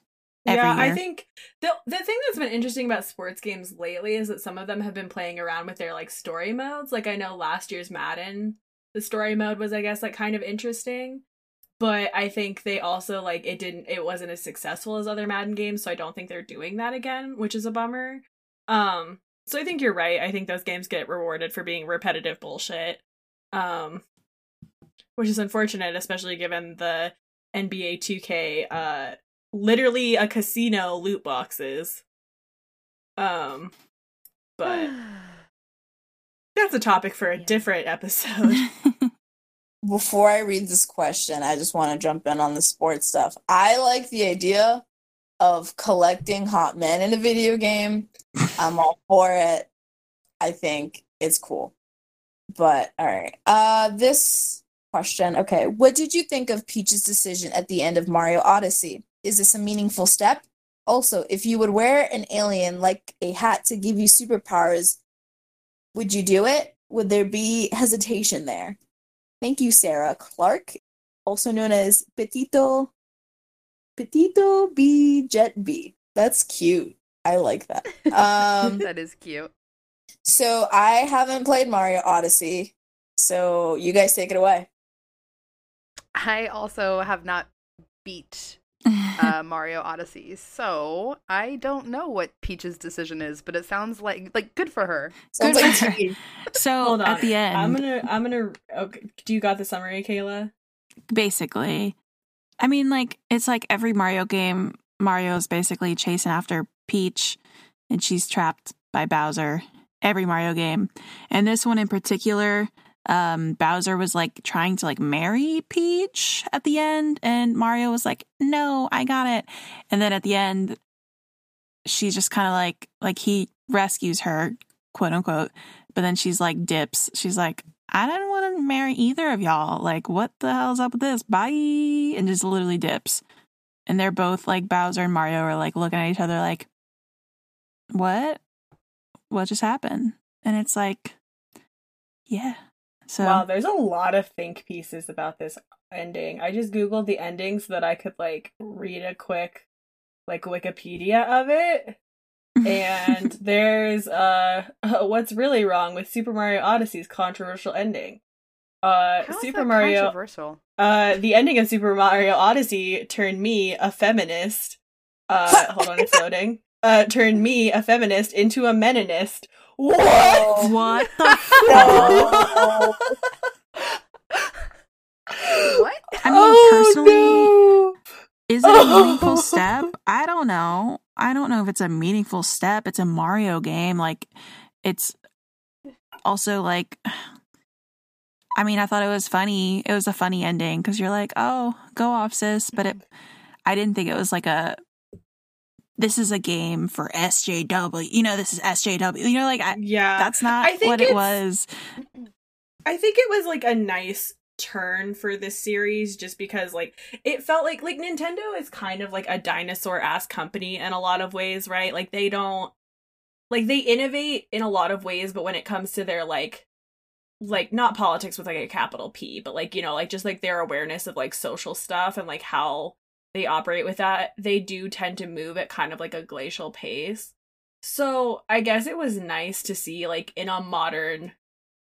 yeah, 0.55 0.75
year. 0.75 0.91
I 0.91 0.95
think 0.95 1.27
the 1.61 1.69
the 1.85 1.97
thing 1.97 2.17
that's 2.25 2.39
been 2.39 2.51
interesting 2.51 2.85
about 2.85 3.05
sports 3.05 3.41
games 3.41 3.73
lately 3.77 4.15
is 4.15 4.27
that 4.29 4.41
some 4.41 4.57
of 4.57 4.67
them 4.67 4.81
have 4.81 4.93
been 4.93 5.09
playing 5.09 5.39
around 5.39 5.67
with 5.67 5.77
their 5.77 5.93
like 5.93 6.09
story 6.09 6.53
modes. 6.53 6.91
Like 6.91 7.07
I 7.07 7.15
know 7.15 7.35
last 7.35 7.71
year's 7.71 7.91
Madden, 7.91 8.55
the 8.93 9.01
story 9.01 9.35
mode 9.35 9.59
was 9.59 9.73
I 9.73 9.81
guess 9.81 10.01
like 10.01 10.13
kind 10.13 10.35
of 10.35 10.41
interesting. 10.41 11.21
But 11.79 12.09
I 12.15 12.29
think 12.29 12.63
they 12.63 12.79
also 12.79 13.21
like 13.21 13.45
it 13.45 13.59
didn't 13.59 13.85
it 13.87 14.03
wasn't 14.03 14.31
as 14.31 14.41
successful 14.41 14.97
as 14.97 15.07
other 15.07 15.27
Madden 15.27 15.53
games, 15.53 15.83
so 15.83 15.91
I 15.91 15.95
don't 15.95 16.15
think 16.15 16.29
they're 16.29 16.41
doing 16.41 16.77
that 16.77 16.93
again, 16.93 17.37
which 17.37 17.53
is 17.53 17.65
a 17.65 17.71
bummer. 17.71 18.21
Um 18.67 19.19
so 19.45 19.59
I 19.59 19.63
think 19.63 19.81
you're 19.81 19.93
right. 19.93 20.19
I 20.19 20.31
think 20.31 20.47
those 20.47 20.63
games 20.63 20.87
get 20.87 21.07
rewarded 21.07 21.53
for 21.53 21.63
being 21.63 21.85
repetitive 21.85 22.39
bullshit. 22.39 22.99
Um 23.53 24.01
which 25.15 25.29
is 25.29 25.39
unfortunate, 25.39 25.95
especially 25.95 26.35
given 26.35 26.75
the 26.77 27.13
NBA 27.55 27.99
2K 27.99 28.65
uh 28.71 29.15
literally 29.53 30.15
a 30.15 30.27
casino 30.27 30.95
loot 30.95 31.23
boxes. 31.23 32.03
Um 33.17 33.71
but 34.57 34.89
that's 36.55 36.73
a 36.73 36.79
topic 36.79 37.13
for 37.13 37.29
a 37.31 37.37
Yeah. 37.37 37.45
different 37.45 37.87
episode. 37.87 38.55
Before 39.87 40.29
I 40.29 40.39
read 40.39 40.67
this 40.67 40.85
question, 40.85 41.43
I 41.43 41.55
just 41.55 41.73
want 41.73 41.91
to 41.93 41.97
jump 42.03 42.27
in 42.27 42.39
on 42.39 42.55
the 42.55 42.61
sports 42.61 43.07
stuff. 43.07 43.37
I 43.47 43.77
like 43.77 44.09
the 44.09 44.25
idea 44.27 44.83
of 45.39 45.75
collecting 45.77 46.47
hot 46.47 46.75
men 46.77 47.01
in 47.01 47.13
a 47.13 47.21
video 47.21 47.57
game. 47.57 48.09
I'm 48.59 48.79
all 48.79 48.99
for 49.07 49.31
it. 49.31 49.69
I 50.41 50.51
think 50.51 51.03
it's 51.19 51.37
cool. 51.37 51.73
But 52.55 52.91
all 52.97 53.05
right. 53.05 53.35
Uh 53.45 53.89
this 53.89 54.63
question. 54.91 55.35
Okay, 55.37 55.67
what 55.67 55.93
did 55.95 56.13
you 56.13 56.23
think 56.23 56.49
of 56.49 56.65
Peach's 56.65 57.03
decision 57.03 57.51
at 57.53 57.67
the 57.67 57.81
end 57.83 57.97
of 57.97 58.07
Mario 58.07 58.41
Odyssey? 58.41 59.03
Is 59.23 59.37
this 59.37 59.55
a 59.55 59.59
meaningful 59.59 60.05
step? 60.05 60.45
Also, 60.85 61.25
if 61.29 61.45
you 61.45 61.59
would 61.59 61.71
wear 61.71 62.07
an 62.11 62.25
alien 62.31 62.79
like 62.79 63.13
a 63.21 63.31
hat 63.33 63.65
to 63.65 63.75
give 63.75 63.99
you 63.99 64.07
superpowers, 64.07 64.97
would 65.93 66.13
you 66.13 66.23
do 66.23 66.45
it? 66.45 66.75
Would 66.89 67.09
there 67.09 67.25
be 67.25 67.69
hesitation 67.73 68.45
there? 68.45 68.77
Thank 69.41 69.59
you, 69.59 69.71
Sarah 69.71 70.15
Clark, 70.15 70.77
also 71.25 71.51
known 71.51 71.71
as 71.71 72.05
Petito 72.15 72.91
Petito 73.97 74.67
B 74.67 75.27
Jet 75.27 75.63
B. 75.63 75.95
That's 76.15 76.43
cute. 76.43 76.95
I 77.25 77.35
like 77.37 77.67
that. 77.67 77.85
Um, 78.05 78.77
that 78.79 78.97
is 78.97 79.15
cute. 79.19 79.51
so 80.23 80.67
I 80.71 80.91
haven't 81.09 81.43
played 81.43 81.67
Mario 81.67 82.01
Odyssey, 82.05 82.75
so 83.17 83.75
you 83.75 83.91
guys 83.91 84.13
take 84.13 84.31
it 84.31 84.37
away. 84.37 84.69
I 86.15 86.47
also 86.47 87.01
have 87.01 87.25
not 87.25 87.47
beat 88.05 88.56
uh, 89.21 89.43
Mario 89.43 89.81
Odyssey, 89.81 90.35
so 90.35 91.17
I 91.27 91.55
don't 91.57 91.87
know 91.87 92.07
what 92.07 92.31
Peach's 92.41 92.77
decision 92.77 93.21
is, 93.21 93.41
but 93.41 93.55
it 93.55 93.65
sounds 93.65 94.01
like 94.01 94.31
like 94.33 94.55
good 94.55 94.71
for 94.71 94.85
her. 94.85 95.11
Sounds 95.31 95.57
Good 95.57 95.63
like 95.63 95.75
for 95.75 95.91
her. 95.91 96.15
so 96.53 97.01
at 97.01 97.21
the 97.21 97.33
end, 97.33 97.57
I'm 97.57 97.73
gonna 97.73 98.01
I'm 98.07 98.23
gonna 98.23 98.51
okay. 98.75 99.01
Do 99.25 99.33
you 99.33 99.39
got 99.39 99.57
the 99.57 99.65
summary, 99.65 100.03
Kayla? 100.03 100.51
basically. 101.13 101.95
I 102.59 102.67
mean, 102.67 102.89
like, 102.89 103.19
it's 103.29 103.47
like 103.47 103.65
every 103.69 103.93
Mario 103.93 104.25
game, 104.25 104.75
Mario's 104.99 105.47
basically 105.47 105.95
chasing 105.95 106.31
after 106.31 106.65
Peach 106.87 107.37
and 107.89 108.03
she's 108.03 108.27
trapped 108.27 108.73
by 108.91 109.05
Bowser. 109.05 109.61
Every 110.01 110.25
Mario 110.25 110.53
game. 110.53 110.89
And 111.29 111.47
this 111.47 111.65
one 111.65 111.79
in 111.79 111.87
particular, 111.87 112.69
um, 113.07 113.53
Bowser 113.53 113.97
was 113.97 114.13
like 114.13 114.43
trying 114.43 114.75
to 114.77 114.85
like 114.85 114.99
marry 114.99 115.63
Peach 115.69 116.43
at 116.51 116.63
the 116.63 116.77
end, 116.77 117.19
and 117.23 117.55
Mario 117.55 117.91
was 117.91 118.05
like, 118.05 118.25
No, 118.39 118.89
I 118.91 119.05
got 119.05 119.27
it. 119.27 119.45
And 119.89 120.01
then 120.01 120.13
at 120.13 120.23
the 120.23 120.35
end, 120.35 120.77
she's 121.85 122.13
just 122.13 122.31
kind 122.31 122.47
of 122.47 122.53
like, 122.53 122.89
like 123.01 123.19
he 123.19 123.49
rescues 123.69 124.21
her, 124.21 124.55
quote 124.93 125.13
unquote, 125.13 125.51
but 125.93 126.01
then 126.01 126.15
she's 126.15 126.39
like 126.39 126.65
dips. 126.65 127.09
She's 127.13 127.37
like, 127.37 127.63
I 127.89 128.05
don't 128.05 128.29
want 128.29 128.57
to 128.57 128.61
marry 128.61 128.93
either 128.93 129.31
of 129.31 129.41
y'all. 129.41 129.81
Like, 129.81 130.09
what 130.09 130.31
the 130.39 130.53
hell's 130.53 130.79
up 130.79 130.91
with 130.91 131.01
this? 131.01 131.23
Bye. 131.23 131.49
And 131.49 132.27
just 132.27 132.43
literally 132.43 132.77
dips. 132.77 133.23
And 133.85 133.97
they're 133.99 134.11
both 134.11 134.47
like 134.47 134.67
Bowser 134.67 135.03
and 135.03 135.13
Mario 135.13 135.39
are 135.39 135.55
like 135.55 135.75
looking 135.75 135.97
at 135.97 136.11
each 136.11 136.19
other 136.19 136.37
like, 136.39 136.67
what? 137.91 138.41
What 139.29 139.47
just 139.47 139.61
happened? 139.61 140.13
And 140.43 140.57
it's 140.57 140.75
like, 140.75 141.15
yeah. 142.25 142.55
So, 143.07 143.23
wow, 143.25 143.45
there's 143.45 143.65
a 143.65 143.71
lot 143.71 144.15
of 144.15 144.27
think 144.27 144.65
pieces 144.67 145.09
about 145.09 145.39
this 145.39 145.57
ending. 145.93 146.41
I 146.41 146.51
just 146.51 146.73
googled 146.73 147.05
the 147.05 147.19
ending 147.19 147.59
so 147.59 147.73
that 147.73 147.83
I 147.83 147.95
could 147.95 148.13
like 148.19 148.53
read 148.59 149.03
a 149.03 149.15
quick 149.15 149.65
like 150.27 150.43
Wikipedia 150.43 151.25
of 151.25 151.47
it. 151.49 151.97
And 152.65 153.31
there's 153.41 154.07
uh 154.07 154.65
what's 155.01 155.31
really 155.31 155.63
wrong 155.63 155.95
with 155.95 156.09
Super 156.09 156.33
Mario 156.33 156.61
Odyssey's 156.61 157.07
controversial 157.07 157.73
ending. 157.73 158.19
Uh 158.83 159.23
How 159.23 159.39
Super 159.39 159.63
Mario 159.65 160.01
controversial? 160.01 160.61
uh 160.77 161.15
the 161.17 161.33
ending 161.33 161.57
of 161.59 161.67
Super 161.67 161.95
Mario 161.95 162.33
Odyssey 162.33 163.05
turned 163.05 163.41
me 163.41 163.73
a 163.75 163.91
feminist. 163.91 164.79
Uh 165.29 165.71
hold 165.73 165.87
on, 165.87 165.99
it's 165.99 166.13
loading. 166.19 166.59
Uh 166.83 167.05
turned 167.05 167.41
me 167.41 167.71
a 167.71 167.81
feminist 167.81 168.33
into 168.33 168.65
a 168.65 168.73
meninist. 168.73 169.45
What? 169.77 170.71
what 170.71 171.09
the 171.17 171.37
No. 171.69 172.95
What? 175.79 175.93
I 176.23 176.29
mean, 176.29 176.39
oh, 176.39 176.69
personally, 176.71 177.11
no. 177.11 177.95
Is 178.49 178.63
it 178.63 178.69
a 178.69 178.85
meaningful 179.01 179.37
step? 179.37 179.85
I 180.07 180.25
don't 180.25 180.47
know. 180.47 180.99
I 181.15 181.33
don't 181.33 181.49
know 181.49 181.61
if 181.61 181.69
it's 181.69 181.81
a 181.81 181.89
meaningful 181.89 182.43
step. 182.43 182.87
It's 182.87 182.99
a 182.99 183.05
Mario 183.05 183.59
game. 183.59 183.97
Like, 183.97 184.27
it's 184.83 185.15
also 186.25 186.61
like, 186.61 186.97
I 188.57 188.63
mean, 188.63 188.79
I 188.79 188.85
thought 188.85 189.03
it 189.03 189.09
was 189.09 189.27
funny. 189.27 189.83
It 189.85 189.93
was 189.93 190.07
a 190.07 190.13
funny 190.13 190.43
ending 190.43 190.81
because 190.81 190.99
you're 190.99 191.09
like, 191.09 191.33
oh, 191.35 191.73
go 191.93 192.09
off, 192.09 192.33
sis. 192.33 192.69
But 192.71 192.85
it, 192.85 192.97
mm-hmm. 192.97 193.15
I 193.65 193.75
didn't 193.75 193.95
think 193.95 194.09
it 194.09 194.15
was 194.15 194.31
like 194.31 194.45
a, 194.45 194.75
this 195.97 196.17
is 196.17 196.31
a 196.31 196.39
game 196.39 196.87
for 196.87 197.09
SJW. 197.13 198.07
You 198.11 198.23
know, 198.23 198.37
this 198.37 198.53
is 198.53 198.59
SJW. 198.59 199.17
You 199.17 199.39
know, 199.39 199.45
like, 199.45 199.61
I, 199.61 199.75
Yeah. 199.79 200.17
that's 200.19 200.41
not 200.41 200.65
I 200.67 200.77
think 200.77 200.89
what 200.89 201.01
it 201.01 201.13
was. 201.13 201.67
I 202.85 202.97
think 202.97 203.17
it 203.17 203.29
was 203.29 203.45
like 203.45 203.63
a 203.63 203.75
nice 203.75 204.33
turn 204.57 205.13
for 205.13 205.37
this 205.37 205.59
series 205.59 206.17
just 206.17 206.37
because 206.37 206.73
like 206.73 206.97
it 207.23 207.43
felt 207.43 207.63
like 207.63 207.83
like 207.83 207.99
Nintendo 207.99 208.59
is 208.59 208.69
kind 208.71 209.01
of 209.01 209.11
like 209.13 209.27
a 209.29 209.37
dinosaur 209.37 210.01
ass 210.01 210.25
company 210.25 210.77
in 210.77 210.93
a 210.93 210.99
lot 210.99 211.21
of 211.21 211.33
ways, 211.33 211.67
right? 211.67 211.93
Like 211.93 212.11
they 212.11 212.29
don't 212.29 212.73
like 213.51 213.67
they 213.67 213.79
innovate 213.79 214.47
in 214.51 214.61
a 214.61 214.69
lot 214.69 214.91
of 214.91 215.03
ways, 215.03 215.31
but 215.33 215.43
when 215.43 215.55
it 215.55 215.65
comes 215.65 215.91
to 215.93 216.03
their 216.03 216.25
like 216.25 216.65
like 217.39 217.71
not 217.71 217.95
politics 217.95 218.37
with 218.37 218.47
like 218.47 218.57
a 218.57 218.67
capital 218.67 219.11
P, 219.11 219.39
but 219.41 219.53
like, 219.53 219.75
you 219.75 219.81
know, 219.83 219.93
like 219.93 220.09
just 220.09 220.25
like 220.25 220.41
their 220.41 220.59
awareness 220.59 221.05
of 221.05 221.15
like 221.15 221.33
social 221.35 221.75
stuff 221.75 222.17
and 222.17 222.27
like 222.27 222.41
how 222.41 222.93
they 223.37 223.45
operate 223.45 223.85
with 223.85 223.97
that, 223.97 224.33
they 224.37 224.59
do 224.59 224.89
tend 224.89 225.17
to 225.19 225.27
move 225.27 225.57
at 225.57 225.69
kind 225.69 225.93
of 225.93 225.99
like 225.99 226.13
a 226.13 226.23
glacial 226.23 226.71
pace. 226.71 227.33
So 227.81 228.41
I 228.49 228.61
guess 228.61 228.87
it 228.87 228.97
was 228.97 229.17
nice 229.17 229.61
to 229.63 229.75
see 229.75 230.07
like 230.07 230.33
in 230.35 230.49
a 230.49 230.61
modern 230.61 231.33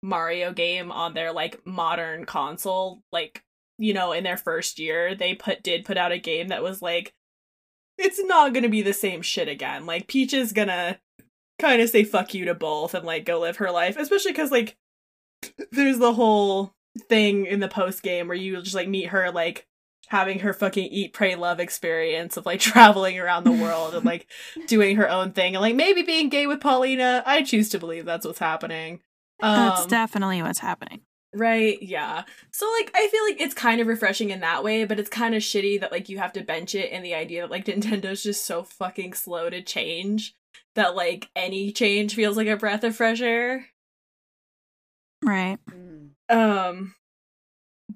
Mario 0.04 0.54
game 0.54 0.92
on 0.92 1.14
their 1.14 1.32
like 1.32 1.66
modern 1.66 2.26
console, 2.26 3.02
like 3.12 3.44
you 3.80 3.94
know, 3.94 4.12
in 4.12 4.24
their 4.24 4.38
first 4.38 4.80
year, 4.80 5.16
they 5.16 5.36
put 5.36 5.64
did 5.64 5.86
put 5.86 5.98
out 5.98 6.12
a 6.12 6.18
game 6.18 6.50
that 6.50 6.64
was 6.64 6.82
like 6.82 7.14
it's 7.98 8.22
not 8.24 8.54
gonna 8.54 8.70
be 8.70 8.82
the 8.82 8.94
same 8.94 9.22
shit 9.22 9.48
again. 9.48 9.86
Like 9.86 10.08
Peach 10.08 10.34
is 10.34 10.52
gonna 10.54 11.00
kind 11.60 11.82
of 11.82 11.90
say 11.90 12.04
fuck 12.04 12.34
you 12.34 12.46
to 12.46 12.54
both 12.54 12.94
and 12.94 13.06
like 13.06 13.26
go 13.26 13.40
live 13.40 13.58
her 13.58 13.72
life, 13.72 13.98
especially 13.98 14.32
because 14.32 14.52
like 14.52 14.76
there's 15.72 16.00
the 16.00 16.14
whole 16.14 16.74
thing 17.10 17.46
in 17.46 17.60
the 17.60 17.68
post 17.68 18.04
game 18.04 18.28
where 18.28 18.38
you 18.38 18.62
just 18.62 18.76
like 18.76 18.88
meet 18.88 19.10
her 19.10 19.32
like 19.32 19.68
having 20.08 20.40
her 20.40 20.54
fucking 20.54 20.86
eat 20.86 21.14
pray 21.14 21.36
love 21.36 21.60
experience 21.60 22.38
of 22.38 22.46
like 22.46 22.60
traveling 22.62 23.20
around 23.20 23.44
the 23.44 23.52
world 23.52 23.94
and 23.94 24.06
like 24.06 24.28
doing 24.68 24.96
her 24.98 25.10
own 25.10 25.32
thing 25.32 25.56
and 25.56 25.62
like 25.62 25.76
maybe 25.76 26.02
being 26.02 26.30
gay 26.30 26.48
with 26.48 26.62
Pauline. 26.62 27.02
I 27.02 27.44
choose 27.44 27.70
to 27.70 27.80
believe 27.80 28.06
that's 28.06 28.26
what's 28.26 28.40
happening. 28.40 29.02
That's 29.40 29.82
Um, 29.82 29.88
definitely 29.88 30.42
what's 30.42 30.60
happening. 30.60 31.02
Right, 31.34 31.82
yeah. 31.84 32.24
So 32.52 32.66
like 32.80 32.90
I 32.96 33.08
feel 33.10 33.24
like 33.26 33.40
it's 33.42 33.54
kind 33.54 33.82
of 33.82 33.88
refreshing 33.88 34.30
in 34.30 34.40
that 34.40 34.64
way, 34.64 34.86
but 34.86 35.00
it's 35.00 35.10
kind 35.10 35.36
of 35.36 35.44
shitty 35.44 35.80
that 35.82 35.92
like 35.92 36.10
you 36.10 36.18
have 36.18 36.34
to 36.34 36.42
bench 36.42 36.74
it 36.74 36.92
in 36.92 37.04
the 37.04 37.14
idea 37.14 37.42
that 37.42 37.52
like 37.52 37.66
Nintendo's 37.68 38.24
just 38.24 38.46
so 38.46 38.64
fucking 38.64 39.14
slow 39.14 39.50
to 39.50 39.62
change 39.62 40.34
that 40.76 40.96
like 40.96 41.30
any 41.36 41.72
change 41.72 42.16
feels 42.16 42.38
like 42.38 42.48
a 42.48 42.56
breath 42.58 42.84
of 42.84 42.96
fresh 42.96 43.22
air. 43.22 43.68
Right. 45.24 45.58
Mm. 45.70 46.12
Um 46.30 46.96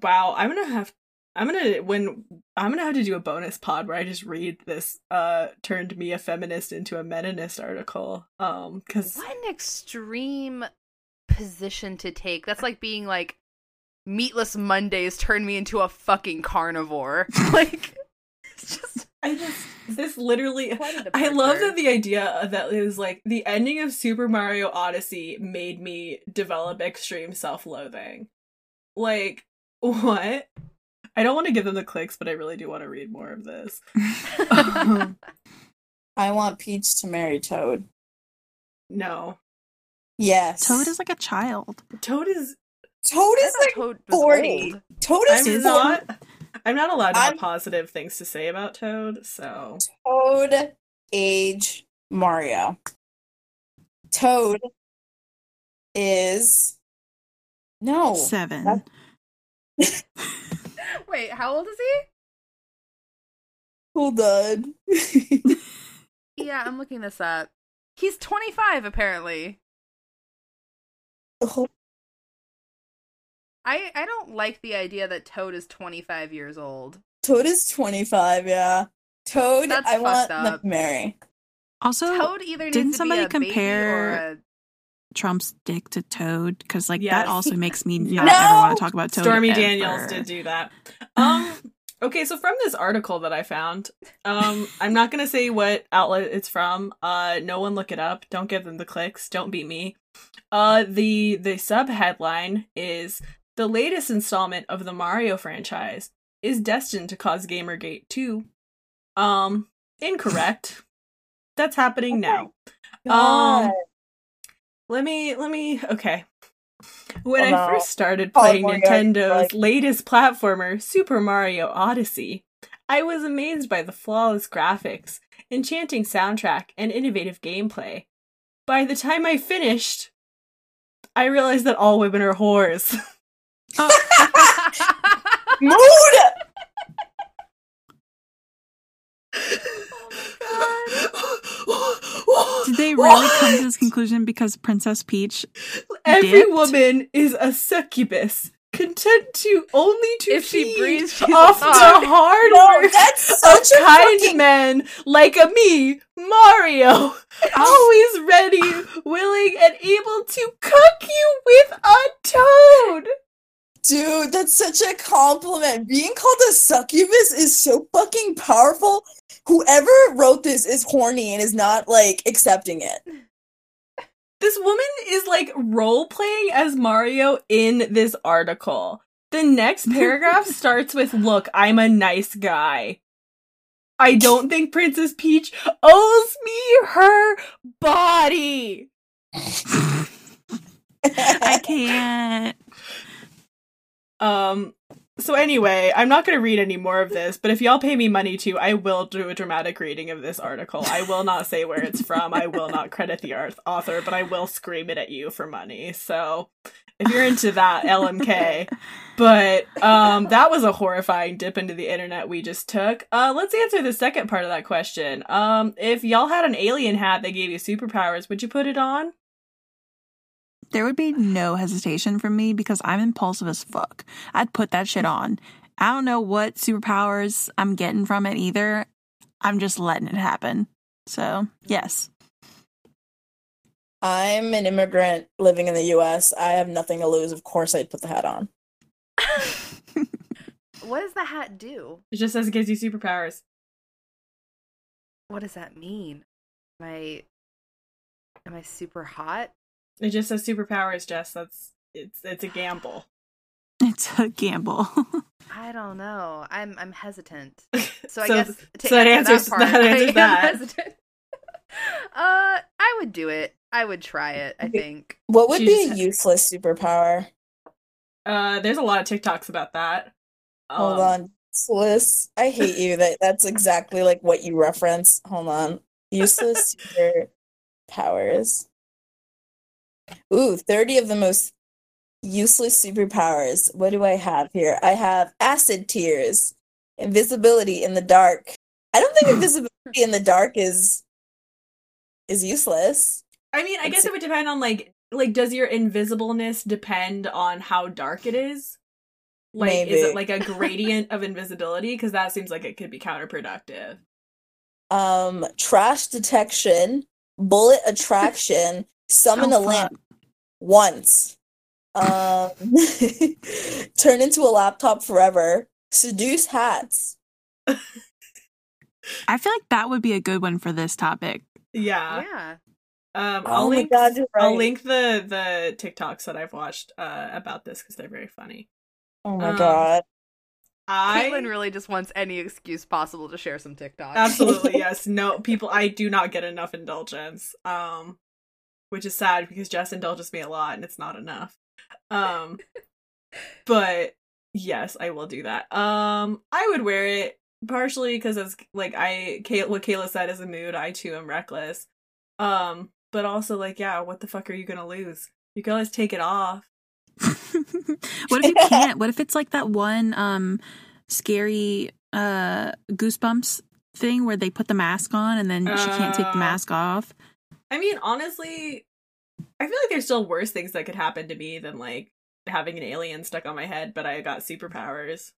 wow, 0.00 0.34
I'm 0.36 0.50
going 0.52 0.66
to 0.66 0.72
have 0.72 0.92
I'm 1.34 1.48
to 1.48 1.80
when 1.80 2.24
I'm 2.56 2.74
to 2.74 2.80
have 2.82 2.94
to 2.94 3.04
do 3.04 3.14
a 3.14 3.20
bonus 3.20 3.56
pod 3.58 3.88
where 3.88 3.96
I 3.96 4.04
just 4.04 4.22
read 4.22 4.58
this 4.66 4.98
uh 5.10 5.48
turned 5.62 5.96
me 5.96 6.12
a 6.12 6.18
feminist 6.18 6.72
into 6.72 6.98
a 6.98 7.04
meninist 7.04 7.62
article 7.62 8.26
um 8.38 8.82
cuz 8.88 9.16
What 9.16 9.30
an 9.30 9.50
extreme 9.50 10.64
position 11.28 11.96
to 11.98 12.10
take. 12.10 12.46
That's 12.46 12.62
like 12.62 12.80
being 12.80 13.06
like, 13.06 13.36
meatless 14.06 14.56
Mondays 14.56 15.16
turn 15.16 15.44
me 15.44 15.56
into 15.56 15.80
a 15.80 15.88
fucking 15.88 16.42
carnivore. 16.42 17.26
like, 17.52 17.94
it's 18.52 18.78
just 18.78 19.06
I 19.22 19.36
just 19.36 19.66
this 19.88 20.16
literally 20.16 20.72
I 21.14 21.28
love 21.28 21.60
that 21.60 21.76
the 21.76 21.88
idea 21.88 22.48
that 22.50 22.72
it 22.72 22.82
was 22.82 22.98
like 22.98 23.22
the 23.24 23.46
ending 23.46 23.80
of 23.80 23.92
Super 23.92 24.28
Mario 24.28 24.70
Odyssey 24.72 25.38
made 25.40 25.80
me 25.80 26.20
develop 26.30 26.80
extreme 26.80 27.32
self-loathing. 27.32 28.28
Like 28.96 29.44
what? 29.80 30.48
I 31.16 31.22
don't 31.22 31.34
want 31.34 31.46
to 31.46 31.52
give 31.52 31.64
them 31.64 31.74
the 31.74 31.84
clicks, 31.84 32.16
but 32.16 32.28
I 32.28 32.32
really 32.32 32.56
do 32.56 32.68
want 32.68 32.82
to 32.82 32.88
read 32.88 33.12
more 33.12 33.30
of 33.30 33.44
this. 33.44 33.80
I 36.16 36.30
want 36.30 36.58
Peach 36.58 37.00
to 37.00 37.06
marry 37.06 37.40
Toad. 37.40 37.84
no, 38.90 39.38
Yes. 40.18 40.66
Toad 40.68 40.86
is 40.86 40.98
like 40.98 41.08
a 41.10 41.14
child. 41.16 41.82
Toad 42.00 42.28
is. 42.28 42.54
Toad 43.10 43.36
is 43.42 43.54
like 43.60 43.74
Toad 43.74 43.98
40. 44.08 44.72
old. 44.74 44.82
Toad 45.00 45.24
is 45.30 45.46
I'm 45.46 45.62
40. 45.62 45.64
not. 45.64 46.18
I'm 46.64 46.76
not 46.76 46.92
allowed 46.92 47.12
to 47.12 47.18
have 47.18 47.28
I'm- 47.32 47.38
positive 47.38 47.90
things 47.90 48.18
to 48.18 48.24
say 48.24 48.46
about 48.48 48.74
Toad. 48.74 49.26
So 49.26 49.78
Toad 50.06 50.72
age 51.12 51.84
Mario. 52.10 52.78
Toad 54.12 54.60
is 55.94 56.76
no. 57.80 58.14
Seven. 58.14 58.84
that's- 60.92 61.04
Wait, 61.08 61.30
how 61.32 61.54
old 61.56 61.66
is 61.66 61.76
he? 61.78 62.00
Hold 63.94 64.20
on. 64.20 64.74
Yeah, 66.38 66.62
I'm 66.66 66.78
looking 66.78 67.02
this 67.02 67.20
up. 67.20 67.50
He's 67.96 68.16
25 68.16 68.86
apparently. 68.86 69.60
Oh, 71.42 71.66
I 73.64 73.90
I 73.94 74.06
don't 74.06 74.34
like 74.34 74.60
the 74.62 74.74
idea 74.74 75.06
that 75.06 75.26
Toad 75.26 75.54
is 75.54 75.66
25 75.66 76.32
years 76.32 76.56
old. 76.56 76.98
Toad 77.22 77.44
is 77.46 77.68
25, 77.68 78.48
yeah. 78.48 78.86
Toad, 79.26 79.68
That's 79.70 79.86
I 79.88 79.98
want 79.98 80.16
fucked 80.16 80.28
them 80.30 80.46
up. 80.54 80.60
to 80.62 80.66
marry. 80.66 81.18
Also, 81.82 82.16
Toad 82.18 82.42
either 82.42 82.64
needs 82.64 82.76
didn't 82.76 82.92
to 82.92 82.96
somebody 82.98 83.20
be 83.20 83.24
a 83.26 83.28
baby 83.28 83.46
compare- 83.46 83.94
or 83.94 84.10
a 84.32 84.36
Trump's 85.14 85.54
dick 85.64 85.88
to 85.90 86.02
Toad 86.02 86.58
because 86.58 86.88
like 86.88 87.00
Yes. 87.02 87.12
that 87.12 87.26
also 87.28 87.54
makes 87.56 87.84
me 87.86 87.98
not 88.00 88.26
No! 88.26 88.32
ever 88.32 88.54
want 88.54 88.76
to 88.76 88.80
talk 88.80 88.92
about 88.94 89.12
Toad. 89.12 89.24
Stormy 89.24 89.50
ever. 89.50 89.60
Daniels 89.60 90.06
did 90.08 90.26
do 90.26 90.42
that. 90.44 90.70
Um. 91.16 91.52
Okay, 92.02 92.24
so 92.24 92.36
from 92.36 92.56
this 92.64 92.74
article 92.74 93.20
that 93.20 93.32
I 93.32 93.44
found, 93.44 93.90
um, 94.24 94.66
I'm 94.80 94.92
not 94.92 95.12
gonna 95.12 95.28
say 95.28 95.50
what 95.50 95.86
outlet 95.92 96.24
it's 96.32 96.48
from. 96.48 96.92
Uh, 97.00 97.38
no 97.44 97.60
one 97.60 97.76
look 97.76 97.92
it 97.92 98.00
up. 98.00 98.26
Don't 98.28 98.48
give 98.50 98.64
them 98.64 98.76
the 98.76 98.84
clicks. 98.84 99.28
Don't 99.28 99.52
beat 99.52 99.68
me. 99.68 99.94
Uh, 100.50 100.84
the 100.88 101.36
the 101.36 101.58
sub 101.58 101.88
headline 101.88 102.66
is 102.74 103.22
the 103.56 103.68
latest 103.68 104.10
installment 104.10 104.66
of 104.68 104.84
the 104.84 104.92
Mario 104.92 105.36
franchise 105.36 106.10
is 106.42 106.58
destined 106.58 107.08
to 107.10 107.16
cause 107.16 107.46
Gamergate 107.46 108.08
2. 108.08 108.46
Um, 109.16 109.68
incorrect. 110.00 110.82
That's 111.56 111.76
happening 111.76 112.18
now. 112.18 112.50
God. 113.06 113.66
Um, 113.66 113.72
let 114.92 115.04
me 115.04 115.34
let 115.34 115.50
me 115.50 115.80
okay. 115.92 116.24
When 117.22 117.54
Oh, 117.54 117.56
I 117.56 117.72
first 117.72 117.88
started 117.90 118.30
Oh, 118.34 118.40
playing 118.40 118.62
my 118.64 118.78
Nintendo's 118.80 119.30
like- 119.30 119.54
latest 119.54 120.04
platformer, 120.04 120.80
Super 120.82 121.20
Mario 121.20 121.68
Odyssey, 121.68 122.44
I 122.88 123.02
was 123.02 123.24
amazed 123.24 123.68
by 123.68 123.82
the 123.82 123.92
flawless 123.92 124.46
graphics, 124.48 125.20
enchanting 125.50 126.04
soundtrack, 126.04 126.70
and 126.76 126.90
innovative 126.92 127.40
gameplay. 127.40 128.04
By 128.66 128.84
the 128.84 128.96
time 128.96 129.24
I 129.24 129.36
finished, 129.38 130.10
I 131.16 131.24
realized 131.24 131.64
that 131.64 131.76
all 131.76 131.98
women 131.98 132.20
are 132.20 132.34
whores. 132.34 132.94
Mood! 135.60 135.78
Did 142.66 142.76
they 142.96 143.02
really 143.02 143.28
come 143.40 143.56
to 143.58 143.64
this 143.64 143.76
conclusion 143.76 144.24
because 144.24 144.56
Princess 144.56 145.02
Peach? 145.02 145.46
Every 146.04 146.30
dipped? 146.30 146.52
woman 146.52 147.08
is 147.12 147.36
a 147.38 147.52
succubus, 147.52 148.50
content 148.72 149.26
to 149.34 149.66
only 149.74 150.16
to 150.20 150.32
If 150.32 150.46
she 150.46 150.64
feed 150.64 150.78
breathes, 150.78 151.12
she's 151.12 151.34
off 151.34 151.60
the 151.60 151.66
thought. 151.66 152.04
hard 152.04 152.52
No, 152.52 152.80
work 152.82 152.92
that's 152.92 153.30
of 153.30 153.38
such 153.38 153.70
a 153.72 153.84
kind 153.84 154.20
fucking 154.20 154.36
men 154.36 154.88
like 155.04 155.36
a 155.36 155.50
me, 155.54 156.00
Mario, 156.16 156.88
oh. 157.56 158.12
always 158.14 158.28
ready, 158.28 158.60
willing, 159.04 159.56
and 159.60 159.74
able 159.74 160.24
to 160.26 160.52
cook 160.60 161.08
you 161.08 161.40
with 161.46 161.78
a 161.84 161.96
toad. 162.22 163.08
Dude, 163.84 164.30
that's 164.30 164.56
such 164.56 164.80
a 164.80 164.94
compliment. 164.94 165.88
Being 165.88 166.14
called 166.14 166.36
a 166.48 166.52
succubus 166.52 167.32
is 167.32 167.58
so 167.58 167.88
fucking 167.92 168.36
powerful. 168.36 169.04
Whoever 169.46 169.90
wrote 170.14 170.42
this 170.42 170.66
is 170.66 170.84
horny 170.84 171.32
and 171.32 171.42
is 171.42 171.54
not 171.54 171.88
like 171.88 172.22
accepting 172.26 172.80
it. 172.80 173.00
This 174.40 174.58
woman 174.60 174.86
is 175.08 175.26
like 175.26 175.52
role 175.56 176.06
playing 176.08 176.50
as 176.52 176.74
Mario 176.76 177.38
in 177.48 177.86
this 177.90 178.16
article. 178.24 179.02
The 179.30 179.42
next 179.42 179.88
paragraph 179.90 180.46
starts 180.48 180.94
with 180.94 181.14
Look, 181.14 181.48
I'm 181.54 181.78
a 181.78 181.88
nice 181.88 182.34
guy. 182.34 183.00
I 183.98 184.16
don't 184.16 184.48
think 184.48 184.72
Princess 184.72 185.14
Peach 185.16 185.52
owes 185.82 186.36
me 186.44 186.86
her 186.88 187.36
body. 187.80 188.90
I 191.04 191.60
can't. 191.62 192.56
Um, 194.18 194.74
so 195.22 195.34
anyway, 195.34 195.92
I'm 195.94 196.08
not 196.08 196.24
going 196.24 196.36
to 196.36 196.42
read 196.42 196.58
any 196.58 196.76
more 196.76 197.00
of 197.00 197.10
this, 197.10 197.36
but 197.36 197.50
if 197.50 197.60
y'all 197.60 197.78
pay 197.78 197.96
me 197.96 198.08
money 198.08 198.36
to, 198.38 198.58
I 198.58 198.74
will 198.74 199.06
do 199.06 199.28
a 199.28 199.34
dramatic 199.34 199.78
reading 199.80 200.10
of 200.10 200.22
this 200.22 200.40
article. 200.40 200.84
I 200.86 201.02
will 201.02 201.24
not 201.24 201.46
say 201.46 201.64
where 201.64 201.82
it's 201.82 202.02
from. 202.02 202.34
I 202.34 202.46
will 202.46 202.68
not 202.68 202.90
credit 202.90 203.20
the 203.20 203.34
author, 203.66 204.02
but 204.02 204.14
I 204.14 204.24
will 204.24 204.46
scream 204.46 204.90
it 204.90 204.98
at 204.98 205.10
you 205.10 205.30
for 205.30 205.46
money. 205.46 205.92
So 205.92 206.48
if 206.98 207.08
you're 207.08 207.24
into 207.24 207.52
that, 207.52 207.84
LMK. 207.84 208.68
But 209.16 209.66
um, 209.82 210.24
that 210.28 210.50
was 210.50 210.64
a 210.64 210.72
horrifying 210.72 211.36
dip 211.36 211.58
into 211.58 211.74
the 211.74 211.88
internet 211.88 212.28
we 212.28 212.42
just 212.42 212.68
took. 212.68 213.06
Uh, 213.12 213.32
let's 213.36 213.54
answer 213.54 213.82
the 213.82 213.92
second 213.92 214.28
part 214.28 214.44
of 214.44 214.50
that 214.50 214.64
question. 214.64 215.22
Um, 215.28 215.74
if 215.76 216.02
y'all 216.02 216.28
had 216.28 216.44
an 216.44 216.56
alien 216.56 216.96
hat 216.96 217.22
that 217.22 217.30
gave 217.30 217.50
you 217.50 217.58
superpowers, 217.58 218.28
would 218.28 218.42
you 218.42 218.48
put 218.48 218.66
it 218.66 218.78
on? 218.78 219.12
There 220.72 220.84
would 220.84 220.96
be 220.96 221.12
no 221.12 221.54
hesitation 221.56 222.18
from 222.18 222.34
me 222.34 222.54
because 222.54 222.80
I'm 222.84 222.98
impulsive 222.98 223.46
as 223.46 223.62
fuck. 223.62 224.04
I'd 224.32 224.54
put 224.54 224.70
that 224.70 224.88
shit 224.88 225.04
on. 225.04 225.38
I 225.76 225.92
don't 225.92 226.06
know 226.06 226.20
what 226.20 226.56
superpowers 226.56 227.50
I'm 227.58 227.74
getting 227.74 228.06
from 228.06 228.24
it 228.24 228.38
either. 228.38 228.86
I'm 229.42 229.58
just 229.58 229.78
letting 229.78 230.08
it 230.08 230.14
happen. 230.14 230.66
So, 231.06 231.46
yes. 231.66 232.08
I'm 234.00 234.54
an 234.54 234.66
immigrant 234.66 235.26
living 235.38 235.68
in 235.68 235.74
the 235.74 235.94
US. 235.94 236.32
I 236.32 236.52
have 236.52 236.68
nothing 236.68 237.00
to 237.00 237.06
lose. 237.06 237.32
Of 237.32 237.44
course, 237.44 237.74
I'd 237.74 237.90
put 237.90 238.00
the 238.00 238.08
hat 238.08 238.24
on. 238.24 238.48
what 240.86 241.00
does 241.00 241.12
the 241.12 241.24
hat 241.24 241.58
do? 241.58 242.00
It 242.10 242.16
just 242.16 242.32
says 242.32 242.48
it 242.48 242.52
gives 242.52 242.70
you 242.70 242.76
superpowers. 242.76 243.42
What 245.28 245.40
does 245.40 245.52
that 245.52 245.76
mean? 245.76 246.24
Am 246.80 246.86
I 246.86 247.22
am 248.46 248.54
I 248.54 248.62
super 248.62 249.04
hot? 249.04 249.52
It 250.02 250.10
just 250.10 250.28
says 250.28 250.44
superpowers, 250.46 251.06
Jess. 251.06 251.32
That's 251.32 251.70
it's 251.94 252.18
it's 252.24 252.44
a 252.44 252.48
gamble. 252.48 253.06
It's 253.84 254.16
a 254.18 254.28
gamble. 254.28 254.86
I 255.54 255.72
don't 255.72 255.96
know. 255.96 256.46
I'm 256.50 256.74
I'm 256.78 256.92
hesitant. 256.92 257.62
So 258.08 258.20
I 258.22 258.26
So- 258.26 258.34
guess 258.34 258.56
to 258.80 258.88
so 258.88 258.94
that 258.96 259.06
answers- 259.06 259.46
that 259.46 259.50
part, 259.50 259.60
that 259.72 259.80
answers 259.84 260.08
I 260.08 260.12
that. 260.12 260.40
hesitant. 260.54 260.94
uh, 262.14 262.58
I 262.78 262.96
would 262.98 263.12
do 263.12 263.28
it. 263.30 263.54
I 263.72 263.84
would 263.84 264.02
try 264.02 264.32
it. 264.32 264.56
I 264.60 264.68
think. 264.68 265.16
What 265.28 265.48
would 265.48 265.58
She 265.60 265.66
be 265.66 265.84
a 265.84 265.88
just- 265.88 266.00
useless 266.00 266.52
superpower? 266.52 267.28
Uh, 268.26 268.60
there's 268.60 268.76
a 268.76 268.82
lot 268.82 269.00
of 269.00 269.06
TikToks 269.20 269.48
about 269.48 269.72
that. 269.72 270.12
Hold 270.70 270.94
Um, 270.94 271.00
on. 271.00 271.30
Useless. 271.54 272.30
I 272.36 272.50
hate 272.50 272.76
you. 272.78 272.96
That 272.98 273.18
that's 273.20 273.44
exactly 273.46 274.02
like 274.02 274.20
what 274.22 274.42
you 274.42 274.60
reference. 274.60 275.20
Hold 275.26 275.48
on. 275.48 275.80
Useless 276.10 276.76
superpowers. 277.90 278.66
Ooh, 280.32 280.56
30 280.56 280.98
of 280.98 281.08
the 281.08 281.16
most 281.16 281.52
useless 282.22 282.82
superpowers. 282.82 283.74
What 283.74 283.90
do 283.90 284.04
I 284.04 284.16
have 284.16 284.50
here? 284.52 284.78
I 284.82 284.92
have 284.92 285.32
acid 285.40 285.88
tears, 285.88 286.54
invisibility 286.96 287.82
in 287.82 287.94
the 287.94 288.00
dark. 288.00 288.54
I 288.94 289.00
don't 289.00 289.14
think 289.14 289.28
invisibility 289.34 290.02
in 290.02 290.10
the 290.10 290.20
dark 290.20 290.52
is 290.56 291.02
is 292.28 292.44
useless. 292.44 293.24
I 293.52 293.62
mean, 293.62 293.78
I 293.82 293.88
guess 293.88 294.04
it 294.04 294.12
would 294.12 294.20
depend 294.20 294.48
on 294.48 294.60
like 294.60 294.92
like 295.10 295.32
does 295.32 295.52
your 295.52 295.68
invisibleness 295.68 296.66
depend 296.66 297.26
on 297.26 297.60
how 297.60 297.88
dark 297.88 298.24
it 298.26 298.34
is? 298.34 298.78
Like 299.52 299.86
is 299.88 300.02
it 300.02 300.14
like 300.14 300.30
a 300.30 300.38
gradient 300.44 301.10
of 301.10 301.22
invisibility? 301.22 301.94
Because 301.94 302.12
that 302.12 302.32
seems 302.32 302.50
like 302.50 302.64
it 302.64 302.76
could 302.76 302.90
be 302.90 302.98
counterproductive. 302.98 303.98
Um 304.90 305.44
trash 305.58 306.06
detection, 306.06 307.04
bullet 307.36 307.80
attraction, 307.86 308.86
summon 309.10 309.52
Oh, 309.52 309.58
a 309.58 309.60
lamp. 309.60 309.98
Once. 310.62 311.36
Um, 311.94 312.50
turn 313.98 314.22
into 314.22 314.40
a 314.42 314.50
laptop 314.50 315.02
forever. 315.02 315.68
Seduce 315.90 316.46
hats. 316.46 317.16
I 317.66 319.38
feel 319.38 319.52
like 319.52 319.68
that 319.70 319.90
would 319.90 320.02
be 320.02 320.12
a 320.12 320.20
good 320.20 320.40
one 320.42 320.58
for 320.58 320.72
this 320.72 320.96
topic. 320.96 321.42
Yeah. 321.72 322.22
yeah. 322.22 322.56
Um, 323.14 323.42
I'll 323.46 323.66
Oh 323.66 323.70
my 323.70 323.76
link. 323.76 323.90
god, 323.90 324.12
right. 324.18 324.26
I'll 324.38 324.56
link 324.56 324.82
the 324.82 325.24
the 325.26 325.76
TikToks 325.76 326.24
that 326.24 326.36
I've 326.36 326.52
watched 326.52 326.92
uh, 326.96 327.28
about 327.32 327.64
this 327.64 327.82
because 327.82 327.96
they're 327.96 328.08
very 328.08 328.28
funny. 328.28 328.68
Oh 329.24 329.36
my 329.36 329.50
um, 329.50 329.56
god. 329.56 330.02
I 330.88 331.30
Caitlin 331.30 331.48
really 331.48 331.70
just 331.70 331.88
wants 331.88 332.10
any 332.16 332.38
excuse 332.38 332.84
possible 332.84 333.28
to 333.28 333.38
share 333.38 333.58
some 333.58 333.76
TikToks. 333.76 334.14
absolutely 334.14 334.78
yes. 334.78 335.06
No, 335.06 335.38
people. 335.40 335.68
I 335.70 335.88
do 335.88 336.08
not 336.10 336.32
get 336.32 336.44
enough 336.44 336.74
indulgence. 336.74 337.54
Um, 337.64 338.18
which 338.92 339.06
is 339.06 339.14
sad 339.16 339.48
because 339.48 339.70
Jess 339.70 339.92
indulges 339.92 340.32
me 340.34 340.40
a 340.40 340.48
lot 340.48 340.74
and 340.74 340.84
it's 340.84 340.98
not 340.98 341.16
enough. 341.16 341.56
Um, 342.10 342.58
but 343.66 344.14
yes, 344.52 344.96
I 345.00 345.10
will 345.10 345.26
do 345.26 345.44
that. 345.44 345.72
Um, 345.74 346.42
I 346.52 346.68
would 346.70 346.82
wear 346.82 347.06
it 347.06 347.38
partially 347.66 348.16
because 348.16 348.36
it's 348.36 348.54
like 348.74 348.94
I 348.94 349.40
Kay- 349.44 349.64
what 349.64 349.82
Kayla 349.82 350.08
said 350.08 350.28
is 350.28 350.40
a 350.40 350.46
mood. 350.46 350.74
I 350.74 350.90
too 350.90 351.14
am 351.14 351.26
reckless. 351.26 351.86
Um, 352.38 352.90
but 353.12 353.24
also 353.24 353.56
like 353.56 353.78
yeah, 353.78 354.00
what 354.00 354.20
the 354.20 354.26
fuck 354.26 354.50
are 354.50 354.54
you 354.54 354.64
gonna 354.64 354.86
lose? 354.86 355.30
You 355.54 355.62
can 355.62 355.72
always 355.72 355.90
take 355.90 356.12
it 356.12 356.20
off. 356.20 356.64
what 357.20 358.44
if 358.44 358.46
you 358.46 358.54
can't? 358.68 358.98
What 358.98 359.08
if 359.08 359.20
it's 359.20 359.34
like 359.34 359.50
that 359.50 359.68
one 359.70 360.12
um 360.14 360.60
scary 361.08 361.90
uh 362.12 362.72
goosebumps 362.92 363.62
thing 363.94 364.24
where 364.24 364.36
they 364.36 364.50
put 364.50 364.68
the 364.68 364.74
mask 364.74 365.14
on 365.14 365.38
and 365.38 365.50
then 365.50 365.66
she 365.66 365.86
can't 365.86 366.14
take 366.14 366.26
the 366.26 366.36
Uh, 366.36 366.40
mask 366.40 366.70
off? 366.70 367.12
I 367.72 367.78
mean, 367.78 367.98
honestly, 368.02 368.86
I 369.58 369.66
feel 369.66 369.78
like 369.82 369.88
there's 369.88 370.04
still 370.04 370.26
worse 370.26 370.50
things 370.50 370.72
that 370.72 370.84
could 370.84 370.94
happen 370.94 371.28
to 371.28 371.34
me 371.34 371.58
than 371.58 371.78
like 371.78 372.12
having 372.46 372.76
an 372.76 372.84
alien 372.84 373.24
stuck 373.24 373.46
on 373.46 373.56
my 373.56 373.64
head, 373.64 373.94
but 373.94 374.04
I 374.04 374.20
got 374.20 374.40
superpowers. 374.40 375.32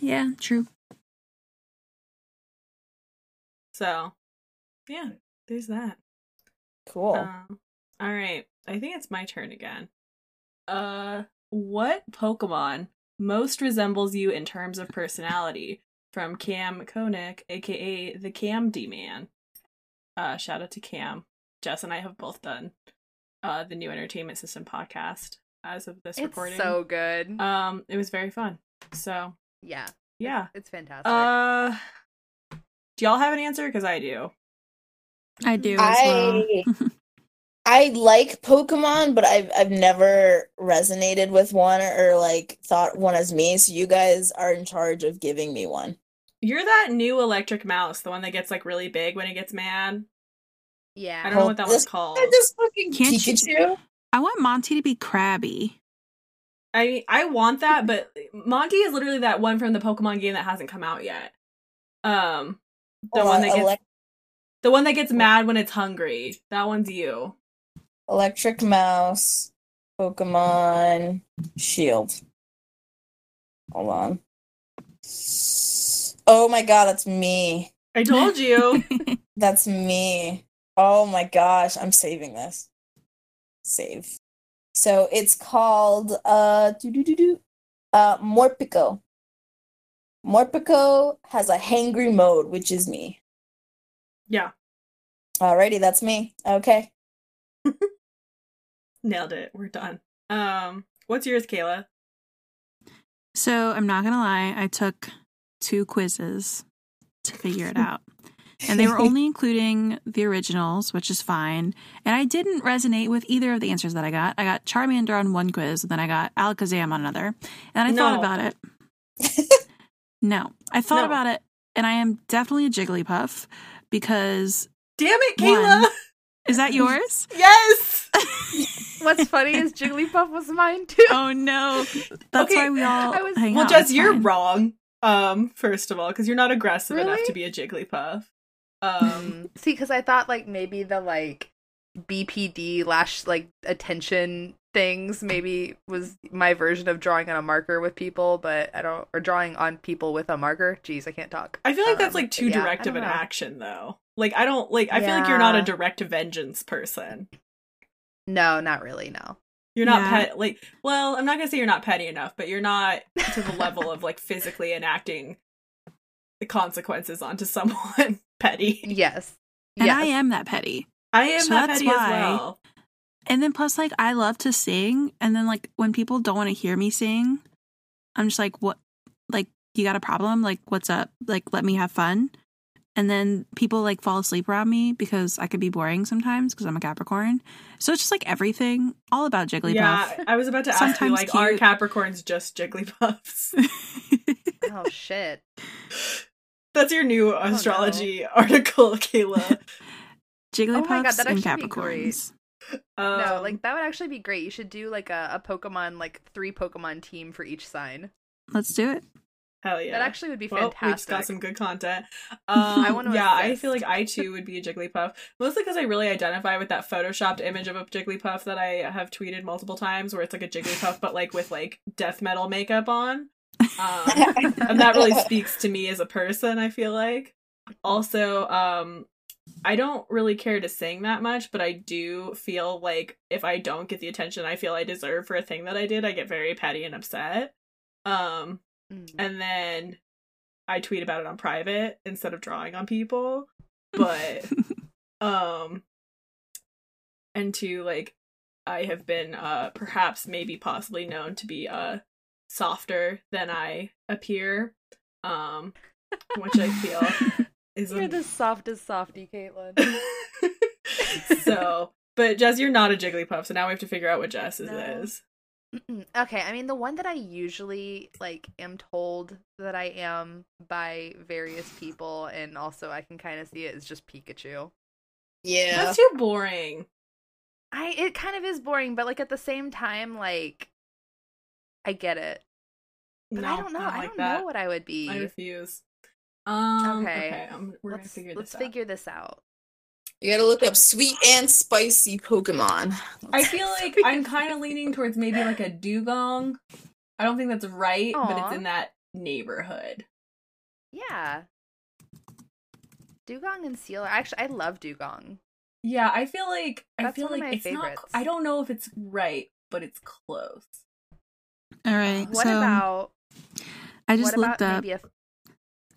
Yeah, 0.00 0.32
true. 0.40 0.66
So, 3.72 4.14
yeah, 4.88 5.10
there's 5.46 5.68
that. 5.68 5.98
Cool. 6.88 7.14
Um, 7.14 7.60
all 8.00 8.12
right, 8.12 8.46
I 8.66 8.80
think 8.80 8.96
it's 8.96 9.10
my 9.12 9.24
turn 9.24 9.52
again. 9.52 9.88
Uh, 10.66 11.22
what 11.50 12.02
Pokemon 12.10 12.88
most 13.16 13.60
resembles 13.60 14.16
you 14.16 14.30
in 14.30 14.44
terms 14.44 14.78
of 14.78 14.88
personality? 14.88 15.82
From 16.12 16.34
Cam 16.34 16.84
Koenig, 16.84 17.44
aka 17.48 18.16
the 18.16 18.30
Cam 18.32 18.70
D 18.70 18.88
Man. 18.88 19.28
Uh, 20.16 20.36
shout 20.36 20.60
out 20.60 20.72
to 20.72 20.80
Cam. 20.80 21.24
Jess 21.64 21.82
and 21.82 21.92
I 21.92 22.00
have 22.00 22.16
both 22.18 22.42
done 22.42 22.72
uh 23.42 23.64
the 23.64 23.74
new 23.74 23.90
Entertainment 23.90 24.38
System 24.38 24.64
podcast 24.64 25.38
as 25.64 25.88
of 25.88 26.02
this 26.02 26.18
it's 26.18 26.26
recording. 26.26 26.58
so 26.58 26.84
good. 26.84 27.40
um, 27.40 27.84
it 27.88 27.96
was 27.96 28.10
very 28.10 28.30
fun. 28.30 28.58
So 28.92 29.34
yeah, 29.62 29.86
yeah. 30.18 30.48
it's 30.54 30.68
fantastic. 30.68 31.06
Uh, 31.06 31.74
do 32.96 33.04
y'all 33.06 33.18
have 33.18 33.32
an 33.32 33.38
answer? 33.38 33.66
Because 33.66 33.82
I 33.82 33.98
do. 33.98 34.30
I 35.44 35.56
do 35.56 35.76
as 35.78 35.78
well. 35.78 36.44
I 36.46 36.64
I 37.66 37.88
like 37.94 38.42
Pokemon, 38.42 39.14
but 39.14 39.24
I've 39.24 39.50
I've 39.56 39.70
never 39.70 40.50
resonated 40.60 41.30
with 41.30 41.54
one 41.54 41.80
or 41.80 42.18
like 42.18 42.58
thought 42.62 42.98
one 42.98 43.14
as 43.14 43.32
me. 43.32 43.56
So 43.56 43.72
you 43.72 43.86
guys 43.86 44.32
are 44.32 44.52
in 44.52 44.66
charge 44.66 45.02
of 45.02 45.18
giving 45.18 45.54
me 45.54 45.66
one. 45.66 45.96
You're 46.42 46.64
that 46.64 46.88
new 46.90 47.22
electric 47.22 47.64
mouse, 47.64 48.02
the 48.02 48.10
one 48.10 48.20
that 48.20 48.32
gets 48.32 48.50
like 48.50 48.66
really 48.66 48.88
big 48.88 49.16
when 49.16 49.26
it 49.26 49.34
gets 49.34 49.54
mad. 49.54 50.04
Yeah. 50.94 51.22
I 51.24 51.30
don't 51.30 51.38
know 51.40 51.46
what 51.46 51.56
that 51.58 51.68
was 51.68 51.84
called. 51.86 52.18
I 52.20 52.26
just 52.30 52.54
fucking 52.56 52.92
Can't 52.92 53.26
you- 53.26 53.34
Pikachu. 53.34 53.76
I 54.12 54.20
want 54.20 54.40
Monty 54.40 54.76
to 54.76 54.82
be 54.82 54.94
crabby. 54.94 55.80
I 56.72 56.86
mean, 56.86 57.02
I 57.08 57.24
want 57.26 57.60
that, 57.60 57.86
but 57.86 58.12
Monty 58.32 58.76
is 58.76 58.92
literally 58.92 59.18
that 59.20 59.40
one 59.40 59.58
from 59.58 59.72
the 59.72 59.78
Pokemon 59.80 60.20
game 60.20 60.34
that 60.34 60.44
hasn't 60.44 60.68
come 60.68 60.82
out 60.84 61.04
yet. 61.04 61.32
Um, 62.02 62.58
the 63.12 63.20
Hold 63.20 63.26
one 63.26 63.36
on, 63.36 63.42
that 63.42 63.54
gets 63.54 63.68
elec- 63.68 63.78
the 64.62 64.70
one 64.70 64.84
that 64.84 64.92
gets 64.92 65.12
mad 65.12 65.46
when 65.46 65.56
it's 65.56 65.70
hungry. 65.72 66.36
That 66.50 66.66
one's 66.66 66.90
you. 66.90 67.34
electric 68.08 68.60
mouse, 68.62 69.52
Pokemon 70.00 71.20
Shield. 71.56 72.14
Hold 73.72 73.90
on. 73.90 74.18
Oh 76.26 76.48
my 76.48 76.62
god, 76.62 76.86
that's 76.86 77.06
me. 77.06 77.72
I 77.94 78.02
told 78.02 78.36
you. 78.38 78.82
That's 79.36 79.66
me. 79.66 80.44
Oh 80.76 81.06
my 81.06 81.24
gosh, 81.24 81.76
I'm 81.76 81.92
saving 81.92 82.34
this. 82.34 82.68
Save. 83.62 84.18
So 84.74 85.08
it's 85.12 85.34
called 85.34 86.12
uh 86.24 86.72
uh 87.92 88.18
Morpeko. 88.18 89.00
Morpeko 90.26 91.18
has 91.28 91.48
a 91.48 91.58
hangry 91.58 92.12
mode, 92.12 92.46
which 92.46 92.72
is 92.72 92.88
me. 92.88 93.20
yeah, 94.28 94.50
Alrighty, 95.40 95.78
that's 95.80 96.02
me. 96.02 96.34
Okay. 96.46 96.90
nailed 99.04 99.32
it. 99.32 99.50
We're 99.52 99.68
done. 99.68 100.00
Um, 100.30 100.84
what's 101.06 101.26
yours, 101.26 101.46
Kayla? 101.46 101.86
So 103.34 103.72
I'm 103.72 103.86
not 103.86 104.04
gonna 104.04 104.18
lie, 104.18 104.54
I 104.56 104.66
took 104.68 105.10
two 105.60 105.84
quizzes 105.84 106.64
to 107.24 107.34
figure 107.34 107.66
it 107.66 107.76
out. 107.76 108.00
And 108.68 108.80
they 108.80 108.86
were 108.86 108.98
only 108.98 109.26
including 109.26 109.98
the 110.06 110.24
originals, 110.24 110.92
which 110.92 111.10
is 111.10 111.20
fine. 111.22 111.74
And 112.04 112.14
I 112.16 112.24
didn't 112.24 112.62
resonate 112.62 113.08
with 113.08 113.24
either 113.28 113.52
of 113.54 113.60
the 113.60 113.70
answers 113.70 113.94
that 113.94 114.04
I 114.04 114.10
got. 114.10 114.34
I 114.38 114.44
got 114.44 114.64
Charmander 114.64 115.18
on 115.18 115.32
one 115.32 115.50
quiz, 115.50 115.82
and 115.84 115.90
then 115.90 116.00
I 116.00 116.06
got 116.06 116.34
Alakazam 116.36 116.92
on 116.92 117.00
another. 117.00 117.34
And 117.74 117.88
I 117.88 117.92
thought 117.92 118.18
about 118.18 118.40
it. 118.40 118.56
No, 120.22 120.52
I 120.72 120.80
thought 120.80 121.00
No. 121.00 121.04
about 121.04 121.26
it, 121.26 121.42
and 121.76 121.86
I 121.86 121.92
am 121.92 122.18
definitely 122.28 122.64
a 122.64 122.70
Jigglypuff 122.70 123.46
because 123.90 124.70
Damn 124.96 125.18
it, 125.20 125.36
Kayla! 125.38 125.82
One. 125.82 125.90
is 126.48 126.56
that 126.56 126.72
yours? 126.72 127.28
yes. 127.36 128.08
What's 129.02 129.24
funny 129.28 129.54
is 129.54 129.74
Jigglypuff 129.74 130.30
was 130.30 130.48
mine 130.48 130.86
too. 130.86 131.04
oh 131.10 131.32
no, 131.32 131.84
that's 132.32 132.50
Okay, 132.50 132.56
why 132.56 132.70
we 132.70 132.82
all 132.82 133.12
I 133.14 133.20
was- 133.20 133.36
hang 133.36 133.54
well, 133.54 133.64
out. 133.64 133.70
Jess, 133.70 133.82
It's 133.82 133.92
you're 133.92 134.12
fine. 134.14 134.22
wrong. 134.22 134.72
Um, 135.02 135.50
first 135.54 135.90
of 135.90 135.98
all, 135.98 136.08
because 136.08 136.26
you're 136.26 136.36
not 136.38 136.50
aggressive 136.50 136.96
enough 136.96 137.20
to 137.26 137.32
be 137.34 137.44
a 137.44 137.50
Jigglypuff. 137.52 138.24
Um, 138.84 139.50
see, 139.56 139.72
because 139.72 139.90
I 139.90 140.02
thought 140.02 140.28
like 140.28 140.46
maybe 140.48 140.82
the 140.82 141.00
like 141.00 141.50
BPD 141.98 142.84
lash 142.84 143.26
like 143.26 143.48
attention 143.64 144.54
things 144.72 145.22
maybe 145.22 145.76
was 145.86 146.16
my 146.32 146.52
version 146.52 146.88
of 146.88 146.98
drawing 146.98 147.30
on 147.30 147.36
a 147.36 147.42
marker 147.42 147.80
with 147.80 147.94
people, 147.94 148.38
but 148.38 148.74
I 148.74 148.82
don't 148.82 149.06
or 149.14 149.20
drawing 149.20 149.54
on 149.56 149.78
people 149.78 150.12
with 150.12 150.28
a 150.28 150.36
marker. 150.36 150.78
Jeez, 150.82 151.06
I 151.06 151.12
can't 151.12 151.30
talk. 151.30 151.60
I 151.64 151.72
feel 151.74 151.84
like 151.86 151.98
that's 151.98 152.14
Um, 152.14 152.22
like 152.22 152.30
too 152.32 152.48
yeah, 152.48 152.60
direct 152.60 152.86
of 152.88 152.96
an 152.96 153.02
know. 153.02 153.08
action, 153.08 153.58
though. 153.60 153.98
Like, 154.16 154.34
I 154.36 154.44
don't 154.44 154.70
like. 154.72 154.88
I 154.92 155.00
feel 155.00 155.10
like 155.16 155.28
you're 155.28 155.38
not 155.38 155.54
a 155.56 155.62
direct 155.62 156.00
vengeance 156.00 156.62
person. 156.62 157.28
No, 158.26 158.60
not 158.60 158.82
really. 158.82 159.10
No. 159.10 159.36
You're 159.76 159.86
not 159.86 160.02
Yeah. 160.02 160.10
pet 160.10 160.38
like. 160.38 160.62
Well, 160.82 161.16
I'm 161.16 161.24
not 161.24 161.38
gonna 161.38 161.48
say 161.50 161.56
you're 161.58 161.66
not 161.66 161.82
petty 161.82 162.06
enough, 162.06 162.34
but 162.36 162.48
you're 162.48 162.60
not 162.60 163.02
to 163.34 163.42
the 163.42 163.52
level 163.52 163.90
of 163.90 164.02
like 164.02 164.18
physically 164.18 164.72
enacting 164.72 165.36
the 166.40 166.46
consequences 166.46 167.22
onto 167.22 167.44
someone 167.44 168.18
petty. 168.44 168.80
Yes. 168.84 169.34
And 169.76 169.86
yes. 169.86 169.96
I 169.96 170.04
am 170.04 170.28
that 170.28 170.46
petty. 170.46 170.86
I 171.12 171.24
am 171.24 171.40
So 171.40 171.50
that 171.50 171.68
petty 171.68 171.88
as 171.88 171.94
well. 171.94 172.58
And 173.26 173.42
then 173.42 173.52
plus, 173.52 173.78
like, 173.78 173.92
I 173.98 174.12
love 174.12 174.36
to 174.38 174.52
sing. 174.52 175.12
And 175.20 175.34
then, 175.34 175.46
like, 175.46 175.70
when 175.76 175.92
people 175.92 176.18
don't 176.18 176.36
want 176.36 176.48
to 176.48 176.54
hear 176.54 176.76
me 176.76 176.90
sing, 176.90 177.38
I'm 178.14 178.28
just 178.28 178.38
like, 178.38 178.60
what? 178.60 178.78
Like, 179.32 179.48
you 179.74 179.84
got 179.84 179.96
a 179.96 180.00
problem? 180.00 180.42
Like, 180.42 180.60
what's 180.66 180.90
up? 180.90 181.10
Like, 181.26 181.44
let 181.52 181.64
me 181.64 181.74
have 181.74 181.90
fun. 181.90 182.30
And 182.96 183.10
then 183.10 183.46
people, 183.56 183.82
like, 183.82 184.02
fall 184.02 184.18
asleep 184.18 184.48
around 184.48 184.68
me 184.68 184.92
because 184.92 185.38
I 185.38 185.46
could 185.46 185.58
be 185.58 185.70
boring 185.70 186.04
sometimes 186.04 186.54
because 186.54 186.66
I'm 186.66 186.76
a 186.76 186.80
Capricorn. 186.80 187.40
So 187.78 187.92
it's 187.92 188.02
just 188.02 188.12
like 188.12 188.28
everything, 188.28 188.94
all 189.10 189.26
about 189.26 189.48
Jigglypuff. 189.48 189.74
Yeah, 189.74 190.24
I 190.26 190.36
was 190.36 190.46
about 190.46 190.64
to 190.64 190.70
ask 190.70 190.80
you, 190.80 190.86
Sometimes 190.94 191.12
like, 191.12 191.34
are. 191.34 191.52
Capricorns 191.54 192.24
just 192.24 192.56
Jigglypuffs? 192.56 193.68
Oh 194.72 194.88
shit. 194.88 195.40
That's 196.74 196.92
your 196.92 197.04
new 197.04 197.30
no. 197.30 197.38
astrology 197.38 198.24
article, 198.34 198.92
Kayla. 198.96 199.58
Jigglypuffs 200.54 201.16
that 201.16 201.26
and 201.26 201.38
actually 201.38 201.62
be 201.62 201.68
great. 201.68 202.14
Capricorns. 202.14 202.32
no, 202.98 203.36
Um, 203.36 203.42
like 203.42 203.62
that 203.62 203.74
would 203.74 203.82
actually 203.84 204.08
be 204.08 204.18
great. 204.20 204.44
You 204.44 204.50
should 204.50 204.70
do 204.70 204.88
like 204.90 205.10
a, 205.10 205.30
a 205.32 205.40
Pokemon 205.40 205.98
like 205.98 206.22
three 206.32 206.52
Pokemon 206.52 207.02
team 207.02 207.32
for 207.32 207.44
each 207.44 207.66
sign. 207.66 208.10
Let's 208.52 208.72
do 208.74 208.90
it. 208.92 209.04
hell 209.62 209.80
yeah. 209.80 209.92
That 209.92 210.02
actually 210.02 210.30
would 210.30 210.38
be 210.38 210.48
Well, 210.48 210.72
we 210.82 210.90
just 210.92 211.08
got 211.08 211.24
some 211.24 211.40
good 211.40 211.56
content. 211.56 212.06
Um, 212.46 212.84
I 212.84 212.90
wanna 212.92 213.14
yeah, 213.14 213.32
I 213.32 213.56
feel 213.56 213.70
like 213.70 213.82
I 213.82 214.04
too 214.04 214.30
would 214.32 214.44
be 214.44 214.58
a 214.58 214.62
Jigglypuff, 214.62 215.14
mostly 215.40 215.62
because 215.62 215.78
I 215.78 215.82
really 215.82 216.08
identify 216.08 216.58
with 216.58 216.68
that 216.68 216.88
photoshopped 216.90 217.40
image 217.40 217.68
of 217.68 217.74
a 217.76 217.84
Jigglypuff 217.86 218.44
that 218.44 218.58
I 218.58 218.88
have 218.90 219.10
tweeted 219.10 219.44
multiple 219.44 219.76
times, 219.76 220.12
where 220.12 220.22
it's 220.22 220.34
like 220.34 220.42
a 220.42 220.48
Jigglypuff 220.48 221.00
but 221.00 221.14
like 221.14 221.32
with 221.32 221.50
like 221.50 221.80
death 221.96 222.20
metal 222.20 222.48
makeup 222.50 222.88
on, 222.88 223.30
um, 223.78 224.54
and 224.68 224.80
that 224.80 224.94
really 224.94 225.14
speaks 225.14 225.56
to 225.58 225.68
me 225.68 225.88
as 225.88 226.00
a 226.00 226.06
person. 226.06 226.58
I 226.58 226.70
feel 226.70 226.92
like. 226.92 227.34
Also, 227.82 228.46
um, 228.48 229.06
I 229.64 229.76
don't 229.76 230.06
really 230.10 230.34
care 230.34 230.60
to 230.60 230.68
sing 230.68 231.02
that 231.02 231.22
much, 231.22 231.50
but 231.50 231.60
I 231.62 231.72
do 231.72 232.34
feel 232.34 232.78
like 232.80 233.16
if 233.30 233.44
I 233.44 233.58
don't 233.58 233.88
get 233.88 234.00
the 234.00 234.08
attention 234.08 234.44
I 234.44 234.56
feel 234.56 234.74
I 234.74 234.84
deserve 234.84 235.26
for 235.26 235.36
a 235.36 235.42
thing 235.42 235.64
that 235.64 235.76
I 235.76 235.86
did, 235.86 236.04
I 236.04 236.12
get 236.12 236.28
very 236.28 236.54
petty 236.54 236.84
and 236.84 236.94
upset. 236.94 237.54
Um 238.04 238.60
Mm. 238.92 239.14
and 239.18 239.40
then 239.40 239.96
I 240.68 240.80
tweet 240.80 241.02
about 241.02 241.20
it 241.20 241.26
on 241.26 241.38
private 241.38 241.98
instead 242.04 242.34
of 242.34 242.42
drawing 242.42 242.74
on 242.74 242.84
people. 242.84 243.46
But 243.94 244.44
um 245.22 245.82
and 247.34 247.54
to 247.54 247.82
like 247.82 248.14
I 248.66 248.84
have 248.84 249.06
been 249.06 249.34
uh 249.34 249.70
perhaps 249.74 250.26
maybe 250.26 250.58
possibly 250.58 251.06
known 251.06 251.34
to 251.36 251.46
be 251.46 251.66
uh 251.66 252.00
softer 252.54 253.20
than 253.32 253.50
I 253.50 253.90
appear. 254.08 254.74
Um 255.22 255.74
which 256.38 256.58
I 256.58 256.68
feel 256.68 257.46
is 257.76 257.90
You're 257.90 258.08
the 258.08 258.22
softest 258.22 258.86
softy, 258.86 259.28
Caitlin. 259.32 259.78
so, 261.42 261.90
but 262.16 262.38
Jess, 262.38 262.60
you're 262.60 262.70
not 262.70 262.92
a 262.92 262.96
Jigglypuff, 262.96 263.46
so 263.46 263.54
now 263.54 263.66
we 263.66 263.72
have 263.72 263.80
to 263.80 263.88
figure 263.88 264.08
out 264.08 264.20
what 264.20 264.30
Jess's 264.30 264.70
No. 264.70 264.78
is. 265.02 265.22
Okay, 266.16 266.40
I 266.40 266.52
mean 266.52 266.68
the 266.68 266.74
one 266.76 266.94
that 266.96 267.06
I 267.06 267.14
usually 267.14 268.10
like 268.20 268.46
am 268.60 268.78
told 268.78 269.36
that 269.58 269.74
I 269.74 269.86
am 269.86 270.44
by 270.68 271.14
various 271.26 271.68
people, 271.80 272.26
and 272.26 272.56
also 272.56 272.92
I 272.92 273.00
can 273.00 273.18
kind 273.18 273.40
of 273.40 273.48
see 273.48 273.64
it 273.64 273.74
is 273.74 273.84
just 273.84 274.06
Pikachu. 274.06 274.70
Yeah. 275.42 275.84
That's 275.84 275.96
too 275.96 276.10
boring. 276.14 276.86
I 277.72 277.92
it 277.98 278.14
kind 278.14 278.36
of 278.36 278.44
is 278.44 278.60
boring, 278.60 278.94
but 278.94 279.04
like 279.04 279.18
at 279.18 279.30
the 279.30 279.36
same 279.36 279.72
time, 279.72 280.16
like 280.16 280.68
I 281.84 281.92
get 281.92 282.16
it. 282.18 282.42
But 283.30 283.40
no, 283.42 283.48
I 283.52 283.56
don't 283.56 283.72
know. 283.72 283.78
I, 283.80 283.98
like 283.98 284.08
don't 284.08 284.16
that. 284.18 284.38
know 284.38 284.44
what 284.44 284.56
I 284.56 284.68
would 284.68 284.84
be. 284.84 285.08
I 285.10 285.18
refuse. 285.18 285.82
Um, 286.46 287.04
okay, 287.06 287.26
Okay. 287.28 287.48
um, 287.52 287.74
we're 287.82 287.92
let's 287.92 288.02
gonna 288.02 288.08
figure 288.10 288.34
let's 288.36 288.50
this 288.52 288.54
out. 288.54 288.60
figure 288.60 288.84
this 288.84 289.08
out. 289.08 289.42
You 290.20 290.30
gotta 290.30 290.44
look 290.46 290.62
up 290.62 290.76
sweet 290.76 291.16
and 291.26 291.50
spicy 291.50 292.18
Pokemon. 292.18 292.94
I 293.32 293.44
feel 293.44 293.66
like 293.80 293.96
I'm 294.04 294.24
kind 294.24 294.52
of 294.52 294.60
leaning 294.60 294.92
towards 294.92 295.16
maybe 295.16 295.42
like 295.42 295.60
a 295.60 295.70
Dewgong. 295.70 296.54
I 297.18 297.24
don't 297.24 297.36
think 297.36 297.50
that's 297.50 297.66
right, 297.66 298.12
but 298.14 298.38
it's 298.38 298.56
in 298.56 298.62
that 298.64 298.92
neighborhood. 299.12 300.04
Yeah. 300.92 301.42
Dewgong 303.26 303.64
and 303.64 303.78
Seel. 303.78 304.04
Actually, 304.04 304.38
I 304.38 304.46
love 304.46 304.80
Dewgong. 304.80 305.38
Yeah, 305.82 306.10
I 306.14 306.26
feel 306.26 306.46
like 306.48 306.84
I 306.98 307.10
feel 307.12 307.24
one 307.26 307.34
of 307.34 307.40
like 307.40 307.48
my 307.48 307.56
it's 307.56 307.66
not. 307.66 307.96
I 308.12 308.24
don't 308.24 308.44
know 308.44 308.62
if 308.62 308.70
it's 308.70 308.88
right, 308.96 309.48
but 309.70 309.82
it's 309.82 310.00
close. 310.00 310.66
All 311.86 311.94
right. 311.94 312.26
What 312.30 312.46
so 312.46 312.58
about 312.58 313.10
I 314.08 314.16
just 314.16 314.36
what 314.36 314.48
looked 314.48 314.60
about 314.60 314.76
up. 314.78 314.84
maybe 314.84 314.92
a 314.92 315.00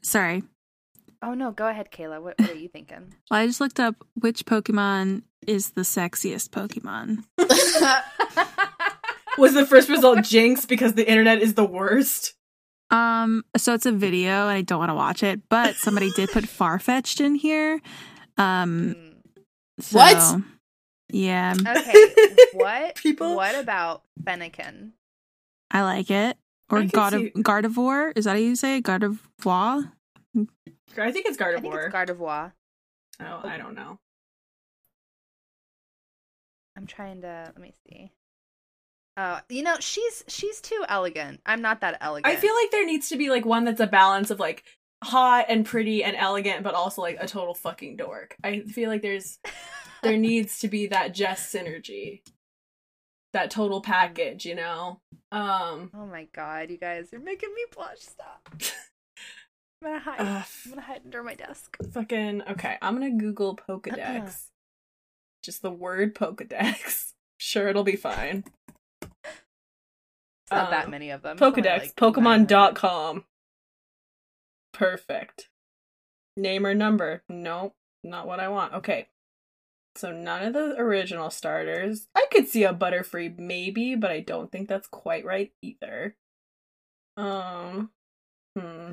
Sorry. 0.02 0.44
Oh 1.22 1.34
no, 1.34 1.52
go 1.52 1.68
ahead, 1.68 1.92
Kayla. 1.92 2.22
What, 2.22 2.40
what 2.40 2.50
are 2.52 2.56
you 2.56 2.70
thinking? 2.70 3.14
Well, 3.32 3.40
I 3.42 3.48
just 3.48 3.60
looked 3.60 3.80
up 3.80 3.96
which 4.16 4.46
Pokemon 4.46 5.24
is 5.48 5.72
the 5.72 5.82
sexiest 5.82 6.50
Pokemon. 6.50 7.24
Was 9.38 9.54
the 9.54 9.66
first 9.68 9.88
result 9.90 10.24
Jynx 10.24 10.66
because 10.66 10.94
the 10.94 11.08
internet 11.08 11.42
is 11.42 11.54
the 11.54 11.66
worst? 11.66 12.34
Um, 12.90 13.44
so 13.56 13.74
it's 13.76 13.86
a 13.86 13.92
video, 13.92 14.48
and 14.48 14.58
I 14.58 14.62
don't 14.62 14.80
want 14.80 14.90
to 14.90 14.96
watch 14.96 15.22
it, 15.22 15.42
but 15.50 15.76
somebody 15.76 16.10
did 16.12 16.32
put 16.32 16.44
Farfetch'd 16.46 17.22
in 17.22 17.36
here. 17.36 17.80
Um, 18.38 18.96
Mm. 18.96 19.14
so, 19.82 19.98
What? 19.98 20.42
Yeah, 21.10 21.54
Okay, 21.60 22.06
what? 22.54 22.96
People- 22.96 23.36
What 23.36 23.56
about 23.56 24.04
Fennekin? 24.24 24.92
I 25.72 25.82
like 25.84 26.09
it. 26.11 26.38
Or 26.70 26.80
I 26.80 26.82
can 26.82 26.89
God 26.89 27.13
of 27.13 27.22
see- 27.22 27.32
Gardevoir? 27.32 28.13
Is 28.15 28.26
that 28.26 28.32
how 28.32 28.38
you 28.38 28.55
say 28.55 28.78
it? 28.78 28.84
Gardevoir? 28.84 29.91
I 30.36 31.11
think 31.11 31.26
it's 31.28 31.39
I 31.41 31.59
think 31.59 31.74
Gardevoir. 31.74 31.86
it's 31.88 31.95
Gardevoir. 31.95 32.51
oh, 33.22 33.41
I 33.43 33.57
don't 33.57 33.76
know. 33.76 33.99
I'm 36.76 36.86
trying 36.86 37.22
to 37.22 37.43
let 37.55 37.59
me 37.59 37.74
see. 37.88 38.11
Oh, 39.20 39.39
you 39.49 39.63
know, 39.63 39.78
she's 39.80 40.24
she's 40.28 40.61
too 40.61 40.84
elegant. 40.88 41.41
I'm 41.45 41.61
not 41.61 41.82
that 41.82 41.97
elegant. 42.01 42.32
I 42.32 42.39
feel 42.39 42.53
like 42.53 42.70
there 42.72 42.86
needs 42.86 43.09
to 43.09 43.18
be 43.18 43.30
like 43.30 43.45
one 43.45 43.65
that's 43.65 43.80
a 43.80 43.88
balance 43.88 44.30
of 44.30 44.39
like 44.39 44.63
hot 45.03 45.45
and 45.49 45.65
pretty 45.65 46.03
and 46.03 46.15
elegant, 46.15 46.63
but 46.63 46.76
also 46.76 47.01
like 47.01 47.18
a 47.20 47.28
total 47.28 47.55
fucking 47.55 47.97
dork. 47.97 48.36
I 48.43 48.59
feel 48.61 48.89
like 48.89 49.01
there's 49.01 49.39
there 50.03 50.18
needs 50.18 50.59
to 50.59 50.68
be 50.68 50.88
that 50.88 51.15
Jess 51.15 51.51
synergy, 51.51 52.22
that 53.38 53.52
total 53.52 53.82
package, 53.82 54.46
you 54.46 54.56
know. 54.56 55.00
Um, 55.32 55.92
Oh 55.94 56.06
my 56.06 56.28
god, 56.34 56.70
you 56.70 56.78
guys, 56.78 57.10
you're 57.12 57.22
making 57.22 57.54
me 57.56 57.64
blush. 57.76 58.00
Stop. 58.00 58.50
I'm 59.84 59.88
gonna 59.92 60.00
hide. 60.00 60.20
uh, 60.20 60.44
I'm 60.66 60.70
gonna 60.72 60.82
hide 60.82 61.02
under 61.06 61.22
my 61.24 61.36
desk. 61.36 61.78
fucking 61.94 62.42
okay. 62.52 62.78
I'm 62.82 62.96
gonna 62.96 63.12
Google 63.12 63.56
Pokedex, 63.56 64.48
just 65.44 65.62
the 65.62 65.72
word 65.72 66.16
Pokedex. 66.16 67.12
Sure, 67.40 67.68
it'll 67.68 67.84
be 67.84 67.96
fine. 67.96 68.44
It's 69.04 70.52
not 70.52 70.72
that 70.72 70.86
Um, 70.86 70.92
many 70.92 71.12
of 71.12 71.22
them. 71.22 71.38
Pokedex, 71.38 71.80
like, 71.80 72.02
900. 72.02 72.48
Pokemon.com. 72.48 73.26
Perfect. 74.74 75.50
Name 76.36 76.66
or 76.66 76.74
number? 76.74 77.22
Nope, 77.30 77.74
not 78.04 78.26
what 78.26 78.40
I 78.40 78.48
want. 78.48 78.74
Okay. 78.74 79.08
So 79.98 80.12
none 80.12 80.43
of 80.43 80.54
the 80.54 80.76
original 80.78 81.30
starters. 81.30 82.08
I 82.16 82.28
could 82.32 82.48
see 82.48 82.64
a 82.64 82.74
Butterfree 82.74 83.38
maybe, 83.38 83.95
but 83.95 84.12
I 84.12 84.20
don't 84.20 84.52
think 84.52 84.70
that's 84.70 84.88
quite 84.88 85.26
right 85.26 85.52
either. 85.62 86.16
Um 87.16 87.89
hmm. 88.56 88.91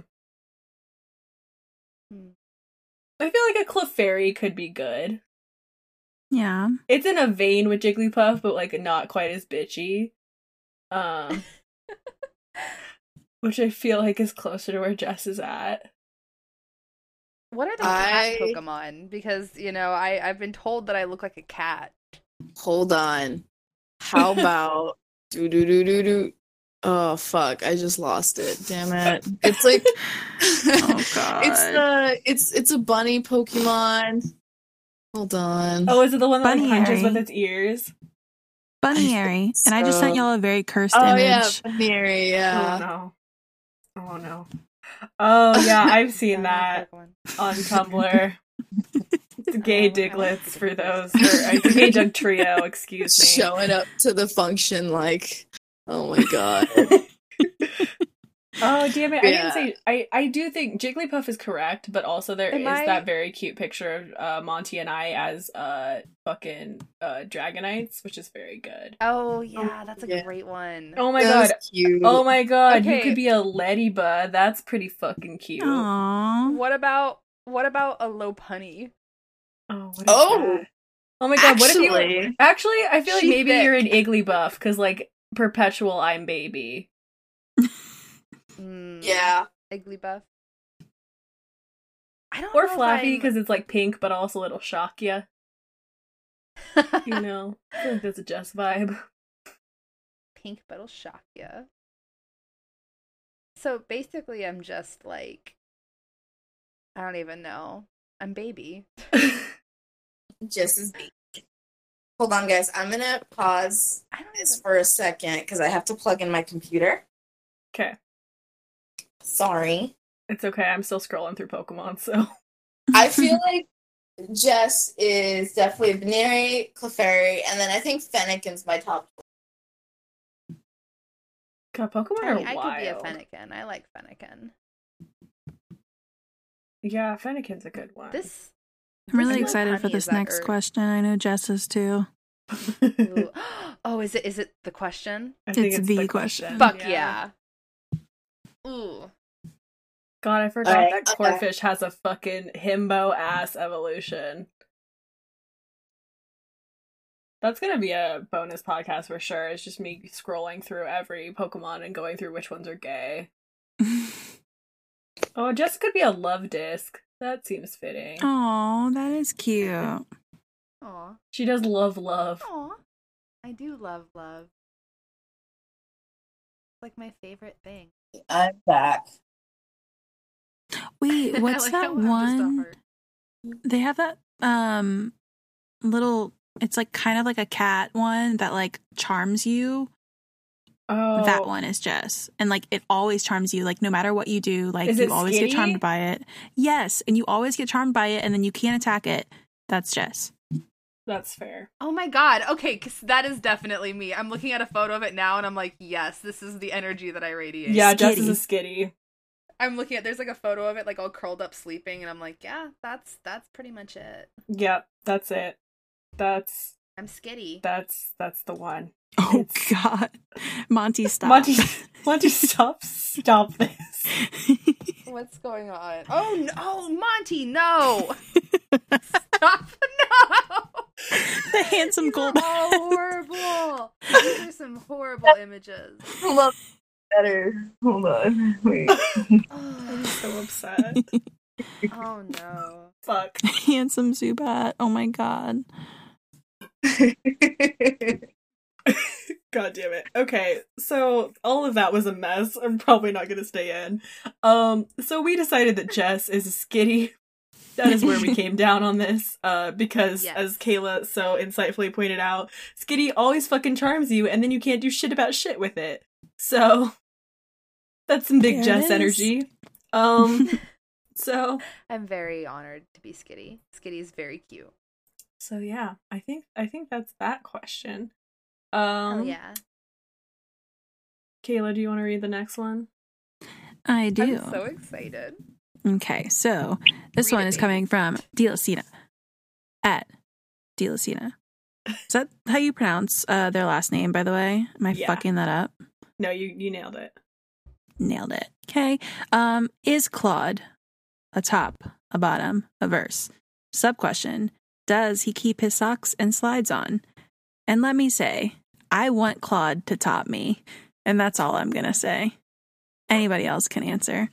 I 3.20 3.30
feel 3.30 3.42
like 3.48 3.66
a 3.66 3.70
Clefairy 3.70 4.34
could 4.34 4.54
be 4.54 4.68
good. 4.68 5.20
Yeah. 6.30 6.70
It's 6.88 7.06
in 7.06 7.18
a 7.18 7.26
vein 7.26 7.68
with 7.68 7.82
Jigglypuff, 7.82 8.40
but 8.42 8.54
like 8.54 8.78
not 8.80 9.08
quite 9.08 9.30
as 9.30 9.44
bitchy. 9.44 10.12
Um 10.90 11.44
which 13.40 13.60
I 13.60 13.68
feel 13.68 13.98
like 13.98 14.20
is 14.20 14.32
closer 14.32 14.72
to 14.72 14.80
where 14.80 14.94
Jess 14.94 15.26
is 15.26 15.38
at. 15.38 15.90
What 17.54 17.68
are 17.68 17.76
the 17.76 17.82
cat 17.82 18.38
Pokemon? 18.40 19.10
Because 19.10 19.56
you 19.56 19.72
know, 19.72 19.90
I 19.90 20.20
I've 20.26 20.38
been 20.38 20.52
told 20.52 20.86
that 20.86 20.96
I 20.96 21.04
look 21.04 21.22
like 21.22 21.36
a 21.36 21.42
cat. 21.42 21.92
Hold 22.58 22.92
on. 22.92 23.44
How 24.00 24.32
about 24.32 24.98
do 25.30 25.48
do 25.48 25.64
do 25.64 25.84
do 25.84 26.02
do? 26.02 26.32
Oh 26.82 27.16
fuck! 27.16 27.66
I 27.66 27.76
just 27.76 27.98
lost 27.98 28.38
it. 28.38 28.60
Damn 28.66 28.92
it! 28.92 29.26
It's 29.42 29.64
like 29.64 29.82
Oh 30.42 31.04
god. 31.14 31.46
it's 31.46 31.64
the 31.64 32.20
it's 32.26 32.52
it's 32.52 32.70
a 32.70 32.78
bunny 32.78 33.22
Pokemon. 33.22 34.34
Hold 35.14 35.34
on. 35.34 35.86
Oh, 35.88 36.02
is 36.02 36.12
it 36.12 36.18
the 36.18 36.28
one 36.28 36.42
that 36.42 36.58
like, 36.58 36.58
Bunny 36.58 36.68
punches 36.68 37.02
with 37.04 37.16
its 37.16 37.30
ears? 37.30 37.92
Buneary. 38.82 39.52
think 39.54 39.56
And 39.64 39.74
I 39.74 39.82
just 39.82 39.98
sent 39.98 40.14
y'all 40.16 40.34
a 40.34 40.38
very 40.38 40.62
cursed 40.62 40.94
Oh, 40.96 41.16
image. 41.16 41.22
Oh 41.22 41.24
yeah, 41.24 41.50
Bunny, 41.62 41.76
Oh 41.78 42.30
yeah. 42.30 42.74
Oh 42.74 42.78
no. 43.98 44.12
Oh 44.12 44.16
no. 44.18 44.46
Oh 45.18 45.60
yeah, 45.64 45.84
I've 45.90 46.12
seen 46.12 46.42
that 46.42 46.88
on 46.92 47.08
Tumblr. 47.26 48.36
Gay. 49.62 49.90
Digletts 49.90 50.38
for 50.56 50.74
those. 50.74 51.14
Or, 51.14 51.18
uh, 51.18 51.60
gay 51.60 51.90
Dugtrio, 51.90 52.64
excuse 52.64 53.20
me. 53.20 53.26
Showing 53.26 53.70
up 53.70 53.86
to 53.98 54.14
the 54.14 54.26
function 54.26 54.90
like, 54.90 55.46
oh 55.86 56.10
my 56.10 56.22
god. 56.30 56.68
Oh 58.62 58.88
damn 58.92 59.12
it! 59.12 59.24
I 59.24 59.28
Yeah. 59.28 59.42
didn't 59.42 59.52
say. 59.52 59.76
I 59.86 60.06
I 60.12 60.26
do 60.28 60.48
think 60.50 60.80
Jigglypuff 60.80 61.28
is 61.28 61.36
correct, 61.36 61.90
but 61.90 62.04
also 62.04 62.34
there 62.34 62.50
is 62.50 62.60
Am 62.60 62.68
I- 62.68 62.86
that 62.86 63.04
very 63.04 63.32
cute 63.32 63.56
picture 63.56 63.94
of 64.16 64.40
uh, 64.42 64.44
Monty 64.44 64.78
and 64.78 64.88
I 64.88 65.10
as 65.10 65.50
uh 65.54 66.00
fucking 66.24 66.80
uh 67.00 67.24
Dragonites, 67.26 68.04
which 68.04 68.16
is 68.18 68.28
very 68.28 68.58
good. 68.60 68.96
Oh 69.00 69.40
yeah, 69.40 69.84
that's 69.86 70.04
a 70.04 70.06
yeah. 70.08 70.22
great 70.22 70.46
one. 70.46 70.94
Oh 70.96 71.10
my 71.12 71.24
That 71.24 71.48
god! 71.50 71.56
cute. 71.72 72.02
Oh 72.04 72.22
my 72.24 72.44
god! 72.44 72.84
You 72.84 73.00
could 73.00 73.14
be 73.16 73.28
a 73.28 73.40
Ladybug. 73.40 74.32
That's 74.32 74.60
pretty 74.60 74.88
fucking 74.88 75.38
cute. 75.38 75.62
Aww. 75.64 76.52
What 76.54 76.72
about 76.72 77.20
what 77.46 77.66
about 77.66 77.96
a 78.00 78.06
Lopunny? 78.08 78.90
Oh, 79.70 79.86
what 79.88 79.98
is 79.98 80.04
Oh! 80.06 80.38
that? 80.58 80.66
Oh 81.20 81.28
my 81.28 81.36
god! 81.36 81.58
What 81.58 81.70
if 81.70 81.76
you? 81.76 81.88
Actually- 81.96 82.36
Actually, 82.38 82.82
I 82.90 83.00
feel 83.00 83.14
like 83.14 83.24
maybe 83.24 83.50
thick. 83.50 83.64
you're 83.64 83.74
an 83.74 83.86
Igglybuff 83.86 84.54
because 84.54 84.78
like 84.78 85.10
perpetual 85.34 85.98
I'm 85.98 86.26
baby. 86.26 86.88
Yeah. 89.04 89.46
Igglybuff. 89.72 90.22
I 92.32 92.40
don't 92.40 92.54
Or 92.54 92.66
know 92.66 92.72
if 92.72 92.78
Flaaffy 92.78 93.16
because 93.16 93.36
it's 93.36 93.48
like 93.48 93.68
pink, 93.68 94.00
but 94.00 94.10
also 94.12 94.42
it'll 94.44 94.58
shock 94.60 95.00
you. 95.02 95.22
You 97.06 97.20
know, 97.20 97.56
I 97.72 97.82
feel 97.82 97.92
like 97.92 98.02
that's 98.02 98.18
a 98.18 98.22
Jess 98.24 98.52
vibe. 98.52 98.98
pink, 100.34 100.62
but 100.68 100.76
it'll 100.76 100.86
shock 100.86 101.22
you. 101.34 101.46
So 103.56 103.82
basically, 103.88 104.44
I'm 104.44 104.60
just 104.62 105.04
like, 105.04 105.54
I 106.96 107.02
don't 107.02 107.16
even 107.16 107.42
know. 107.42 107.84
I'm 108.20 108.32
baby. 108.32 108.84
Just 110.48 110.78
as 110.78 110.92
Hold 112.18 112.32
on, 112.32 112.46
guys. 112.48 112.70
I'm 112.74 112.90
gonna 112.90 113.22
pause 113.30 114.04
I 114.12 114.22
don't 114.22 114.34
this 114.34 114.52
even. 114.52 114.62
for 114.62 114.76
a 114.76 114.84
second 114.84 115.40
because 115.40 115.60
I 115.60 115.68
have 115.68 115.84
to 115.86 115.94
plug 115.94 116.20
in 116.22 116.30
my 116.30 116.42
computer. 116.42 117.04
Okay, 117.74 117.96
Sorry. 119.24 119.96
it's 120.28 120.44
okay. 120.44 120.62
I'm 120.62 120.82
still 120.82 121.00
scrolling 121.00 121.36
through 121.36 121.48
Pokemon, 121.48 121.98
so 121.98 122.26
I 122.94 123.08
feel 123.10 123.38
like 123.44 123.66
Jess 124.32 124.94
is 124.98 125.54
definitely 125.54 125.92
a 125.92 125.98
Veneri, 125.98 126.74
Clefairy, 126.74 127.40
and 127.48 127.58
then 127.58 127.70
I 127.70 127.80
think 127.80 128.02
Fennekin's 128.02 128.66
my 128.66 128.78
top. 128.78 129.08
God, 131.74 131.92
Pokemon 131.92 132.22
I, 132.22 132.28
are 132.28 132.46
I 132.46 132.54
wild. 132.54 132.74
could 132.74 132.80
be 132.80 132.86
a 132.86 132.94
Fennekin. 132.94 133.52
I 133.52 133.64
like 133.64 133.84
Fennekin. 133.96 134.50
Yeah, 136.82 137.16
Fennekin's 137.16 137.64
a 137.64 137.70
good 137.70 137.90
one. 137.94 138.12
This. 138.12 138.50
I'm 139.12 139.18
really 139.18 139.40
excited 139.40 139.80
for 139.80 139.88
this 139.88 140.10
next 140.10 140.38
herb. 140.38 140.44
question. 140.44 140.82
I 140.82 141.00
know 141.00 141.16
Jess 141.16 141.50
is 141.50 141.66
too. 141.66 142.06
Oh, 143.86 144.00
is 144.00 144.14
it? 144.14 144.24
Is 144.24 144.38
it 144.38 144.54
the 144.64 144.70
question? 144.70 145.34
I 145.46 145.52
think 145.52 145.74
It's 145.74 145.86
the 145.86 146.08
question. 146.08 146.58
Fuck 146.58 146.88
yeah. 146.88 147.30
Ooh. 148.66 149.10
God, 150.22 150.40
I 150.40 150.48
forgot 150.48 150.74
Alright, 150.74 150.90
that 150.90 151.14
okay. 151.20 151.46
Corphish 151.46 151.58
has 151.60 151.82
a 151.82 151.90
fucking 151.90 152.52
himbo 152.54 153.14
ass 153.14 153.56
evolution. 153.56 154.46
That's 157.42 157.60
gonna 157.60 157.78
be 157.78 157.90
a 157.90 158.26
bonus 158.32 158.62
podcast 158.62 159.08
for 159.08 159.20
sure. 159.20 159.48
It's 159.48 159.62
just 159.62 159.80
me 159.80 160.10
scrolling 160.14 160.64
through 160.64 160.86
every 160.86 161.34
Pokemon 161.34 161.84
and 161.84 161.94
going 161.94 162.16
through 162.16 162.32
which 162.32 162.50
ones 162.50 162.66
are 162.66 162.74
gay. 162.74 163.28
Oh, 165.36 165.52
Jess 165.52 165.78
could 165.78 165.92
be 165.92 166.00
a 166.00 166.12
Luvdisc. 166.12 166.96
That 167.20 167.46
seems 167.46 167.76
fitting. 167.76 168.18
Oh, 168.22 168.90
that 168.94 169.10
is 169.12 169.32
cute. 169.32 170.06
Aw. 170.82 171.16
She 171.30 171.44
does 171.44 171.64
love 171.64 171.96
love. 171.96 172.42
Aw. 172.48 172.70
I 173.44 173.52
do 173.52 173.76
love 173.76 174.06
love. 174.14 174.44
It's 176.74 176.82
like 176.82 176.96
my 176.96 177.12
favorite 177.20 177.56
thing. 177.64 177.88
I'm 178.28 178.54
back. 178.66 179.06
Wait, 181.00 181.38
what's 181.40 181.64
like 181.64 181.72
that 181.72 181.84
how 181.84 181.96
I'm 181.96 181.96
just 181.96 182.06
a 182.06 182.08
one? 182.08 182.66
They 183.64 183.78
have 183.80 183.96
that 183.96 184.18
um 184.40 185.12
little 185.82 186.32
it's 186.60 186.76
like 186.76 186.92
kind 186.92 187.18
of 187.18 187.26
like 187.26 187.38
a 187.38 187.46
cat 187.46 187.90
one 187.92 188.36
that 188.38 188.52
like 188.52 188.80
charms 188.96 189.46
you. 189.46 189.88
Oh, 190.88 191.24
That 191.24 191.46
one 191.46 191.64
is 191.64 191.80
Jess. 191.80 192.28
And 192.38 192.50
like 192.50 192.64
it 192.70 192.82
always 192.90 193.24
charms 193.24 193.54
you. 193.54 193.64
Like 193.64 193.80
no 193.80 193.90
matter 193.90 194.12
what 194.12 194.28
you 194.28 194.40
do, 194.40 194.70
like 194.70 194.94
you 194.94 195.10
always 195.10 195.34
skinny? 195.34 195.50
get 195.50 195.56
charmed 195.56 195.80
by 195.80 195.98
it. 195.98 196.22
Yes, 196.56 197.02
and 197.08 197.16
you 197.16 197.24
always 197.26 197.56
get 197.56 197.68
charmed 197.68 197.94
by 197.94 198.08
it 198.08 198.24
and 198.24 198.34
then 198.34 198.44
you 198.44 198.52
can't 198.52 198.80
attack 198.80 199.06
it. 199.06 199.26
That's 199.68 199.90
Jess. 199.92 200.30
That's 201.06 201.34
fair. 201.34 201.70
Oh 201.80 201.92
my 201.92 202.08
god. 202.08 202.42
Okay, 202.50 202.76
'cause 202.76 202.98
that 203.02 203.24
is 203.24 203.38
definitely 203.40 203.92
me. 203.92 204.14
I'm 204.14 204.30
looking 204.30 204.52
at 204.52 204.60
a 204.60 204.66
photo 204.66 204.94
of 204.96 205.02
it 205.02 205.14
now 205.14 205.36
and 205.38 205.46
I'm 205.46 205.54
like, 205.54 205.74
yes, 205.78 206.18
this 206.20 206.42
is 206.42 206.58
the 206.58 206.72
energy 206.72 207.10
that 207.10 207.22
I 207.24 207.30
radiate. 207.32 207.70
Yeah, 207.70 207.94
Jess 207.94 208.14
Skitty. 208.14 208.18
is 208.18 208.28
a 208.28 208.32
skitty. 208.32 208.92
I'm 209.60 209.76
looking 209.76 209.96
at 209.96 210.02
there's 210.04 210.18
like 210.18 210.28
a 210.28 210.34
photo 210.34 210.68
of 210.68 210.76
it 210.76 210.86
like 210.86 210.98
all 210.98 211.10
curled 211.10 211.40
up 211.40 211.54
sleeping 211.54 212.02
and 212.02 212.10
I'm 212.10 212.20
like, 212.20 212.42
yeah, 212.42 212.68
that's 212.82 213.18
that's 213.24 213.48
pretty 213.50 213.70
much 213.70 213.96
it. 213.96 214.28
Yep, 214.48 214.86
that's 215.04 215.30
it. 215.30 215.58
That's 216.16 216.74
I'm 216.98 217.06
skitty. 217.06 217.62
that's 217.62 218.12
that's 218.18 218.42
the 218.44 218.54
one. 218.54 218.90
Oh 219.18 219.40
It's- 219.40 219.70
god. 219.82 220.10
Monty 220.68 221.06
stop. 221.06 221.28
Monty, 221.28 221.56
Monty, 222.04 222.28
stop, 222.30 222.82
stop 222.82 223.54
this. 223.58 224.06
What's 225.14 225.38
going 225.38 225.70
on? 225.70 226.02
Oh 226.10 226.36
no, 226.44 226.52
oh, 226.56 226.88
Monty, 226.88 227.44
no. 227.44 228.16
Stop. 229.00 229.66
No. 231.12 231.20
the 231.52 231.62
handsome 231.62 232.06
These 232.06 232.14
gold. 232.14 232.36
are 232.36 232.42
all 232.44 232.68
horrible. 232.70 233.92
These 234.10 234.40
are 234.40 234.50
some 234.52 234.76
horrible 234.88 235.28
images. 235.40 236.00
Hold 236.20 236.38
on. 236.40 236.52
Better. 237.10 237.70
Hold 237.80 238.06
on. 238.06 238.58
Wait. 238.64 238.90
I'm 239.52 240.04
so 240.04 240.40
upset. 240.40 240.96
Oh, 241.92 242.22
no. 242.40 242.86
Fuck. 243.04 243.38
handsome 243.66 244.14
Zubat. 244.14 244.72
Oh 244.80 244.88
my 244.88 245.06
god. 245.06 245.62
God 249.54 249.72
damn 249.72 249.92
it. 249.92 250.06
Okay, 250.16 250.60
so 250.78 251.32
all 251.44 251.64
of 251.64 251.74
that 251.74 251.92
was 251.92 252.06
a 252.06 252.12
mess. 252.12 252.56
I'm 252.60 252.76
probably 252.78 253.12
not 253.12 253.28
gonna 253.28 253.44
stay 253.44 253.84
in. 253.86 254.02
Um, 254.42 254.86
so 255.00 255.22
we 255.22 255.36
decided 255.36 255.76
that 255.76 255.92
Jess 255.92 256.28
is 256.28 256.46
a 256.46 256.50
skitty. 256.50 257.12
That 257.76 257.90
is 257.92 258.04
where 258.04 258.20
we 258.20 258.36
came 258.36 258.54
down 258.54 258.84
on 258.84 258.98
this. 258.98 259.36
Uh, 259.42 259.72
because 259.72 260.22
Yes. 260.24 260.36
as 260.36 260.56
Kayla 260.58 261.04
so 261.06 261.36
insightfully 261.36 261.92
pointed 261.92 262.20
out, 262.20 262.52
skitty 262.80 263.10
always 263.16 263.48
fucking 263.48 263.74
charms 263.74 264.12
you, 264.12 264.28
and 264.28 264.44
then 264.44 264.52
you 264.52 264.60
can't 264.60 264.80
do 264.80 264.90
shit 264.90 265.10
about 265.10 265.34
shit 265.34 265.58
with 265.58 265.76
it. 265.76 266.04
So 266.38 266.92
that's 268.08 268.28
some 268.28 268.38
big 268.38 268.56
There 268.56 268.64
Jess 268.64 268.90
energy. 268.92 269.50
Um, 269.92 270.48
so 271.16 271.58
I'm 271.90 272.06
very 272.06 272.46
honored 272.46 272.84
to 272.94 273.00
be 273.00 273.12
Skitty. 273.12 273.58
Skitty 273.76 273.98
is 274.00 274.12
very 274.12 274.38
cute. 274.38 274.72
so 275.38 275.58
yeah, 275.58 275.94
I 276.12 276.20
think 276.20 276.44
I 276.54 276.66
think 276.66 276.90
that's 276.90 277.12
that 277.18 277.42
question. 277.42 278.12
Hell 278.74 278.82
Um, 279.20 279.24
yeah. 279.24 279.54
Kayla, 281.44 281.74
do 281.74 281.80
you 281.80 281.88
want 281.88 282.00
to 282.00 282.04
read 282.04 282.20
the 282.20 282.28
next 282.28 282.56
one? 282.58 282.88
I 283.86 284.10
do. 284.10 284.22
I'm 284.38 284.50
so 284.50 284.64
excited. 284.64 285.34
Okay, 285.86 286.28
so 286.30 286.78
this 287.14 287.30
Read 287.30 287.36
one 287.36 287.44
it, 287.46 287.48
is 287.50 287.56
baby. 287.56 287.60
coming 287.60 287.86
from 287.86 288.16
Dilasina. 288.34 288.84
At 289.82 290.08
Dilasina. 290.78 291.32
Is 291.86 291.96
that 292.14 292.28
how 292.48 292.56
you 292.56 292.72
pronounce 292.72 293.26
uh, 293.28 293.50
their 293.50 293.66
last 293.66 293.92
name, 293.92 294.10
by 294.10 294.22
the 294.22 294.30
way? 294.32 294.66
Am 294.80 294.86
I 294.86 294.92
Yeah. 294.92 295.06
fucking 295.06 295.34
that 295.34 295.48
up? 295.48 295.72
No, 296.18 296.30
you 296.30 296.46
you 296.56 296.70
nailed 296.70 296.96
it. 296.96 297.12
Nailed 297.98 298.32
it. 298.32 298.48
Okay. 298.70 298.98
Um, 299.30 299.68
is 299.84 300.08
Claude 300.08 300.62
a 301.34 301.42
top, 301.42 301.84
a 302.10 302.16
bottom, 302.18 302.64
a 302.80 302.88
verse? 302.88 303.28
Sub 303.74 303.98
question 303.98 304.50
Does 304.86 305.22
he 305.22 305.34
keep 305.34 305.60
his 305.60 305.74
socks 305.74 306.14
and 306.18 306.34
slides 306.34 306.70
on? 306.70 307.02
And 307.66 307.82
let 307.82 307.94
me 307.96 308.08
say, 308.08 308.54
I 308.94 309.10
want 309.10 309.40
Claude 309.40 309.86
to 309.86 309.96
top 309.96 310.28
me. 310.28 310.62
And 311.04 311.18
that's 311.18 311.40
all 311.40 311.56
I'm 311.56 311.70
going 311.70 311.84
to 311.84 311.92
say. 311.92 312.36
Anybody 313.10 313.44
else 313.44 313.66
can 313.66 313.82
answer. 313.82 314.30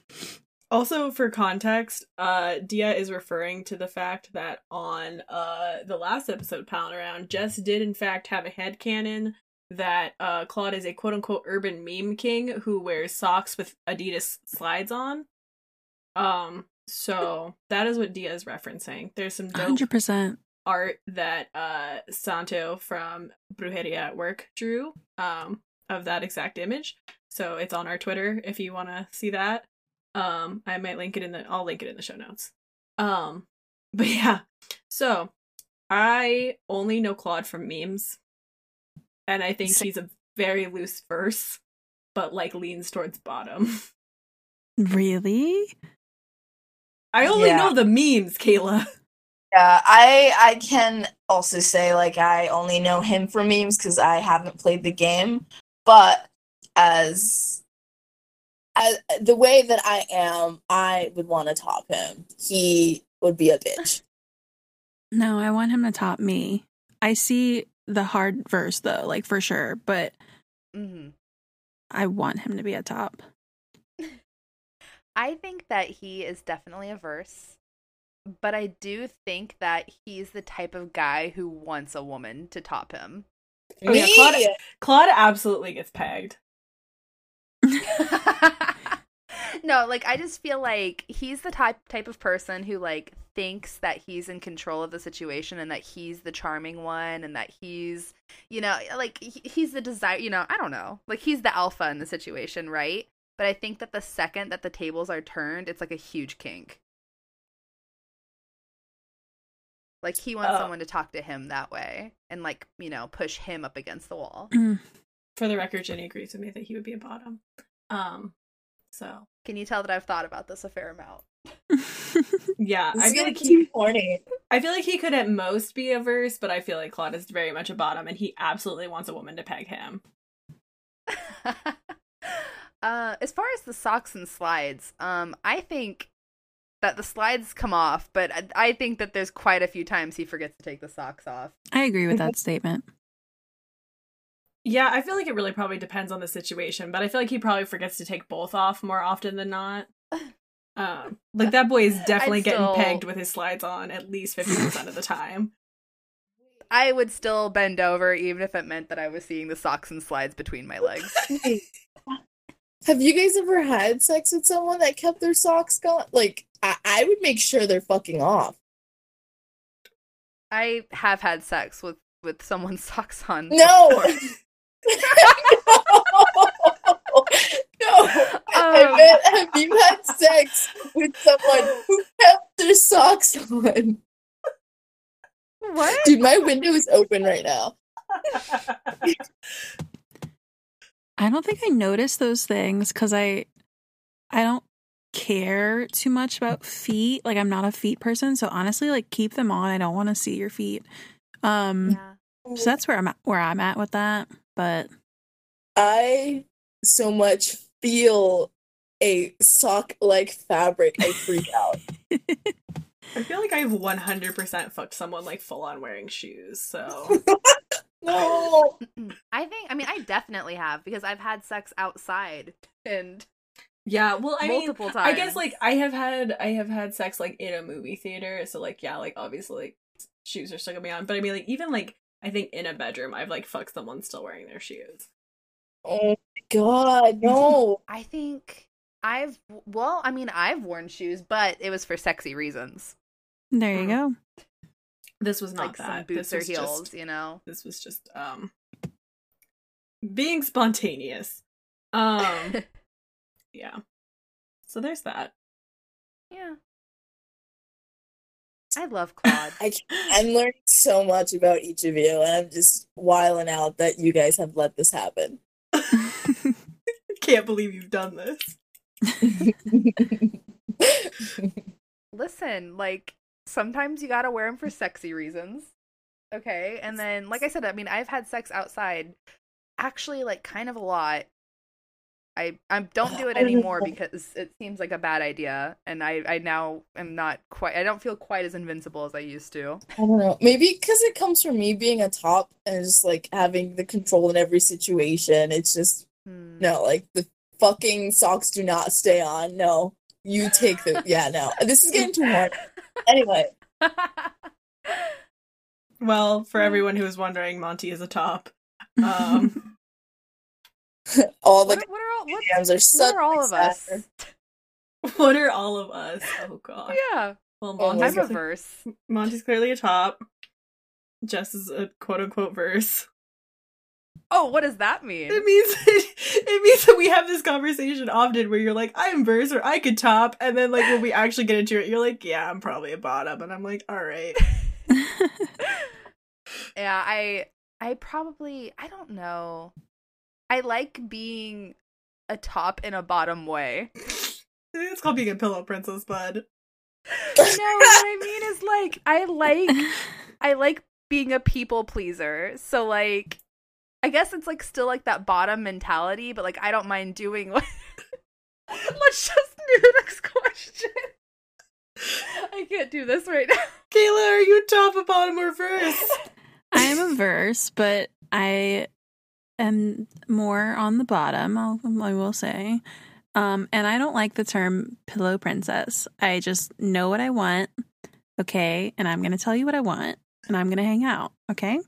Also, 0.70 1.10
for 1.10 1.32
context, 1.32 2.06
uh, 2.20 2.60
Dia 2.66 2.94
is 2.94 3.12
referring 3.12 3.64
to 3.66 3.76
the 3.76 3.88
fact 3.88 4.32
that 4.34 4.60
on 4.70 5.22
uh 5.28 5.80
the 5.86 5.98
last 5.98 6.30
episode 6.30 6.62
of 6.62 6.68
Pound 6.68 6.94
Around, 6.96 7.30
Jess 7.30 7.58
did 7.58 7.82
in 7.82 7.94
fact 7.94 8.28
have 8.28 8.46
a 8.46 8.52
headcanon 8.52 9.34
that 9.72 10.14
uh 10.22 10.46
Claude 10.46 10.76
is 10.76 10.86
a 10.86 10.94
quote 10.94 11.14
unquote 11.14 11.44
urban 11.46 11.84
meme 11.84 12.16
king 12.16 12.60
who 12.62 12.80
wears 12.80 13.14
socks 13.14 13.58
with 13.58 13.76
Adidas 13.86 14.38
slides 14.46 14.94
on. 14.94 15.26
Um, 16.16 16.66
so 16.88 17.56
that 17.70 17.88
is 17.88 17.98
what 17.98 18.14
Dia 18.14 18.34
is 18.34 18.46
referencing. 18.46 19.12
There's 19.16 19.34
some 19.34 19.50
dope 19.50 19.78
100%. 19.78 20.38
Art 20.66 21.00
that 21.08 21.48
uh 21.56 22.00
Santo 22.10 22.78
from 22.78 23.32
Brujeria 23.56 23.96
at 23.96 24.16
Work 24.18 24.50
drew 24.56 24.94
um 25.18 25.62
of 25.90 26.06
that 26.06 26.24
exact 26.24 26.58
image. 26.58 26.96
So 27.30 27.56
it's 27.58 27.74
on 27.74 27.88
our 27.88 27.98
Twitter 27.98 28.40
if 28.44 28.60
you 28.60 28.74
want 28.74 28.90
to 28.90 29.08
see 29.12 29.32
that. 29.32 29.66
Um 30.16 30.62
I 30.68 30.78
might 30.78 30.98
link 30.98 31.18
it 31.18 31.24
in 31.24 31.32
the 31.32 31.46
I'll 31.50 31.66
link 31.66 31.82
it 31.82 31.88
in 31.90 31.96
the 31.96 32.02
show 32.02 32.16
notes. 32.16 32.52
Um 32.98 33.48
but 33.94 34.08
yeah. 34.08 34.40
So 34.90 35.30
I 35.90 36.58
only 36.70 37.02
know 37.02 37.14
Claude 37.16 37.46
from 37.48 37.68
memes. 37.68 38.18
And 39.28 39.44
I 39.44 39.54
think 39.54 39.72
Sa- 39.72 39.84
he's 39.86 39.98
a 39.98 40.10
very 40.38 40.68
loose 40.68 41.04
verse, 41.10 41.60
but 42.16 42.34
like 42.34 42.54
leans 42.54 42.92
towards 42.92 43.18
bottom. 43.18 43.80
Really? 44.78 45.68
I 47.14 47.28
only 47.28 47.50
Yeah. 47.50 47.58
know 47.58 47.74
the 47.74 47.86
memes, 47.86 48.38
Kayla. 48.38 48.86
Yeah, 49.52 49.82
I 49.84 50.34
I 50.40 50.56
can 50.56 51.08
also 51.28 51.60
say 51.60 51.94
like 51.94 52.18
I 52.18 52.48
only 52.48 52.80
know 52.80 53.02
him 53.02 53.28
for 53.28 53.44
memes 53.44 53.78
because 53.78 54.00
I 54.00 54.18
haven't 54.18 54.60
played 54.60 54.84
the 54.84 54.92
game, 54.92 55.46
but 55.86 56.26
as 56.76 57.62
as 58.76 58.98
the 59.20 59.36
way 59.36 59.62
that 59.64 59.82
I 59.84 60.06
am, 60.12 60.62
I 60.70 61.12
would 61.16 61.28
want 61.28 61.50
to 61.50 61.54
top 61.54 61.86
him. 61.90 62.26
He 62.40 63.04
would 63.22 63.36
be 63.36 63.50
a 63.50 63.60
bitch. 63.60 64.04
No, 65.12 65.40
I 65.40 65.52
want 65.52 65.72
him 65.72 65.84
to 65.84 65.92
top 65.92 66.20
me. 66.20 66.64
I 67.02 67.14
see 67.14 67.66
the 67.88 68.04
hard 68.06 68.48
verse 68.50 68.80
though, 68.80 69.04
like 69.06 69.26
for 69.26 69.42
sure, 69.42 69.76
but 69.76 70.14
hmm 70.74 71.10
I 71.90 72.08
want 72.08 72.40
him 72.40 72.56
to 72.56 72.64
be 72.64 72.74
a 72.74 72.84
top. 72.84 73.22
I 75.16 75.34
think 75.36 75.66
that 75.68 75.90
he 75.90 76.24
is 76.24 76.42
definitely 76.42 76.90
a 76.90 76.96
verse, 76.96 77.58
but 78.42 78.54
I 78.54 78.68
do 78.68 79.08
think 79.26 79.56
that 79.60 79.90
he's 80.06 80.32
the 80.32 80.42
type 80.42 80.76
of 80.76 80.94
guy 80.94 81.30
who 81.30 81.48
wants 81.48 81.96
a 81.96 82.04
woman 82.04 82.48
to 82.52 82.62
top 82.62 82.92
him. 82.92 83.26
Oh, 83.86 83.94
yeah, 83.94 84.08
Claude, 84.16 84.36
Claude 84.80 85.10
absolutely 85.12 85.74
gets 85.74 85.92
pegged. 85.92 86.38
no, 89.64 89.86
like 89.88 90.06
I 90.06 90.18
just 90.18 90.42
feel 90.42 90.62
like 90.62 91.06
he's 91.08 91.42
the 91.42 91.52
type 91.52 91.78
type 91.88 92.08
of 92.08 92.20
person 92.20 92.64
who 92.64 92.80
like 92.80 93.14
thinks 93.36 93.78
that 93.78 93.98
he's 93.98 94.30
in 94.30 94.40
control 94.40 94.84
of 94.84 94.92
the 94.92 95.00
situation 95.00 95.60
and 95.60 95.72
that 95.72 95.82
he's 95.82 96.22
the 96.22 96.32
charming 96.32 96.84
one 96.84 97.24
and 97.24 97.36
that 97.36 97.50
he's 97.62 98.14
you 98.50 98.60
know 98.60 98.78
like 98.98 99.18
he- 99.22 99.42
he's 99.46 99.72
the 99.72 99.82
desire 99.82 100.18
you 100.18 100.30
know 100.30 100.46
I 100.50 100.58
don't 100.58 100.72
know 100.72 101.00
like 101.08 101.20
he's 101.20 101.42
the 101.42 101.56
alpha 101.56 101.90
in 101.90 102.00
the 102.00 102.06
situation 102.06 102.70
right 102.70 103.08
but 103.38 103.48
I 103.48 103.54
think 103.54 103.80
that 103.80 103.94
the 103.94 104.02
second 104.02 104.52
that 104.52 104.64
the 104.64 104.70
tables 104.70 105.10
are 105.10 105.22
turned 105.22 105.70
it's 105.70 105.80
like 105.80 105.94
a 105.94 105.96
huge 105.96 106.40
kink 106.40 106.82
Like 110.04 110.18
he 110.18 110.36
wants 110.36 110.52
Oh. 110.56 110.60
someone 110.60 110.80
to 110.80 110.86
talk 110.86 111.12
to 111.14 111.22
him 111.22 111.50
that 111.50 111.72
way 111.72 112.14
and 112.30 112.44
like, 112.44 112.68
you 112.78 112.90
know, 112.90 113.08
push 113.08 113.38
him 113.38 113.64
up 113.64 113.78
against 113.78 114.10
the 114.10 114.16
wall. 114.16 114.50
Mm. 114.54 114.80
For 115.38 115.48
the 115.48 115.58
record, 115.58 115.84
Jenny 115.86 116.06
agrees 116.06 116.34
with 116.34 116.42
me 116.42 116.50
that 116.52 116.64
he 116.64 116.74
would 116.76 116.84
be 116.84 116.94
a 116.94 116.98
bottom. 116.98 117.40
Um, 117.90 118.34
so 118.92 119.28
Can 119.46 119.58
you 119.58 119.66
tell 119.66 119.82
that 119.82 119.92
I've 119.92 120.04
thought 120.06 120.26
about 120.26 120.48
this 120.48 120.64
a 120.64 120.70
fair 120.70 120.90
amount? 120.92 121.24
yeah, 122.60 122.92
I 123.00 123.10
feel 123.10 123.24
like 123.24 123.38
he, 123.38 123.68
horny. 123.74 124.22
I 124.52 124.60
feel 124.60 124.72
like 124.72 124.84
he 124.84 124.98
could 125.00 125.14
at 125.14 125.30
most 125.30 125.74
be 125.74 125.92
a 125.92 126.00
verse, 126.00 126.38
but 126.38 126.52
I 126.52 126.60
feel 126.60 126.78
like 126.78 126.92
Claude 126.92 127.16
is 127.16 127.26
very 127.26 127.52
much 127.52 127.70
a 127.72 127.74
bottom, 127.74 128.08
and 128.08 128.16
he 128.18 128.36
absolutely 128.38 128.88
wants 128.88 129.10
a 129.10 129.14
woman 129.14 129.38
to 129.38 129.44
peg 129.44 129.68
him. 129.68 130.02
uh, 132.84 133.16
as 133.22 133.32
far 133.32 133.46
as 133.56 133.62
the 133.64 133.74
socks 133.74 134.14
and 134.14 134.28
slides, 134.28 134.94
um, 135.00 135.36
I 135.44 135.62
think 135.62 136.11
that 136.82 136.98
the 136.98 137.04
slides 137.04 137.54
come 137.54 137.74
off, 137.74 138.10
but 138.14 138.32
I, 138.34 138.48
I 138.56 138.74
think 138.74 139.00
that 139.00 139.14
there's 139.14 139.32
quite 139.32 139.62
a 139.62 139.68
few 139.68 139.84
times 139.84 140.16
he 140.16 140.26
forgets 140.26 140.58
to 140.58 140.64
take 140.64 140.82
the 140.82 140.90
socks 140.90 141.28
off. 141.28 141.52
I 141.72 141.84
agree 141.84 142.08
with 142.08 142.18
that 142.18 142.38
statement. 142.38 142.84
Yeah, 144.64 144.90
I 144.92 145.02
feel 145.02 145.16
like 145.16 145.28
it 145.28 145.36
really 145.36 145.52
probably 145.52 145.78
depends 145.78 146.12
on 146.12 146.20
the 146.20 146.28
situation, 146.28 146.92
but 146.92 147.02
I 147.02 147.08
feel 147.08 147.22
like 147.22 147.30
he 147.30 147.40
probably 147.40 147.66
forgets 147.66 147.98
to 147.98 148.06
take 148.06 148.28
both 148.28 148.54
off 148.54 148.84
more 148.84 149.02
often 149.02 149.36
than 149.36 149.50
not. 149.50 149.88
Um, 150.78 151.18
like 151.34 151.52
that 151.52 151.68
boy 151.68 151.84
is 151.84 152.00
definitely 152.08 152.38
I'd 152.38 152.44
getting 152.46 152.76
pegged 152.76 153.04
with 153.04 153.18
his 153.18 153.30
slides 153.30 153.62
on 153.62 153.92
at 153.92 154.10
least 154.10 154.38
fifty 154.38 154.56
percent 154.56 154.88
of 154.88 154.96
the 154.96 155.02
time. 155.02 155.52
I 156.72 156.94
would 156.94 157.12
still 157.12 157.50
bend 157.50 157.82
over 157.82 158.14
even 158.14 158.42
if 158.42 158.56
it 158.56 158.66
meant 158.66 158.88
that 158.88 158.98
I 158.98 159.10
was 159.10 159.26
seeing 159.26 159.50
the 159.50 159.58
socks 159.58 159.92
and 159.92 160.02
slides 160.02 160.34
between 160.34 160.66
my 160.66 160.80
legs. 160.80 161.14
Have 162.88 163.02
you 163.02 163.14
guys 163.14 163.36
ever 163.36 163.62
had 163.62 164.02
sex 164.02 164.32
with 164.32 164.46
someone 164.46 164.80
that 164.80 164.96
kept 164.96 165.20
their 165.20 165.34
socks 165.34 165.78
gone? 165.78 166.06
Like, 166.14 166.46
I, 166.64 166.76
I 166.86 167.04
would 167.06 167.18
make 167.22 167.40
sure 167.40 167.66
they're 167.66 167.82
fucking 167.82 168.22
off. 168.22 168.56
I 170.52 170.84
have 170.92 171.22
had 171.22 171.44
sex 171.44 171.82
with 171.82 171.98
with 172.24 172.42
someone's 172.44 172.84
socks 172.92 173.24
on. 173.28 173.50
No! 173.52 173.90
no! 177.82 178.08
I 178.54 178.84
Um, 178.84 178.98
meant, 178.98 179.22
have 179.26 179.50
you 179.62 179.78
had 179.78 180.06
sex 180.06 180.70
with 180.96 181.16
someone 181.18 181.84
who 181.88 182.04
kept 182.20 182.58
their 182.58 182.74
socks 182.76 183.38
on? 183.52 183.98
what? 185.60 186.00
Dude, 186.06 186.20
my 186.20 186.38
window 186.40 186.70
is 186.72 186.88
open 186.92 187.24
right 187.24 187.44
now. 187.44 187.78
I 191.18 191.30
don't 191.30 191.46
think 191.46 191.60
I 191.64 191.70
noticed 191.70 192.20
those 192.20 192.46
things 192.46 192.92
because 192.92 193.14
I, 193.14 193.46
I 194.32 194.44
don't 194.44 194.64
care 195.14 195.88
too 195.88 196.10
much 196.10 196.38
about 196.38 196.66
feet. 196.66 197.24
Like 197.26 197.38
I'm 197.38 197.50
not 197.50 197.66
a 197.66 197.72
feet 197.72 198.00
person, 198.00 198.36
so 198.36 198.48
honestly, 198.50 198.90
like 198.90 199.10
keep 199.10 199.34
them 199.34 199.52
on. 199.52 199.70
I 199.70 199.78
don't 199.78 199.96
want 199.96 200.10
to 200.10 200.16
see 200.16 200.36
your 200.36 200.50
feet. 200.50 200.86
Um, 201.44 201.92
Yeah. 201.92 202.56
so 202.56 202.66
that's 202.66 202.88
where 202.88 202.98
I'm 202.98 203.08
at, 203.08 203.18
where 203.24 203.40
I'm 203.40 203.60
at 203.60 203.78
with 203.78 203.92
that. 203.92 204.28
But 204.56 204.90
I 205.76 206.46
so 206.84 207.12
much 207.12 207.56
feel 207.82 208.52
a 209.02 209.36
sock 209.42 209.94
like 210.02 210.32
fabric. 210.32 210.96
I 211.00 211.12
freak 211.12 211.48
out. 211.56 211.78
I 213.16 213.24
feel 213.24 213.40
like 213.42 213.52
I've 213.54 213.74
one 213.74 213.98
hundred 213.98 214.36
percent 214.36 214.72
fucked 214.74 214.94
someone 214.94 215.26
like 215.26 215.42
full 215.42 215.64
on 215.64 215.82
wearing 215.82 216.08
shoes. 216.08 216.62
So 216.62 217.22
No! 218.04 218.80
I 219.32 219.46
think. 219.46 219.68
I 219.70 219.76
mean, 219.76 219.88
I 219.90 220.00
definitely 220.00 220.56
have 220.56 220.84
because 220.84 221.04
I've 221.04 221.20
had 221.20 221.44
sex 221.46 221.74
outside 221.78 222.54
and 222.86 223.26
yeah, 223.86 224.16
well, 224.16 224.38
I 224.40 224.48
mean, 224.48 224.60
multiple 224.60 224.90
times. 224.90 225.08
I 225.08 225.14
guess 225.14 225.36
like 225.36 225.54
I 225.62 225.72
have 225.76 225.94
had 225.94 226.36
I 226.40 226.50
have 226.54 226.70
had 226.70 226.94
sex 226.94 227.20
like 227.20 227.36
in 227.40 227.54
a 227.54 227.62
movie 227.62 227.96
theater, 227.96 228.46
so 228.46 228.60
like 228.60 228.84
yeah, 228.84 228.98
like 228.98 229.14
obviously 229.18 229.56
like 229.64 229.76
shoes 230.24 230.54
are 230.54 230.58
still 230.58 230.74
gonna 230.74 230.84
be 230.84 230.92
on, 230.92 231.06
but 231.06 231.16
I 231.18 231.22
mean 231.22 231.34
like 231.34 231.46
even 231.50 231.72
like 231.72 231.96
I 232.24 232.30
think 232.30 232.50
in 232.54 232.66
a 232.68 232.74
bedroom 232.74 233.14
I've 233.14 233.30
like 233.30 233.46
fucked 233.46 233.74
someone 233.74 234.04
still 234.04 234.24
wearing 234.24 234.46
their 234.48 234.60
shoes. 234.60 235.08
Oh 235.84 236.10
my 236.10 236.42
god, 236.52 237.22
no. 237.22 237.82
I 237.88 238.04
think 238.04 238.68
I've. 239.04 239.40
Well, 239.66 240.02
I 240.04 240.12
mean, 240.12 240.30
I've 240.30 240.64
worn 240.64 240.88
shoes, 240.88 241.22
but 241.24 241.58
it 241.60 241.72
was 241.72 241.84
for 241.86 241.98
sexy 241.98 242.36
reasons, 242.36 242.96
there 243.52 243.74
you 243.74 243.88
Mm. 243.88 243.90
go. 243.90 244.16
This 245.20 245.42
was 245.42 245.54
not 245.54 245.68
like 245.68 245.78
that. 245.78 245.88
some 245.88 246.04
boots 246.06 246.30
this 246.30 246.34
or 246.34 246.46
heels. 246.52 246.80
Just, 246.82 246.94
You 246.94 247.06
know. 247.06 247.42
this 247.46 247.64
was 247.64 247.80
just 247.80 248.10
um 248.16 248.52
being 250.14 250.42
spontaneous. 250.44 251.44
Um 251.94 252.54
yeah. 253.54 253.78
So 254.68 254.80
there's 254.80 255.02
that. 255.02 255.34
yeah. 256.32 256.56
I 258.78 258.86
love 258.86 259.14
Claude. 259.16 259.52
I 259.60 259.70
can't- 259.72 259.84
I'm 260.12 260.28
learning 260.28 260.54
so 260.66 261.04
much 261.04 261.34
about 261.34 261.60
each 261.60 261.84
of 261.84 261.98
you, 261.98 262.22
and 262.22 262.46
I'm 262.46 262.50
just 262.50 262.88
wiling 262.96 263.50
out 263.50 263.78
that 263.80 264.00
you 264.00 264.14
guys 264.14 264.38
have 264.38 264.56
let 264.56 264.78
this 264.78 264.94
happen. 264.94 265.40
Can't 267.22 267.46
believe 267.46 267.74
you've 267.74 267.90
done 267.90 268.16
this. 268.16 268.40
Listen, 272.14 272.78
like 272.78 273.14
sometimes 273.46 274.02
you 274.02 274.08
gotta 274.08 274.32
wear 274.32 274.48
them 274.48 274.56
for 274.58 274.70
sexy 274.70 275.12
reasons. 275.14 275.64
Okay, 276.34 276.80
and 276.82 276.98
then 276.98 277.28
like 277.30 277.44
I 277.44 277.50
said, 277.50 277.66
I 277.66 277.74
mean, 277.74 277.90
I've 277.90 278.08
had 278.08 278.26
sex 278.28 278.52
outside, 278.52 279.14
actually, 279.78 280.24
like 280.24 280.44
kind 280.44 280.70
of 280.70 280.78
a 280.78 280.80
lot. 280.80 281.26
I 282.38 282.58
I 282.70 282.82
don't 282.82 283.18
do 283.18 283.28
it 283.28 283.38
anymore 283.38 283.82
because 283.84 284.34
it 284.36 284.52
seems 284.58 284.80
like 284.80 284.92
a 284.92 284.98
bad 284.98 285.22
idea, 285.22 285.76
and 285.86 286.04
I 286.04 286.24
I 286.28 286.38
now 286.38 286.84
am 286.96 287.14
not 287.16 287.40
quite. 287.50 287.76
I 287.76 287.84
don't 287.84 288.02
feel 288.02 288.16
quite 288.16 288.46
as 288.46 288.56
invincible 288.56 289.06
as 289.06 289.14
I 289.14 289.20
used 289.20 289.52
to. 289.54 289.80
I 289.92 289.96
don't 289.98 290.18
know. 290.18 290.38
Maybe 290.42 290.72
because 290.80 291.02
it 291.02 291.16
comes 291.16 291.42
from 291.42 291.60
me 291.60 291.74
being 291.74 292.02
a 292.02 292.10
top 292.10 292.50
and 292.66 292.84
just 292.86 293.04
like 293.04 293.28
having 293.34 293.76
the 293.76 293.84
control 293.84 294.30
in 294.30 294.38
every 294.38 294.60
situation. 294.60 295.52
It's 295.52 295.74
just 295.74 296.08
Hmm. 296.28 296.60
no, 296.60 296.84
like 296.84 297.06
the 297.16 297.26
fucking 297.60 298.12
socks 298.12 298.52
do 298.52 298.64
not 298.64 298.94
stay 298.94 299.22
on. 299.22 299.58
No, 299.58 299.94
you 300.24 300.50
take 300.52 300.84
the 300.84 301.02
yeah. 301.08 301.30
No, 301.30 301.52
this 301.62 301.84
is 301.84 301.92
getting 301.92 302.14
too 302.14 302.26
hard. 302.26 302.54
Anyway, 303.08 303.46
Well, 306.00 306.44
for 306.44 306.62
everyone 306.62 306.96
who 306.96 307.04
was 307.04 307.18
wondering, 307.18 307.60
Monty 307.60 307.92
is 307.92 308.02
a 308.02 308.08
top. 308.08 308.50
Um 309.04 309.71
all 311.44 311.66
the 311.66 311.76
what, 311.76 311.90
what 311.90 312.02
are 312.02 312.20
all 312.20 312.26
what, 312.26 312.44
jams 312.46 312.70
are 312.70 313.04
what 313.04 313.16
are 313.16 313.22
all 313.22 313.46
of 313.46 313.54
us? 313.54 313.90
what 315.18 315.36
are 315.36 315.50
all 315.50 315.78
of 315.78 315.92
us? 315.92 316.24
Oh 316.48 316.60
god. 316.64 316.96
Yeah, 317.14 317.34
Well, 317.62 317.74
my 317.74 317.86
I'm 317.86 317.98
Monty's, 317.98 318.18
a 318.18 318.34
verse. 318.34 318.84
Monty's 319.10 319.44
clearly 319.44 319.72
a 319.72 319.76
top. 319.76 320.24
Jess 321.26 321.54
is 321.54 321.70
a 321.70 321.90
quote 322.00 322.22
unquote 322.22 322.56
verse. 322.56 323.08
Oh, 324.34 324.46
what 324.46 324.62
does 324.62 324.78
that 324.78 325.04
mean? 325.04 325.30
It 325.30 325.44
means 325.44 325.76
it 325.88 326.64
means 326.64 326.86
that 326.86 326.98
we 326.98 327.10
have 327.10 327.28
this 327.28 327.42
conversation 327.42 328.10
often 328.10 328.50
where 328.50 328.60
you're 328.60 328.74
like, 328.74 328.94
I'm 328.96 329.26
verse 329.26 329.52
or 329.52 329.64
I 329.64 329.80
could 329.80 329.98
top, 329.98 330.38
and 330.40 330.58
then 330.58 330.72
like 330.72 330.86
when 330.86 331.02
we 331.02 331.12
actually 331.12 331.44
get 331.44 331.60
into 331.60 331.80
it, 331.80 331.88
you're 331.88 332.00
like, 332.00 332.24
yeah, 332.24 332.50
I'm 332.50 332.62
probably 332.62 332.94
a 332.94 332.98
bottom, 332.98 333.42
and 333.42 333.52
I'm 333.52 333.64
like, 333.64 333.84
all 333.90 334.02
right. 334.04 334.36
yeah, 336.78 337.04
I 337.06 337.48
I 337.82 337.96
probably 337.96 338.72
I 338.78 338.88
don't 338.88 339.12
know. 339.12 339.74
I 340.52 340.60
like 340.60 341.00
being 341.08 341.76
a 342.28 342.36
top 342.36 342.82
in 342.84 342.94
a 342.94 343.02
bottom 343.02 343.48
way. 343.48 343.92
It's 344.74 345.02
called 345.02 345.18
being 345.18 345.30
a 345.30 345.36
pillow 345.36 345.64
princess, 345.64 346.06
bud. 346.06 346.46
No, 347.06 347.44
what 347.44 347.46
I 347.46 348.18
mean 348.22 348.44
is 348.54 348.64
like 348.64 349.00
I 349.06 349.26
like 349.26 349.70
I 350.42 350.54
like 350.54 350.82
being 351.10 351.34
a 351.34 351.42
people 351.42 351.84
pleaser. 351.84 352.54
So 352.56 352.86
like 352.86 353.38
I 354.02 354.08
guess 354.08 354.32
it's 354.32 354.48
like 354.48 354.64
still 354.64 354.86
like 354.86 355.04
that 355.04 355.26
bottom 355.26 355.64
mentality, 355.64 356.32
but 356.32 356.46
like 356.46 356.58
I 356.62 356.72
don't 356.72 356.88
mind 356.88 357.16
doing 357.16 357.52
what 357.52 357.66
Let's 358.70 359.28
just 359.28 359.58
do 359.58 359.82
the 359.82 359.94
next 359.98 360.22
question. 360.22 360.92
I 362.54 362.66
can't 362.70 362.90
do 362.90 363.04
this 363.04 363.28
right 363.28 363.50
now. 363.50 363.56
Kayla, 363.94 364.30
are 364.30 364.40
you 364.40 364.66
top, 364.68 364.96
a 364.96 365.04
bottom, 365.04 365.38
or 365.38 365.54
verse? 365.54 366.02
I 366.72 366.84
am 366.84 367.12
a 367.12 367.16
verse, 367.16 367.72
but 367.72 368.10
I 368.32 368.88
am 369.62 370.08
more 370.28 370.76
on 370.76 370.98
the 370.98 371.04
bottom. 371.04 371.58
I'll, 371.58 371.80
I 372.02 372.14
will 372.14 372.34
say, 372.34 372.82
um, 373.36 373.70
and 373.72 373.88
I 373.88 373.98
don't 373.98 374.14
like 374.14 374.34
the 374.34 374.44
term 374.44 374.98
pillow 375.06 375.38
princess. 375.38 376.08
I 376.20 376.40
just 376.40 376.78
know 376.80 377.10
what 377.10 377.22
I 377.22 377.30
want, 377.30 377.70
okay, 378.40 378.94
and 378.98 379.08
I'm 379.08 379.22
gonna 379.22 379.38
tell 379.38 379.56
you 379.56 379.66
what 379.66 379.76
I 379.76 379.82
want, 379.82 380.18
and 380.48 380.58
I'm 380.58 380.70
gonna 380.70 380.84
hang 380.84 381.04
out, 381.04 381.32
okay. 381.50 381.80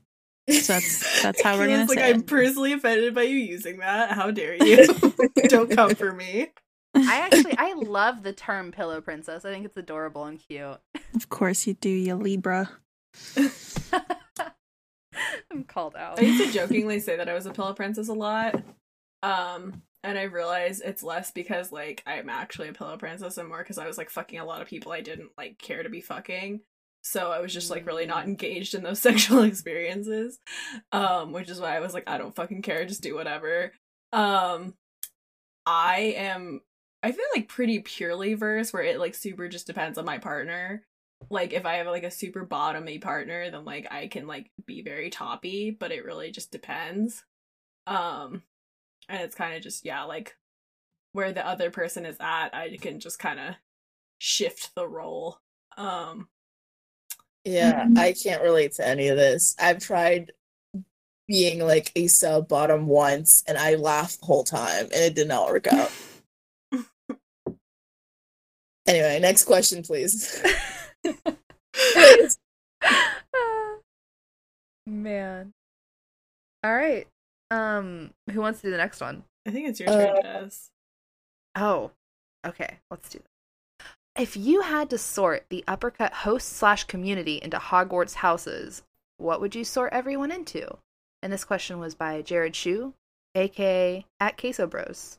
So 0.50 0.74
that's 0.74 1.22
that's 1.22 1.42
how 1.42 1.56
we're 1.56 1.66
gonna 1.68 1.84
Kayla's 1.84 1.88
like, 1.88 1.98
say. 1.98 2.10
I'm 2.10 2.20
it. 2.20 2.26
personally 2.26 2.72
offended 2.72 3.14
by 3.14 3.22
you 3.22 3.36
using 3.36 3.78
that. 3.78 4.12
How 4.12 4.30
dare 4.30 4.54
you? 4.54 4.86
Don't 5.48 5.70
come 5.70 5.94
for 5.94 6.12
me. 6.12 6.48
I 6.94 7.20
actually 7.20 7.56
I 7.58 7.74
love 7.74 8.22
the 8.22 8.32
term 8.32 8.70
pillow 8.70 9.00
princess. 9.00 9.44
I 9.44 9.50
think 9.50 9.64
it's 9.64 9.76
adorable 9.76 10.24
and 10.24 10.38
cute. 10.38 10.78
Of 11.14 11.28
course 11.28 11.66
you 11.66 11.74
do, 11.74 11.88
you 11.88 12.14
Libra. 12.14 12.70
I'm 15.50 15.64
called 15.64 15.96
out. 15.96 16.18
I 16.18 16.22
used 16.22 16.44
to 16.44 16.52
jokingly 16.52 17.00
say 17.00 17.16
that 17.16 17.28
I 17.28 17.34
was 17.34 17.46
a 17.46 17.52
pillow 17.52 17.74
princess 17.74 18.08
a 18.08 18.12
lot. 18.12 18.62
Um, 19.22 19.82
and 20.02 20.18
I 20.18 20.24
realize 20.24 20.80
it's 20.80 21.02
less 21.02 21.30
because 21.30 21.72
like 21.72 22.02
I'm 22.06 22.28
actually 22.28 22.68
a 22.68 22.72
pillow 22.74 22.96
princess 22.96 23.38
and 23.38 23.48
more 23.48 23.58
because 23.58 23.78
I 23.78 23.86
was 23.86 23.96
like 23.96 24.10
fucking 24.10 24.38
a 24.38 24.44
lot 24.44 24.60
of 24.60 24.68
people 24.68 24.92
I 24.92 25.00
didn't 25.00 25.30
like 25.38 25.58
care 25.58 25.82
to 25.82 25.88
be 25.88 26.00
fucking. 26.00 26.60
so 27.02 27.30
I 27.30 27.40
was 27.40 27.52
just 27.52 27.70
like 27.70 27.86
really 27.86 28.06
not 28.06 28.26
engaged 28.26 28.74
in 28.74 28.82
those 28.82 28.98
sexual 29.00 29.42
experiences. 29.42 30.38
Um, 30.92 31.32
which 31.32 31.48
is 31.50 31.60
why 31.60 31.76
I 31.76 31.80
was 31.80 31.94
like, 31.94 32.08
I 32.08 32.18
don't 32.18 32.34
fucking 32.34 32.62
care, 32.62 32.84
just 32.84 33.02
do 33.02 33.14
whatever. 33.14 33.72
Um, 34.12 34.74
I 35.66 36.14
am 36.16 36.60
I 37.02 37.12
feel 37.12 37.24
like 37.34 37.48
pretty 37.48 37.80
purely 37.80 38.34
verse 38.34 38.72
where 38.72 38.82
it 38.82 38.98
like 38.98 39.14
super 39.14 39.48
just 39.48 39.66
depends 39.66 39.98
on 39.98 40.04
my 40.04 40.18
partner. 40.18 40.84
Like 41.30 41.52
if 41.52 41.66
I 41.66 41.74
have 41.74 41.86
like 41.86 42.04
a 42.04 42.10
super 42.10 42.46
bottomy 42.46 43.00
partner, 43.00 43.50
then 43.50 43.64
like 43.64 43.86
I 43.90 44.08
can 44.08 44.26
like 44.26 44.50
be 44.66 44.82
very 44.82 45.10
toppy, 45.10 45.70
but 45.70 45.92
it 45.92 46.04
really 46.04 46.30
just 46.30 46.50
depends. 46.50 47.24
Um 47.86 48.42
and 49.08 49.22
it's 49.22 49.34
kind 49.34 49.54
of 49.54 49.62
just 49.62 49.84
yeah, 49.84 50.04
like 50.04 50.36
where 51.12 51.32
the 51.32 51.46
other 51.46 51.70
person 51.70 52.06
is 52.06 52.16
at, 52.20 52.54
I 52.54 52.76
can 52.80 53.00
just 53.00 53.18
kind 53.18 53.38
of 53.40 53.54
shift 54.18 54.70
the 54.74 54.88
role. 54.88 55.38
Um 55.76 56.28
Yeah, 57.44 57.88
I 57.96 58.12
can't 58.12 58.42
relate 58.42 58.72
to 58.74 58.86
any 58.86 59.08
of 59.08 59.16
this. 59.16 59.54
I've 59.60 59.80
tried 59.80 60.32
being 61.26 61.60
like 61.60 61.90
a 61.96 62.06
sub 62.06 62.48
bottom 62.48 62.86
once 62.86 63.42
and 63.46 63.56
I 63.56 63.76
laughed 63.76 64.20
the 64.20 64.26
whole 64.26 64.44
time 64.44 64.84
and 64.84 64.94
it 64.94 65.14
did 65.14 65.28
not 65.28 65.48
work 65.48 65.66
out. 65.66 65.90
anyway, 68.86 69.18
next 69.20 69.44
question, 69.44 69.82
please. 69.82 70.42
Man. 74.86 75.52
All 76.62 76.74
right. 76.74 77.06
Um, 77.50 78.10
who 78.30 78.40
wants 78.40 78.60
to 78.60 78.66
do 78.66 78.70
the 78.70 78.76
next 78.76 79.00
one? 79.00 79.24
I 79.46 79.50
think 79.50 79.68
it's 79.68 79.80
your 79.80 79.88
turn, 79.88 80.16
Uh, 80.16 80.22
Jess. 80.22 80.70
Oh, 81.56 81.90
okay. 82.46 82.78
Let's 82.90 83.08
do 83.08 83.18
that. 83.18 83.86
If 84.20 84.36
you 84.36 84.60
had 84.62 84.90
to 84.90 84.98
sort 84.98 85.46
the 85.48 85.64
uppercut 85.66 86.12
host 86.12 86.48
slash 86.50 86.84
community 86.84 87.40
into 87.42 87.58
Hogwarts 87.58 88.14
houses, 88.14 88.82
what 89.18 89.40
would 89.40 89.54
you 89.54 89.64
sort 89.64 89.92
everyone 89.92 90.30
into? 90.30 90.76
And 91.22 91.32
this 91.32 91.44
question 91.44 91.78
was 91.78 91.94
by 91.94 92.22
Jared 92.22 92.54
Shu, 92.54 92.94
aka 93.34 94.04
at 94.20 94.38
Queso 94.38 94.66
Bros. 94.66 95.18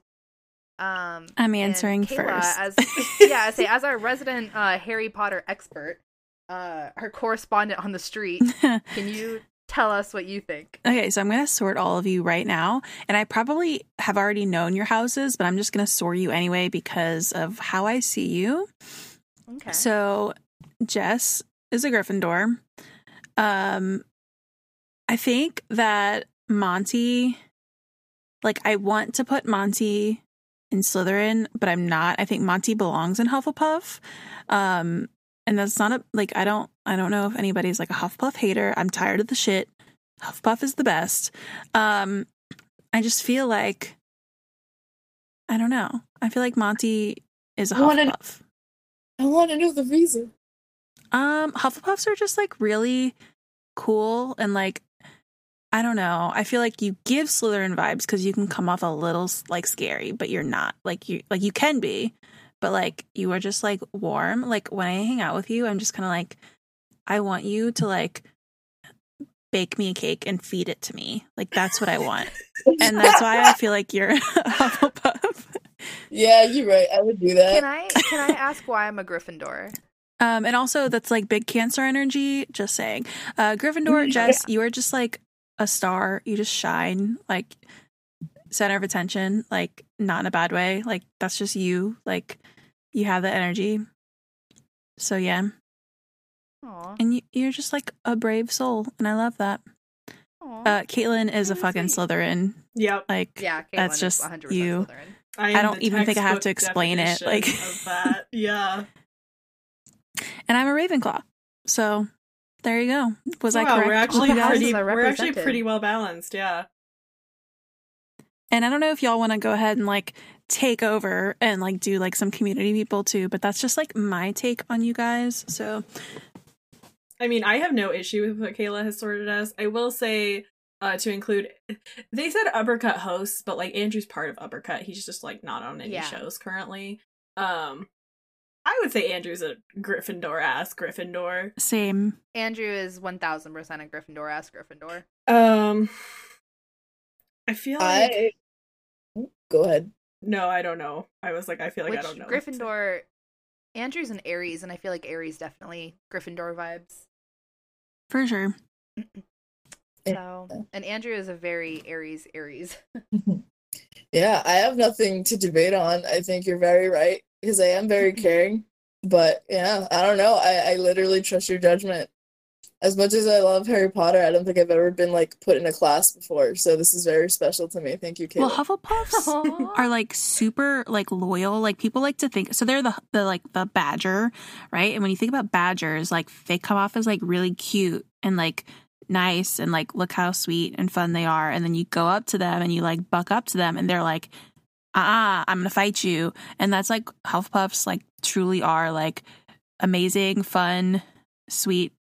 Um, 0.78 1.28
I'm 1.38 1.55
answering 1.55 2.05
Kayla, 2.05 2.41
first. 2.41 2.59
As 2.59 2.76
yeah, 3.19 3.43
I 3.43 3.51
say 3.51 3.65
as 3.65 3.84
our 3.84 3.97
resident 3.97 4.51
uh, 4.53 4.78
Harry 4.78 5.09
Potter 5.09 5.43
expert, 5.47 5.99
uh, 6.49 6.89
our 6.97 7.09
correspondent 7.09 7.84
on 7.84 7.91
the 7.91 7.99
street. 7.99 8.41
Can 8.61 9.07
you 9.07 9.41
tell 9.67 9.91
us 9.91 10.13
what 10.13 10.26
you 10.26 10.41
think? 10.41 10.80
Okay, 10.86 11.09
so 11.09 11.21
I'm 11.21 11.30
going 11.30 11.39
to 11.39 11.47
sort 11.47 11.78
all 11.78 11.97
of 11.97 12.05
you 12.05 12.23
right 12.23 12.45
now. 12.45 12.82
And 13.07 13.17
I 13.17 13.23
probably 13.23 13.82
have 13.99 14.17
already 14.17 14.45
known 14.45 14.76
your 14.76 14.86
houses, 14.86 15.36
but 15.36 15.45
I'm 15.45 15.57
just 15.57 15.71
going 15.71 15.86
to 15.86 15.91
sort 15.91 16.17
you 16.17 16.32
anyway 16.32 16.69
because 16.69 17.32
of 17.32 17.59
how 17.59 17.86
I 17.86 17.99
see 17.99 18.28
you. 18.28 18.67
Okay. 19.55 19.71
So, 19.71 20.34
Jess 20.86 21.43
is 21.71 21.84
a 21.84 21.91
Gryffindor. 21.91 22.59
Um, 23.38 24.03
I 25.07 25.17
think 25.17 25.61
that 25.69 26.26
Monty, 26.49 27.38
like, 28.43 28.59
I 28.65 28.76
want 28.76 29.15
to 29.15 29.26
put 29.26 29.45
Monty 29.45 30.21
in 30.76 30.82
Slytherin, 30.82 31.47
but 31.57 31.69
I'm 31.69 31.88
not. 31.88 32.17
I 32.19 32.26
think 32.26 32.43
Monty 32.43 32.73
belongs 32.73 33.19
in 33.19 33.28
Hufflepuff. 33.28 33.99
Um, 34.49 35.09
and 35.47 35.57
that's 35.57 35.80
not 35.80 35.91
a 35.91 36.03
like 36.13 36.36
I 36.36 36.43
don't 36.43 36.69
I 36.86 36.95
don't 36.95 37.11
know 37.11 37.28
if 37.28 37.36
anybody's 37.38 37.80
like 37.80 37.89
a 37.89 37.93
Hufflepuff 37.93 38.36
hater. 38.36 38.73
I'm 38.78 38.89
tired 38.89 39.19
of 39.19 39.28
the 39.28 39.36
shit. 39.36 39.69
Hufflepuff 40.21 40.63
is 40.63 40.76
the 40.76 40.84
best. 40.84 41.32
Um, 41.73 42.26
I 42.93 43.01
just 43.01 43.23
feel 43.23 43.47
like 43.47 43.95
I 45.49 45.57
don't 45.57 45.69
know. 45.69 46.01
I 46.21 46.30
feel 46.30 46.41
like 46.43 46.57
Monty 46.57 47.23
is 47.57 47.71
a 47.71 47.78
I 47.78 47.82
wanna- 47.82 48.05
Hufflepuff. 48.05 48.41
I 49.19 49.26
want 49.26 49.49
to 49.51 49.57
know 49.57 49.71
the 49.71 49.84
reason. 49.84 50.34
Um, 51.11 51.51
Hufflepuffs 51.53 52.05
are 52.07 52.15
just 52.15 52.38
like 52.38 52.59
really 52.59 53.15
cool 53.76 54.36
and 54.38 54.53
like 54.53 54.82
I 55.76 55.82
don't 55.82 55.97
know. 55.97 56.32
I 56.34 56.45
feel 56.45 56.61
like 56.61 56.82
you 56.82 56.95
give 57.03 57.28
Slytherin 57.28 57.76
vibes 57.76 58.01
because 58.01 58.26
you 58.26 58.32
can 58.32 58.47
come 58.47 58.69
off 58.69 58.82
a 58.82 58.86
little 58.88 59.30
like 59.49 59.67
scary, 59.67 60.13
but 60.13 60.30
you're 60.30 60.41
not. 60.41 60.73
Like 60.86 61.09
you 61.09 61.19
like 61.30 61.41
you 61.41 61.51
can 61.51 61.82
be, 61.82 62.13
but 62.61 62.71
like 62.71 63.03
you 63.13 63.34
are 63.34 63.39
just 63.39 63.61
like 63.61 63.82
warm. 63.91 64.43
Like 64.43 64.69
when 64.69 64.88
I 64.88 64.93
hang 64.93 65.19
out 65.19 65.36
with 65.36 65.49
you, 65.49 65.67
I'm 65.67 65.78
just 65.80 65.93
kind 65.93 66.05
of 66.05 66.11
like 66.11 66.38
I 67.05 67.19
want 67.19 67.43
you 67.43 67.73
to 67.73 67.88
like 67.88 68.23
bake 69.51 69.78
me 69.78 69.89
a 69.89 69.93
cake 69.93 70.23
and 70.26 70.41
feed 70.41 70.69
it 70.69 70.82
to 70.84 70.95
me. 70.95 71.26
Like 71.36 71.49
that's 71.49 71.82
what 71.82 71.89
I 71.89 71.97
want. 71.97 72.30
and 72.80 72.95
that's 72.95 73.21
why 73.21 73.41
I 73.43 73.51
feel 73.55 73.71
like 73.71 73.93
you're 73.93 74.11
a 74.11 74.15
Hufflepuff. 74.19 75.45
yeah, 76.09 76.43
you're 76.45 76.67
right. 76.67 76.88
I 76.97 77.01
would 77.01 77.19
do 77.19 77.34
that. 77.34 77.53
Can 77.53 77.65
I 77.65 77.88
can 78.09 78.32
I 78.32 78.34
ask 78.34 78.65
why 78.65 78.88
I'm 78.88 78.97
a 78.97 79.03
Gryffindor? 79.03 79.76
Um, 80.21 80.45
and 80.45 80.55
also 80.55 80.88
that's 80.88 81.11
like 81.11 81.28
big 81.28 81.47
cancer 81.47 81.82
energy. 81.82 82.45
Just 82.49 82.76
saying, 82.76 83.05
uh, 83.38 83.57
Gryffindor, 83.57 84.05
Yeah. 84.05 84.11
Jess, 84.11 84.45
you 84.47 84.61
are 84.61 84.69
just 84.69 84.93
like 84.93 85.19
a 85.58 85.68
star. 85.68 86.22
You 86.26 86.38
just 86.38 86.53
shine, 86.53 87.18
like 87.30 87.56
center 88.49 88.76
of 88.76 88.84
attention. 88.84 89.45
Like 89.51 89.86
not 89.99 90.22
in 90.22 90.26
a 90.26 90.32
bad 90.32 90.51
way. 90.51 90.84
Like 90.86 91.03
that's 91.20 91.38
just 91.38 91.56
you. 91.56 91.97
Like 92.06 92.38
you 92.93 93.06
have 93.06 93.24
the 93.24 93.32
energy. 93.34 93.80
So 94.97 95.18
yeah, 95.18 95.49
Aw, 96.66 96.95
and 96.99 97.14
you, 97.16 97.22
you're 97.34 97.51
just 97.51 97.74
like 97.74 97.91
a 98.06 98.16
brave 98.16 98.51
soul, 98.51 98.88
and 98.97 99.08
I 99.08 99.16
love 99.16 99.38
that. 99.38 99.62
aw. 100.41 100.62
Uh, 100.64 100.84
Caitlin 100.84 101.34
is 101.34 101.49
a 101.51 101.56
fucking 101.56 101.89
sweet. 101.89 102.10
Slytherin. 102.10 102.53
Yep. 102.76 103.06
Like 103.10 103.41
yeah, 103.41 103.62
Caitlin 103.64 103.68
that's 103.74 103.95
is 103.95 103.99
just 104.01 104.24
100% 104.24 104.51
you. 104.51 104.86
Slytherin. 104.89 105.08
I, 105.38 105.60
I 105.60 105.62
don't 105.62 105.82
even 105.82 106.06
think 106.06 106.18
I 106.18 106.22
have 106.22 106.39
to 106.41 106.49
explain 106.49 106.97
it, 106.97 107.22
like- 107.22 107.47
of 107.47 107.82
that. 107.86 108.28
Yeah. 108.32 108.86
and 110.47 110.58
I'm 110.58 110.68
a 110.68 110.72
Ravenclaw. 110.72 111.22
So 111.68 112.08
there 112.66 112.82
you 112.82 112.88
go. 112.91 113.11
Was 113.41 113.55
I 113.55 113.63
wow, 113.63 113.76
correct? 113.76 113.88
we're 113.88 113.93
actually 113.93 114.34
the 114.34 114.41
pretty 114.41 114.74
we're 114.74 115.05
actually 115.05 115.32
pretty 115.32 115.63
well 115.63 115.80
balanced, 115.80 116.34
yeah. 116.34 116.66
And 118.51 118.66
I 118.66 118.70
don't 118.70 118.80
know 118.80 118.91
if 118.91 119.01
y'all 119.01 119.20
want 119.20 119.32
to 119.32 119.38
go 119.38 119.53
ahead 119.53 119.78
and 119.78 119.86
like 119.86 120.13
take 120.47 120.84
over 120.84 121.36
and 121.41 121.61
like 121.61 121.80
do 121.80 121.99
like 121.99 122.16
some 122.16 122.32
community 122.32 122.74
people 122.74 123.03
too, 123.03 123.30
but 123.30 123.41
that's 123.41 123.59
just 123.61 123.78
like 123.78 123.95
my 123.95 124.32
take 124.32 124.61
on 124.70 124.84
you 124.84 124.93
guys. 124.93 125.45
So 125.47 125.84
I 127.20 127.28
mean, 127.28 127.43
I 127.43 127.57
have 127.57 127.74
no 127.74 127.91
issue 127.93 128.28
with 128.28 128.39
what 128.39 128.55
Kayla 128.55 128.84
has 128.84 128.99
sorted 128.99 129.30
us. 129.30 129.53
I 129.57 129.68
will 129.68 129.89
say, 129.89 130.45
uh, 130.82 130.97
to 130.97 131.11
include, 131.11 131.47
they 132.11 132.30
said 132.30 132.43
uppercut 132.53 132.97
hosts, 132.97 133.41
but 133.41 133.57
like 133.57 133.76
Andrew's 133.76 134.05
part 134.05 134.30
of 134.30 134.38
uppercut. 134.38 134.82
He's 134.82 135.05
just 135.05 135.24
like 135.24 135.43
not 135.43 135.63
on 135.63 135.80
any 135.82 135.93
Yeah. 135.93 136.01
shows 136.01 136.38
currently. 136.38 136.99
Um, 137.38 137.88
I 138.66 138.80
would 138.82 138.91
say 138.91 139.11
Andrew's 139.11 139.41
a 139.41 139.55
Gryffindor 139.80 140.41
ass 140.41 140.74
Gryffindor. 140.74 141.51
same. 141.59 142.18
Andrew 142.34 142.66
is 142.66 142.99
1000% 142.99 143.16
a 143.16 143.88
Gryffindor 143.88 144.32
ass 144.32 144.49
Gryffindor. 144.51 145.03
Um, 145.28 145.89
I 147.47 147.53
feel 147.53 147.80
like 147.80 148.36
go 149.51 149.63
ahead. 149.63 149.91
no, 150.22 150.49
I 150.49 150.61
don't 150.61 150.80
know. 150.80 151.07
I 151.22 151.32
was 151.32 151.47
like, 151.47 151.61
I 151.61 151.70
feel 151.70 151.84
like 151.84 151.91
Which 151.91 151.99
I 151.99 152.03
don't 152.03 152.18
know. 152.18 152.26
Gryffindor 152.26 153.01
Andrew's 153.76 154.09
an 154.09 154.22
Aries 154.26 154.63
and 154.63 154.72
I 154.72 154.78
feel 154.78 154.91
like 154.91 155.05
Aries 155.07 155.38
definitely 155.38 155.97
Gryffindor 156.11 156.55
vibes. 156.55 157.05
For 158.09 158.26
sure. 158.28 158.55
So, 160.07 160.47
and 160.72 160.86
Andrew 160.86 161.16
is 161.16 161.30
a 161.30 161.34
very 161.34 161.82
Aries 161.84 162.28
Aries. 162.36 162.78
Yeah, 164.11 164.41
I 164.45 164.53
have 164.53 164.78
nothing 164.78 165.24
to 165.26 165.36
debate 165.36 165.74
on. 165.74 166.05
I 166.05 166.22
think 166.22 166.45
you're 166.45 166.57
very 166.57 166.88
right 166.89 167.22
because 167.46 167.60
I 167.60 167.68
am 167.68 167.88
very 167.88 168.14
caring. 168.26 168.66
But 169.04 169.43
yeah, 169.50 169.88
I 169.91 170.02
don't 170.02 170.18
know. 170.18 170.34
I, 170.36 170.74
I 170.74 170.76
literally 170.78 171.22
trust 171.22 171.48
your 171.48 171.60
judgment. 171.60 172.10
As 172.82 172.98
much 172.98 173.14
as 173.14 173.26
I 173.26 173.39
love 173.39 173.68
Harry 173.68 173.89
Potter, 173.89 174.22
I 174.22 174.32
don't 174.32 174.46
think 174.46 174.58
I've 174.58 174.70
ever 174.70 174.91
been 174.91 175.12
like 175.12 175.39
put 175.39 175.58
in 175.58 175.66
a 175.66 175.72
class 175.72 176.12
before. 176.12 176.56
So 176.56 176.76
this 176.76 176.93
is 176.93 177.06
very 177.06 177.30
special 177.30 177.68
to 177.70 177.80
me. 177.80 177.96
Thank 177.96 178.20
you, 178.20 178.28
Kayla. 178.28 178.39
Well, 178.39 178.50
Hufflepuffs 178.50 179.72
are 179.78 179.88
like 179.88 180.14
super 180.14 180.84
like 180.88 181.12
loyal. 181.12 181.62
Like 181.62 181.78
people 181.78 182.02
like 182.02 182.18
to 182.18 182.30
think 182.30 182.54
so 182.54 182.66
they're 182.66 182.84
the 182.84 182.96
the 183.12 183.24
like 183.24 183.41
the 183.54 183.66
badger, 183.68 184.32
right? 184.72 184.93
And 184.93 185.02
when 185.02 185.10
you 185.10 185.18
think 185.18 185.30
about 185.30 185.52
badgers, 185.52 186.12
like 186.12 186.30
they 186.46 186.58
come 186.58 186.78
off 186.78 186.98
as 186.98 187.08
like 187.08 187.20
really 187.24 187.54
cute 187.54 188.06
and 188.22 188.38
like 188.38 188.66
nice 189.08 189.60
and 189.60 189.72
like 189.72 189.96
look 189.96 190.12
how 190.12 190.32
sweet 190.32 190.76
and 190.78 190.91
fun 190.91 191.14
they 191.14 191.26
are. 191.26 191.50
And 191.50 191.64
then 191.64 191.76
you 191.76 191.86
go 191.86 192.08
up 192.08 192.26
to 192.28 192.38
them 192.38 192.62
and 192.62 192.74
you 192.74 192.82
like 192.82 193.10
buck 193.10 193.32
up 193.32 193.46
to 193.48 193.58
them 193.58 193.78
and 193.78 193.89
they're 193.89 194.04
like, 194.04 194.30
uh-uh, 194.96 195.43
I'm 195.48 195.60
gonna 195.60 195.70
fight 195.70 196.04
you. 196.04 196.34
And 196.58 196.72
that's 196.74 196.89
like 196.89 197.06
Hufflepuffs 197.28 197.86
like 197.86 198.02
truly 198.22 198.62
are 198.62 198.91
like 198.91 199.24
amazing, 199.80 200.43
fun, 200.43 201.02
sweet, 201.50 201.93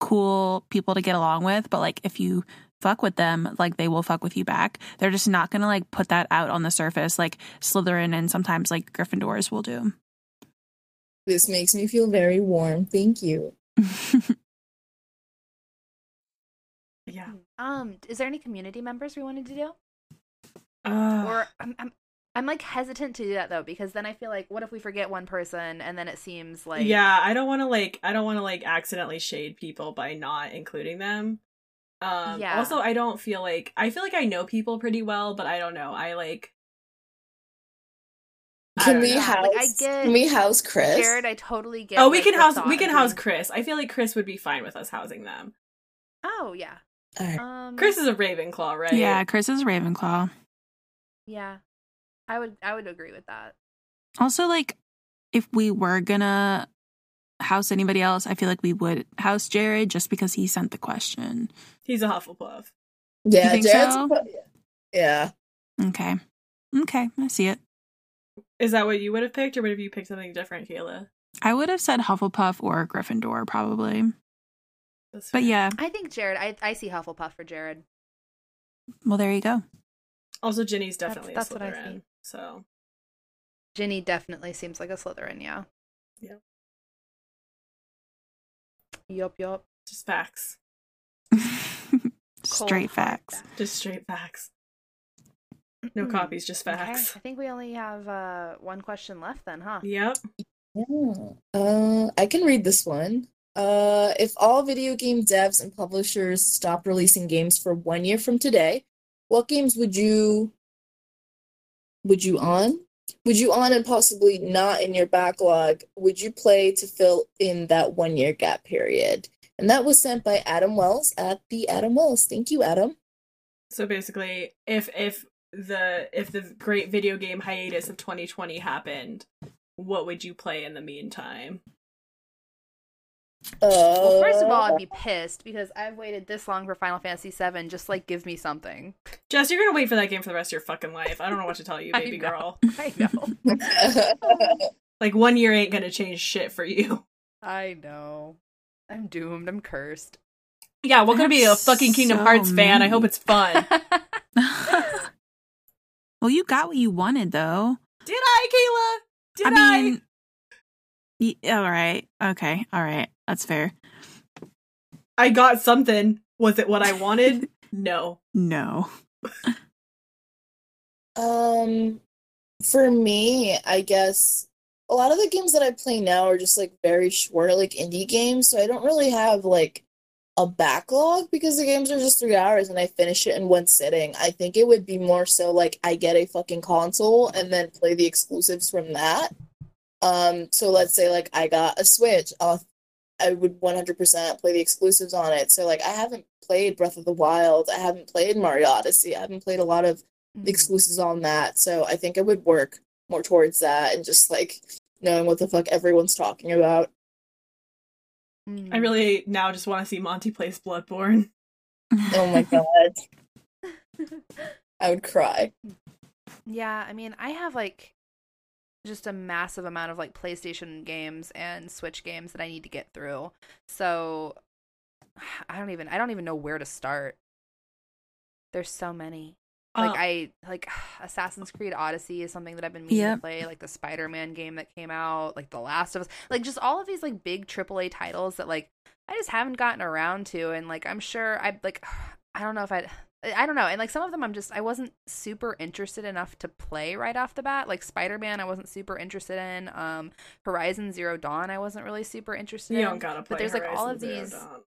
cool 0.00 0.64
people 0.70 0.94
to 0.94 1.00
get 1.02 1.14
along 1.16 1.44
with. 1.44 1.68
But 1.68 1.80
like 1.80 2.00
if 2.04 2.20
you 2.20 2.44
fuck 2.80 3.02
with 3.02 3.16
them, 3.16 3.54
like 3.58 3.76
they 3.76 3.88
will 3.88 4.02
fuck 4.02 4.22
with 4.24 4.36
you 4.36 4.44
back. 4.44 4.78
They're 4.98 5.10
just 5.10 5.28
not 5.28 5.50
gonna 5.50 5.66
like 5.66 5.90
put 5.90 6.08
that 6.08 6.26
out 6.30 6.48
on 6.50 6.62
the 6.62 6.70
surface 6.70 7.18
like 7.18 7.38
Slytherin 7.60 8.14
and 8.14 8.30
sometimes 8.30 8.70
like 8.70 8.92
Gryffindors 8.92 9.50
will 9.50 9.62
do. 9.62 9.92
this 11.26 11.48
makes 11.48 11.74
me 11.74 11.86
feel 11.86 12.08
very 12.10 12.40
warm. 12.40 12.84
Thank 12.86 13.22
you. 13.22 13.52
yeah. 17.06 17.30
Um, 17.58 17.96
is 18.08 18.18
there 18.18 18.26
any 18.26 18.38
community 18.38 18.80
members 18.80 19.16
we 19.16 19.22
wanted 19.22 19.46
to 19.46 19.54
do? 19.54 19.70
Uh, 20.84 21.24
Or 21.26 21.46
um, 21.60 21.74
um, 21.78 21.92
I'm 22.34 22.46
like 22.46 22.62
hesitant 22.62 23.16
to 23.16 23.24
do 23.24 23.34
that 23.34 23.50
though 23.50 23.62
because 23.62 23.92
then 23.92 24.06
I 24.06 24.14
feel 24.14 24.30
like 24.30 24.46
what 24.48 24.62
if 24.62 24.72
we 24.72 24.78
forget 24.78 25.10
one 25.10 25.26
person 25.26 25.80
and 25.82 25.98
then 25.98 26.08
it 26.08 26.18
seems 26.18 26.66
like 26.66 26.86
yeah, 26.86 27.18
I 27.22 27.34
don't 27.34 27.46
want 27.46 27.60
to 27.60 27.66
like 27.66 28.00
I 28.02 28.12
don't 28.14 28.24
want 28.24 28.38
to 28.38 28.42
like 28.42 28.62
accidentally 28.64 29.18
shade 29.18 29.56
people 29.58 29.92
by 29.92 30.14
not 30.14 30.52
including 30.52 30.98
them. 30.98 31.40
Um 32.00 32.40
Yeah. 32.40 32.58
also 32.58 32.78
I 32.78 32.94
don't 32.94 33.20
feel 33.20 33.42
like 33.42 33.72
I 33.76 33.90
feel 33.90 34.02
like 34.02 34.14
I 34.14 34.24
know 34.24 34.44
people 34.44 34.78
pretty 34.78 35.02
well, 35.02 35.34
but 35.34 35.46
I 35.46 35.58
don't 35.58 35.74
know. 35.74 35.92
I 35.92 36.14
like 36.14 36.52
Can 38.80 38.94
don't 38.94 39.02
we 39.02 39.14
know. 39.14 39.20
house? 39.20 39.46
Like, 39.48 39.56
I 39.58 39.66
get- 39.78 40.02
Can 40.04 40.12
we 40.14 40.26
house 40.26 40.62
Chris? 40.62 41.00
Jared, 41.00 41.26
I 41.26 41.34
totally 41.34 41.84
get. 41.84 41.98
Oh, 41.98 42.08
we 42.08 42.18
like, 42.18 42.24
can 42.24 42.34
house 42.34 42.56
we 42.66 42.74
of 42.74 42.80
can 42.80 42.90
house 42.90 43.12
Chris. 43.12 43.50
I 43.50 43.62
feel 43.62 43.76
like 43.76 43.90
Chris 43.92 44.14
would 44.16 44.24
be 44.26 44.38
fine 44.38 44.62
with 44.62 44.74
us 44.76 44.88
housing 44.88 45.24
them. 45.24 45.52
Oh 46.24 46.54
yeah. 46.56 46.78
All 47.20 47.26
right. 47.26 47.38
Um, 47.38 47.76
Chris 47.76 47.98
is 47.98 48.08
a 48.08 48.14
Ravenclaw, 48.14 48.78
right? 48.78 48.94
Yeah, 48.94 49.22
Chris 49.24 49.50
is 49.50 49.60
a 49.60 49.64
Ravenclaw. 49.66 50.30
Yeah, 51.26 51.58
I 52.28 52.38
would. 52.38 52.56
I 52.62 52.74
would 52.74 52.86
agree 52.86 53.12
with 53.12 53.26
that. 53.26 53.54
Also, 54.18 54.46
like, 54.46 54.76
if 55.32 55.48
we 55.52 55.70
were 55.70 56.00
gonna 56.00 56.68
house 57.40 57.72
anybody 57.72 58.00
else, 58.02 58.26
I 58.26 58.34
feel 58.34 58.48
like 58.48 58.62
we 58.62 58.72
would 58.72 59.06
house 59.18 59.48
Jared 59.48 59.90
just 59.90 60.10
because 60.10 60.34
he 60.34 60.46
sent 60.46 60.70
the 60.70 60.78
question. 60.78 61.50
He's 61.84 62.02
a 62.02 62.08
Hufflepuff. 62.08 62.66
Yeah, 63.24 63.50
think 63.50 63.66
Jared's. 63.66 63.94
so? 63.94 64.08
Yeah. 64.92 65.30
Okay. 65.82 66.16
Okay, 66.76 67.08
I 67.18 67.28
see 67.28 67.48
it. 67.48 67.58
Is 68.58 68.70
that 68.72 68.86
what 68.86 69.00
you 69.00 69.12
would 69.12 69.22
have 69.22 69.32
picked, 69.32 69.56
or 69.56 69.62
would 69.62 69.70
have 69.70 69.80
you 69.80 69.90
picked 69.90 70.08
something 70.08 70.32
different, 70.32 70.68
Kayla? 70.68 71.08
I 71.42 71.52
would 71.54 71.68
have 71.68 71.80
said 71.80 72.00
Hufflepuff 72.00 72.62
or 72.62 72.86
Gryffindor, 72.86 73.46
probably. 73.46 74.04
But 75.32 75.42
yeah, 75.42 75.70
I 75.78 75.88
think 75.88 76.10
Jared. 76.10 76.38
I 76.38 76.56
I 76.62 76.72
see 76.74 76.88
Hufflepuff 76.88 77.32
for 77.34 77.44
Jared. 77.44 77.82
well, 79.04 79.18
there 79.18 79.32
you 79.32 79.40
go. 79.40 79.62
Also, 80.42 80.64
Ginny's 80.64 80.96
That's- 80.96 81.14
definitely 81.16 81.34
that's 81.34 81.50
a 81.50 81.54
what 81.54 81.62
I 81.62 81.70
Slytherin. 81.70 81.94
see. 81.96 82.02
So 82.22 82.64
Ginny 83.74 84.00
definitely 84.00 84.52
seems 84.52 84.80
like 84.80 84.90
a 84.90 84.94
Slytherin. 84.94 85.42
Yeah. 85.42 85.64
Yeah. 86.20 86.36
Yup. 89.08 89.34
Yup. 89.38 89.64
just 89.86 90.06
facts, 90.06 90.56
Straight 92.44 92.48
Cold 92.48 92.70
hard 92.70 92.90
facts. 92.90 93.42
just 93.56 93.74
straight 93.76 94.06
facts. 94.06 94.50
No 95.94 96.04
Hmm. 96.04 96.10
copies, 96.10 96.46
just 96.46 96.66
Okay, 96.66 96.76
facts. 96.76 97.16
I 97.16 97.18
think 97.20 97.38
we 97.38 97.48
only 97.48 97.72
have 97.74 98.06
uh 98.08 98.54
one 98.60 98.80
question 98.80 99.20
left 99.20 99.44
then, 99.44 99.60
huh? 99.60 99.80
Yep. 99.82 100.18
Yeah. 100.74 101.14
Uh, 101.52 102.10
I 102.16 102.26
can 102.26 102.42
read 102.44 102.64
this 102.64 102.86
one. 102.86 103.28
Uh, 103.54 104.14
if 104.18 104.32
all 104.38 104.62
video 104.62 104.94
game 104.96 105.22
devs 105.24 105.62
and 105.62 105.76
publishers 105.76 106.46
stopped 106.46 106.86
releasing 106.86 107.26
games 107.26 107.58
for 107.58 107.74
one 107.74 108.04
year 108.06 108.16
from 108.18 108.38
today, 108.38 108.84
what 109.28 109.48
games 109.48 109.76
would 109.76 109.94
you 109.94 110.52
would 112.04 112.24
you 112.24 112.38
on? 112.38 112.80
Would 113.24 113.38
you 113.38 113.52
on 113.52 113.72
and 113.72 113.84
possibly 113.84 114.38
not 114.38 114.80
in 114.80 114.94
your 114.94 115.06
backlog? 115.06 115.82
Would 115.96 116.20
you 116.20 116.32
play 116.32 116.72
to 116.72 116.86
fill 116.86 117.24
in 117.38 117.66
that 117.68 117.94
one 117.94 118.16
year 118.16 118.32
gap 118.32 118.64
period? 118.64 119.28
And 119.58 119.68
that 119.70 119.84
was 119.84 120.00
sent 120.00 120.24
by 120.24 120.42
Adam 120.46 120.76
Wells 120.76 121.14
at 121.16 121.40
the 121.50 121.68
Adam 121.68 121.94
Wells. 121.94 122.26
Thank 122.26 122.50
you, 122.50 122.62
Adam. 122.62 122.96
So 123.70 123.86
basically, 123.86 124.54
if 124.66 124.88
if 124.96 125.24
the 125.52 126.08
if 126.12 126.30
the 126.32 126.54
great 126.58 126.90
video 126.90 127.16
game 127.16 127.40
hiatus 127.40 127.88
of 127.88 127.96
2020 127.96 128.58
happened, 128.58 129.26
what 129.76 130.06
would 130.06 130.24
you 130.24 130.34
play 130.34 130.64
in 130.64 130.74
the 130.74 130.80
meantime? 130.80 131.60
Uh, 133.60 133.66
Well, 133.68 134.20
first 134.20 134.42
of 134.42 134.50
all, 134.50 134.62
I'd 134.62 134.76
be 134.76 134.86
pissed 134.92 135.44
because 135.44 135.70
I've 135.76 135.96
waited 135.96 136.26
this 136.26 136.46
long 136.48 136.64
for 136.66 136.74
Final 136.74 136.98
Fantasy 136.98 137.30
VII. 137.30 137.68
Just 137.68 137.88
like, 137.88 138.06
give 138.06 138.24
me 138.26 138.36
something. 138.36 138.94
Jess, 139.30 139.50
you're 139.50 139.60
gonna 139.60 139.74
wait 139.74 139.88
for 139.88 139.96
that 139.96 140.06
game 140.10 140.22
for 140.22 140.28
the 140.28 140.34
rest 140.34 140.48
of 140.48 140.52
your 140.52 140.60
fucking 140.62 140.92
life. 140.92 141.20
I 141.20 141.28
don't 141.28 141.38
know 141.38 141.46
what 141.46 141.56
to 141.56 141.64
tell 141.64 141.80
you, 141.80 141.92
baby 141.94 142.18
know. 142.18 142.28
girl. 142.30 142.58
I 142.78 142.92
know. 142.98 144.68
Like 145.00 145.16
one 145.16 145.36
year 145.36 145.52
ain't 145.52 145.72
gonna 145.72 145.90
change 145.90 146.20
shit 146.20 146.52
for 146.52 146.64
you. 146.64 147.04
I 147.42 147.76
know. 147.82 148.36
I'm 148.88 149.08
doomed. 149.08 149.48
I'm 149.48 149.60
cursed. 149.60 150.18
Yeah, 150.84 151.02
welcome 151.02 151.24
to 151.24 151.28
be 151.28 151.42
a 151.42 151.56
fucking 151.56 151.92
Kingdom 151.92 152.18
so 152.18 152.22
Hearts 152.24 152.52
fan. 152.52 152.82
I 152.82 152.88
hope 152.88 153.02
it's 153.02 153.18
fun. 153.18 153.66
well, 156.20 156.30
you 156.30 156.44
got 156.44 156.68
what 156.68 156.76
you 156.76 156.90
wanted, 156.92 157.32
though. 157.32 157.78
Did 158.04 158.14
I, 158.16 158.48
Kayla? 158.54 158.98
Did 159.36 159.46
I 159.58 159.76
I? 159.78 160.00
Mean, 161.22 161.36
y- 161.42 161.50
all 161.50 161.70
right. 161.70 162.08
Okay. 162.22 162.66
All 162.72 162.82
right. 162.82 163.08
That's 163.26 163.44
fair. 163.44 163.72
I 165.16 165.30
got 165.30 165.60
something. 165.60 166.20
Was 166.38 166.58
it 166.58 166.68
what 166.68 166.82
I 166.82 166.92
wanted? 166.92 167.48
no. 167.72 168.18
No. 168.34 168.88
Um, 171.16 172.00
for 172.62 172.90
me, 172.90 173.58
I 173.64 173.82
guess 173.82 174.48
a 174.88 174.94
lot 174.94 175.12
of 175.12 175.18
the 175.18 175.28
games 175.30 175.52
that 175.52 175.62
I 175.62 175.70
play 175.70 176.00
now 176.00 176.24
are 176.24 176.38
just 176.38 176.58
like 176.58 176.72
very 176.82 177.10
short, 177.10 177.56
like 177.56 177.72
indie 177.72 178.08
games. 178.08 178.48
So 178.50 178.58
I 178.58 178.66
don't 178.66 178.84
really 178.84 179.10
have 179.10 179.44
like 179.44 179.84
a 180.38 180.46
backlog 180.46 181.30
because 181.30 181.58
the 181.58 181.64
games 181.64 181.90
are 181.90 181.98
just 181.98 182.18
three 182.18 182.34
hours 182.34 182.68
and 182.68 182.78
I 182.78 182.86
finish 182.86 183.26
it 183.26 183.36
in 183.36 183.48
one 183.48 183.66
sitting. 183.66 184.14
I 184.18 184.30
think 184.30 184.56
it 184.56 184.66
would 184.66 184.86
be 184.86 184.98
more 184.98 185.26
so 185.26 185.50
like 185.50 185.78
I 185.84 185.94
get 185.94 186.16
a 186.16 186.26
fucking 186.26 186.62
console 186.62 187.28
and 187.28 187.52
then 187.52 187.70
play 187.70 187.94
the 187.94 188.06
exclusives 188.06 188.70
from 188.70 188.94
that. 188.94 189.28
Um, 190.02 190.48
so 190.50 190.70
let's 190.70 190.94
say 190.94 191.08
like 191.08 191.30
I 191.32 191.48
got 191.48 191.78
a 191.78 191.84
Switch, 191.84 192.32
I'll, 192.40 192.64
I 193.20 193.32
would 193.32 193.60
100% 193.60 194.40
play 194.40 194.52
the 194.52 194.60
exclusives 194.60 195.14
on 195.14 195.32
it. 195.32 195.52
So 195.52 195.64
like 195.64 195.80
I 195.82 195.90
haven't 195.90 196.26
played 196.44 196.76
Breath 196.76 196.96
of 196.96 197.04
the 197.04 197.12
Wild, 197.12 197.68
I 197.72 197.78
haven't 197.78 198.08
played 198.08 198.36
Mario 198.36 198.68
Odyssey, 198.68 199.16
I 199.16 199.20
haven't 199.20 199.44
played 199.44 199.60
a 199.60 199.64
lot 199.64 199.84
of 199.84 200.02
the 200.34 200.50
exclusives 200.50 200.98
on 200.98 201.20
that. 201.20 201.58
So 201.58 201.86
I 201.86 201.96
think 201.96 202.16
it 202.16 202.26
would 202.26 202.44
work 202.44 202.80
more 203.08 203.22
towards 203.22 203.60
that 203.60 203.94
and 203.94 204.04
just 204.04 204.30
like 204.30 204.60
knowing 205.00 205.26
what 205.26 205.38
the 205.38 205.48
fuck 205.48 205.68
everyone's 205.68 206.14
talking 206.14 206.52
about. 206.52 206.90
Mm. 208.48 208.70
I 208.72 208.78
really 208.78 209.22
now 209.26 209.52
just 209.52 209.66
want 209.66 209.84
to 209.84 209.86
see 209.86 210.00
Monty 210.00 210.32
plays 210.32 210.58
Bloodborne. 210.58 211.30
Oh 212.14 212.26
my 212.26 212.42
god. 212.50 212.94
I 214.80 214.90
would 214.90 215.02
cry. 215.04 215.52
Yeah, 216.44 216.84
I 216.88 216.92
mean, 216.92 217.14
I 217.18 217.30
have 217.30 217.54
like 217.54 217.94
just 218.86 219.06
a 219.06 219.12
massive 219.12 219.64
amount 219.64 219.92
of 219.92 219.98
like 219.98 220.12
PlayStation 220.14 220.84
games 220.84 221.30
and 221.34 221.70
Switch 221.70 222.02
games 222.04 222.32
that 222.32 222.40
I 222.42 222.48
need 222.48 222.62
to 222.64 222.68
get 222.68 222.88
through. 222.92 223.32
So 223.68 224.34
I 225.48 225.58
don't 225.58 225.70
even 225.70 225.88
I 225.88 225.98
don't 225.98 226.10
even 226.10 226.24
know 226.24 226.34
where 226.34 226.58
to 226.58 226.64
start. 226.64 227.16
There's 228.52 228.70
so 228.70 228.92
many. 228.92 229.34
Uh, 229.74 229.82
like 229.82 229.90
Oh. 229.90 230.00
I 230.00 230.30
like 230.48 230.68
Assassin's 231.02 231.50
Creed 231.50 231.72
Odyssey 231.74 232.22
is 232.22 232.32
something 232.32 232.56
that 232.56 232.64
I've 232.64 232.72
been 232.72 232.82
meaning 232.86 232.98
Yep. 232.98 233.16
to 233.18 233.20
play, 233.20 233.46
like 233.46 233.58
the 233.60 233.68
Spider-Man 233.68 234.34
game 234.34 234.56
that 234.56 234.74
came 234.74 234.90
out, 234.90 235.36
like 235.36 235.50
The 235.50 235.60
Last 235.60 235.96
of 235.96 236.02
Us, 236.02 236.08
like 236.30 236.42
just 236.42 236.58
all 236.58 236.80
of 236.80 236.86
these 236.86 237.02
like 237.02 237.22
big 237.24 237.46
AAA 237.46 237.90
titles 237.92 238.36
that 238.36 238.48
like 238.48 238.68
I 239.08 239.14
just 239.14 239.30
haven't 239.30 239.56
gotten 239.56 239.82
around 239.82 240.26
to 240.26 240.50
and 240.50 240.68
like 240.68 240.86
I'm 240.86 241.00
sure 241.00 241.40
I 241.40 241.58
like 241.62 241.84
I 242.34 242.40
don't 242.40 242.54
know 242.54 242.62
if 242.64 242.72
I 242.72 242.86
I 243.24 243.46
don't 243.46 243.54
know. 243.54 243.66
And 243.66 243.78
like 243.78 243.90
some 243.90 244.02
of 244.02 244.10
them 244.10 244.22
I'm 244.24 244.32
just 244.32 244.50
I 244.52 244.60
wasn't 244.60 244.92
super 245.06 245.54
interested 245.58 246.04
enough 246.04 246.36
to 246.40 246.48
play 246.48 246.96
right 246.96 247.16
off 247.16 247.34
the 247.34 247.42
bat. 247.42 247.68
Like 247.68 247.82
Spider-Man 247.82 248.40
I 248.40 248.44
wasn't 248.44 248.68
super 248.68 248.96
interested 248.98 249.38
in. 249.38 249.70
Um 249.74 250.10
Horizon 250.44 250.92
Zero 250.92 251.16
Dawn 251.16 251.50
I 251.50 251.58
wasn't 251.58 251.84
really 251.84 252.02
super 252.04 252.34
interested 252.34 252.74
You 252.74 252.80
in. 252.80 252.86
don't 252.86 252.98
gotta 252.98 253.22
play. 253.22 253.26
but 253.30 253.38
there's 253.38 253.54
like 253.54 253.64
all 253.70 253.88
of 253.88 254.00
Zero 254.00 254.20
these 254.20 254.30
Dawn. 254.30 254.62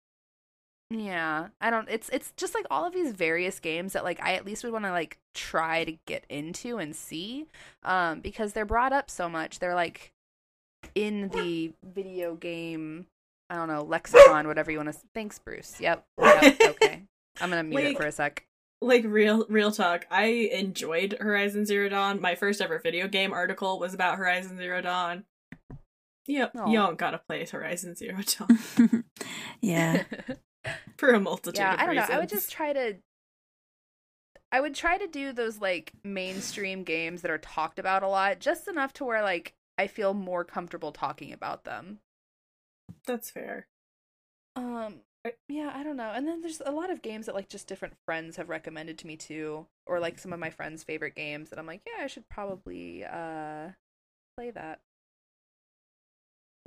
yeah, 0.90 1.48
I 1.60 1.70
don't. 1.70 1.88
It's 1.88 2.10
it's 2.10 2.32
just 2.36 2.54
like 2.54 2.66
all 2.70 2.84
of 2.84 2.92
these 2.92 3.12
various 3.12 3.58
games 3.60 3.94
that 3.94 4.04
like 4.04 4.20
I 4.22 4.34
at 4.34 4.44
least 4.44 4.62
would 4.64 4.72
want 4.74 4.84
to 4.84 4.90
like 4.90 5.18
try 5.32 5.84
to 5.84 5.92
get 6.06 6.26
into 6.28 6.76
and 6.76 6.94
see, 6.94 7.46
um, 7.82 8.20
because 8.20 8.52
they're 8.52 8.66
brought 8.66 8.92
up 8.92 9.08
so 9.10 9.28
much. 9.30 9.58
They're 9.58 9.74
like 9.74 10.12
in 10.94 11.28
the 11.30 11.72
video 11.82 12.34
game. 12.34 13.06
I 13.48 13.56
don't 13.56 13.68
know 13.68 13.82
lexicon, 13.82 14.46
whatever 14.46 14.70
you 14.70 14.78
want 14.78 14.92
to. 14.92 14.98
Thanks, 15.14 15.38
Bruce. 15.38 15.80
Yep. 15.80 16.04
yep 16.20 16.56
okay. 16.66 17.02
I'm 17.40 17.50
gonna 17.50 17.62
mute 17.62 17.84
it 17.84 17.96
for 17.96 18.06
a 18.06 18.12
sec. 18.12 18.46
Like 18.80 19.04
real 19.04 19.46
real 19.48 19.70
talk, 19.70 20.06
I 20.10 20.24
enjoyed 20.52 21.16
Horizon 21.20 21.64
Zero 21.66 21.88
Dawn. 21.88 22.20
My 22.20 22.34
first 22.34 22.60
ever 22.60 22.78
video 22.78 23.08
game 23.08 23.32
article 23.32 23.78
was 23.78 23.94
about 23.94 24.18
Horizon 24.18 24.56
Zero 24.56 24.80
Dawn. 24.80 25.24
Yep, 26.26 26.52
Aw. 26.56 26.66
you 26.66 26.78
don't 26.78 26.98
gotta 26.98 27.18
play 27.18 27.46
Horizon 27.46 27.94
Zero 27.94 28.18
Dawn 28.38 29.04
yeah. 29.60 30.04
for 30.96 31.10
a 31.10 31.20
multitude 31.20 31.58
yeah, 31.58 31.74
of 31.74 31.80
I 31.80 31.86
don't 31.86 31.96
know. 31.96 32.06
I 32.10 32.18
would 32.18 32.28
just 32.28 32.50
try 32.50 32.72
to. 32.72 32.96
I 34.50 34.60
would 34.60 34.74
try 34.74 34.98
to 34.98 35.06
do 35.06 35.32
those 35.32 35.60
like 35.60 35.92
mainstream 36.04 36.84
games 36.84 37.22
that 37.22 37.30
are 37.30 37.38
talked 37.38 37.78
about 37.78 38.02
a 38.02 38.08
lot, 38.08 38.38
just 38.38 38.68
enough 38.68 38.92
to 38.94 39.04
where 39.04 39.22
like 39.22 39.54
I 39.78 39.86
feel 39.86 40.12
more 40.12 40.44
comfortable 40.44 40.92
talking 40.92 41.32
about 41.32 41.64
them. 41.64 42.00
That's 43.06 43.30
fair. 43.30 43.68
Um 44.54 45.00
yeah, 45.48 45.72
I 45.74 45.82
don't 45.82 45.96
know. 45.96 46.10
And 46.14 46.26
then 46.26 46.40
there's 46.40 46.60
a 46.64 46.72
lot 46.72 46.90
of 46.90 47.02
games 47.02 47.26
that 47.26 47.34
like 47.34 47.48
just 47.48 47.68
different 47.68 47.94
friends 48.04 48.36
have 48.36 48.48
recommended 48.48 48.98
to 48.98 49.06
me 49.06 49.16
too 49.16 49.66
or 49.86 50.00
like 50.00 50.18
some 50.18 50.32
of 50.32 50.40
my 50.40 50.50
friends' 50.50 50.82
favorite 50.82 51.14
games 51.14 51.50
that 51.50 51.58
I'm 51.58 51.66
like, 51.66 51.82
yeah, 51.86 52.04
I 52.04 52.08
should 52.08 52.28
probably 52.28 53.04
uh 53.04 53.68
play 54.36 54.50
that. 54.50 54.80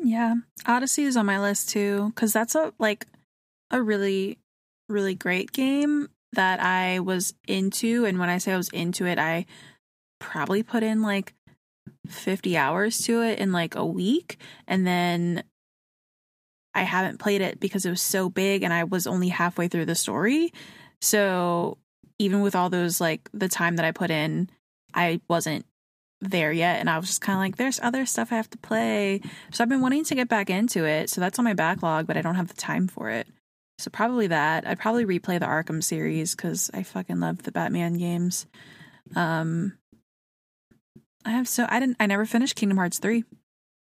Yeah. 0.02 0.36
Odyssey 0.66 1.04
is 1.04 1.18
on 1.18 1.26
my 1.26 1.40
list 1.40 1.70
too 1.70 2.14
cuz 2.16 2.32
that's 2.32 2.56
a 2.56 2.74
like 2.80 3.08
a 3.72 3.82
really 3.82 4.38
really 4.88 5.16
great 5.16 5.52
game 5.52 6.10
that 6.34 6.62
I 6.62 7.00
was 7.00 7.34
into 7.48 8.06
and 8.06 8.20
when 8.20 8.30
I 8.30 8.38
say 8.38 8.54
I 8.54 8.58
was 8.58 8.70
into 8.70 9.06
it 9.06 9.18
I 9.18 9.46
probably 10.20 10.64
put 10.64 10.84
in 10.84 11.02
like 11.02 11.34
50 12.08 12.56
hours 12.56 13.00
to 13.00 13.22
it 13.22 13.40
in 13.40 13.52
like 13.52 13.76
a 13.76 13.86
week 13.86 14.38
and 14.68 14.86
then 14.86 15.44
I 16.76 16.84
haven't 16.84 17.20
played 17.20 17.42
it 17.42 17.60
because 17.60 17.86
it 17.86 17.90
was 17.90 18.02
so 18.02 18.30
big 18.30 18.62
and 18.62 18.74
I 18.74 18.84
was 18.84 19.08
only 19.08 19.30
halfway 19.30 19.70
through 19.70 19.86
the 19.86 19.96
story. 19.96 20.52
So 21.02 21.78
even 22.20 22.42
with 22.42 22.56
all 22.56 22.70
those 22.70 23.00
like 23.00 23.30
the 23.34 23.48
time 23.48 23.78
that 23.78 23.86
I 23.86 23.92
put 23.92 24.12
in, 24.12 24.50
I 24.94 25.22
wasn't 25.30 25.66
there 26.22 26.52
yet 26.52 26.80
and 26.80 26.90
I 26.90 26.98
was 26.98 27.08
just 27.08 27.22
kind 27.22 27.38
of 27.38 27.42
like 27.42 27.56
there's 27.56 27.80
other 27.80 28.06
stuff 28.06 28.32
I 28.32 28.36
have 28.36 28.50
to 28.50 28.58
play. 28.58 29.22
So 29.52 29.64
I've 29.64 29.70
been 29.70 29.82
wanting 29.82 30.04
to 30.06 30.16
get 30.16 30.28
back 30.28 30.50
into 30.50 30.86
it. 30.86 31.10
So 31.10 31.22
that's 31.22 31.40
on 31.40 31.46
my 31.46 31.54
backlog, 31.54 32.08
but 32.08 32.18
I 32.18 32.22
don't 32.22 32.36
have 32.36 32.50
the 32.50 32.56
time 32.56 32.88
for 32.88 33.10
it. 33.10 33.28
So 33.78 33.90
probably 33.90 34.28
that. 34.28 34.68
I'd 34.68 34.80
probably 34.80 35.06
replay 35.06 35.40
the 35.40 35.46
Arkham 35.46 35.82
series 35.82 36.36
cuz 36.36 36.70
I 36.74 36.84
fucking 36.84 37.20
love 37.22 37.44
the 37.44 37.52
Batman 37.52 37.94
games. 37.94 38.48
Um 39.16 39.78
I 41.24 41.32
have 41.32 41.48
so 41.48 41.66
I 41.70 41.80
didn't 41.80 41.98
I 42.02 42.06
never 42.06 42.26
finished 42.26 42.56
Kingdom 42.56 42.78
Hearts 42.78 43.00
3. 43.00 43.24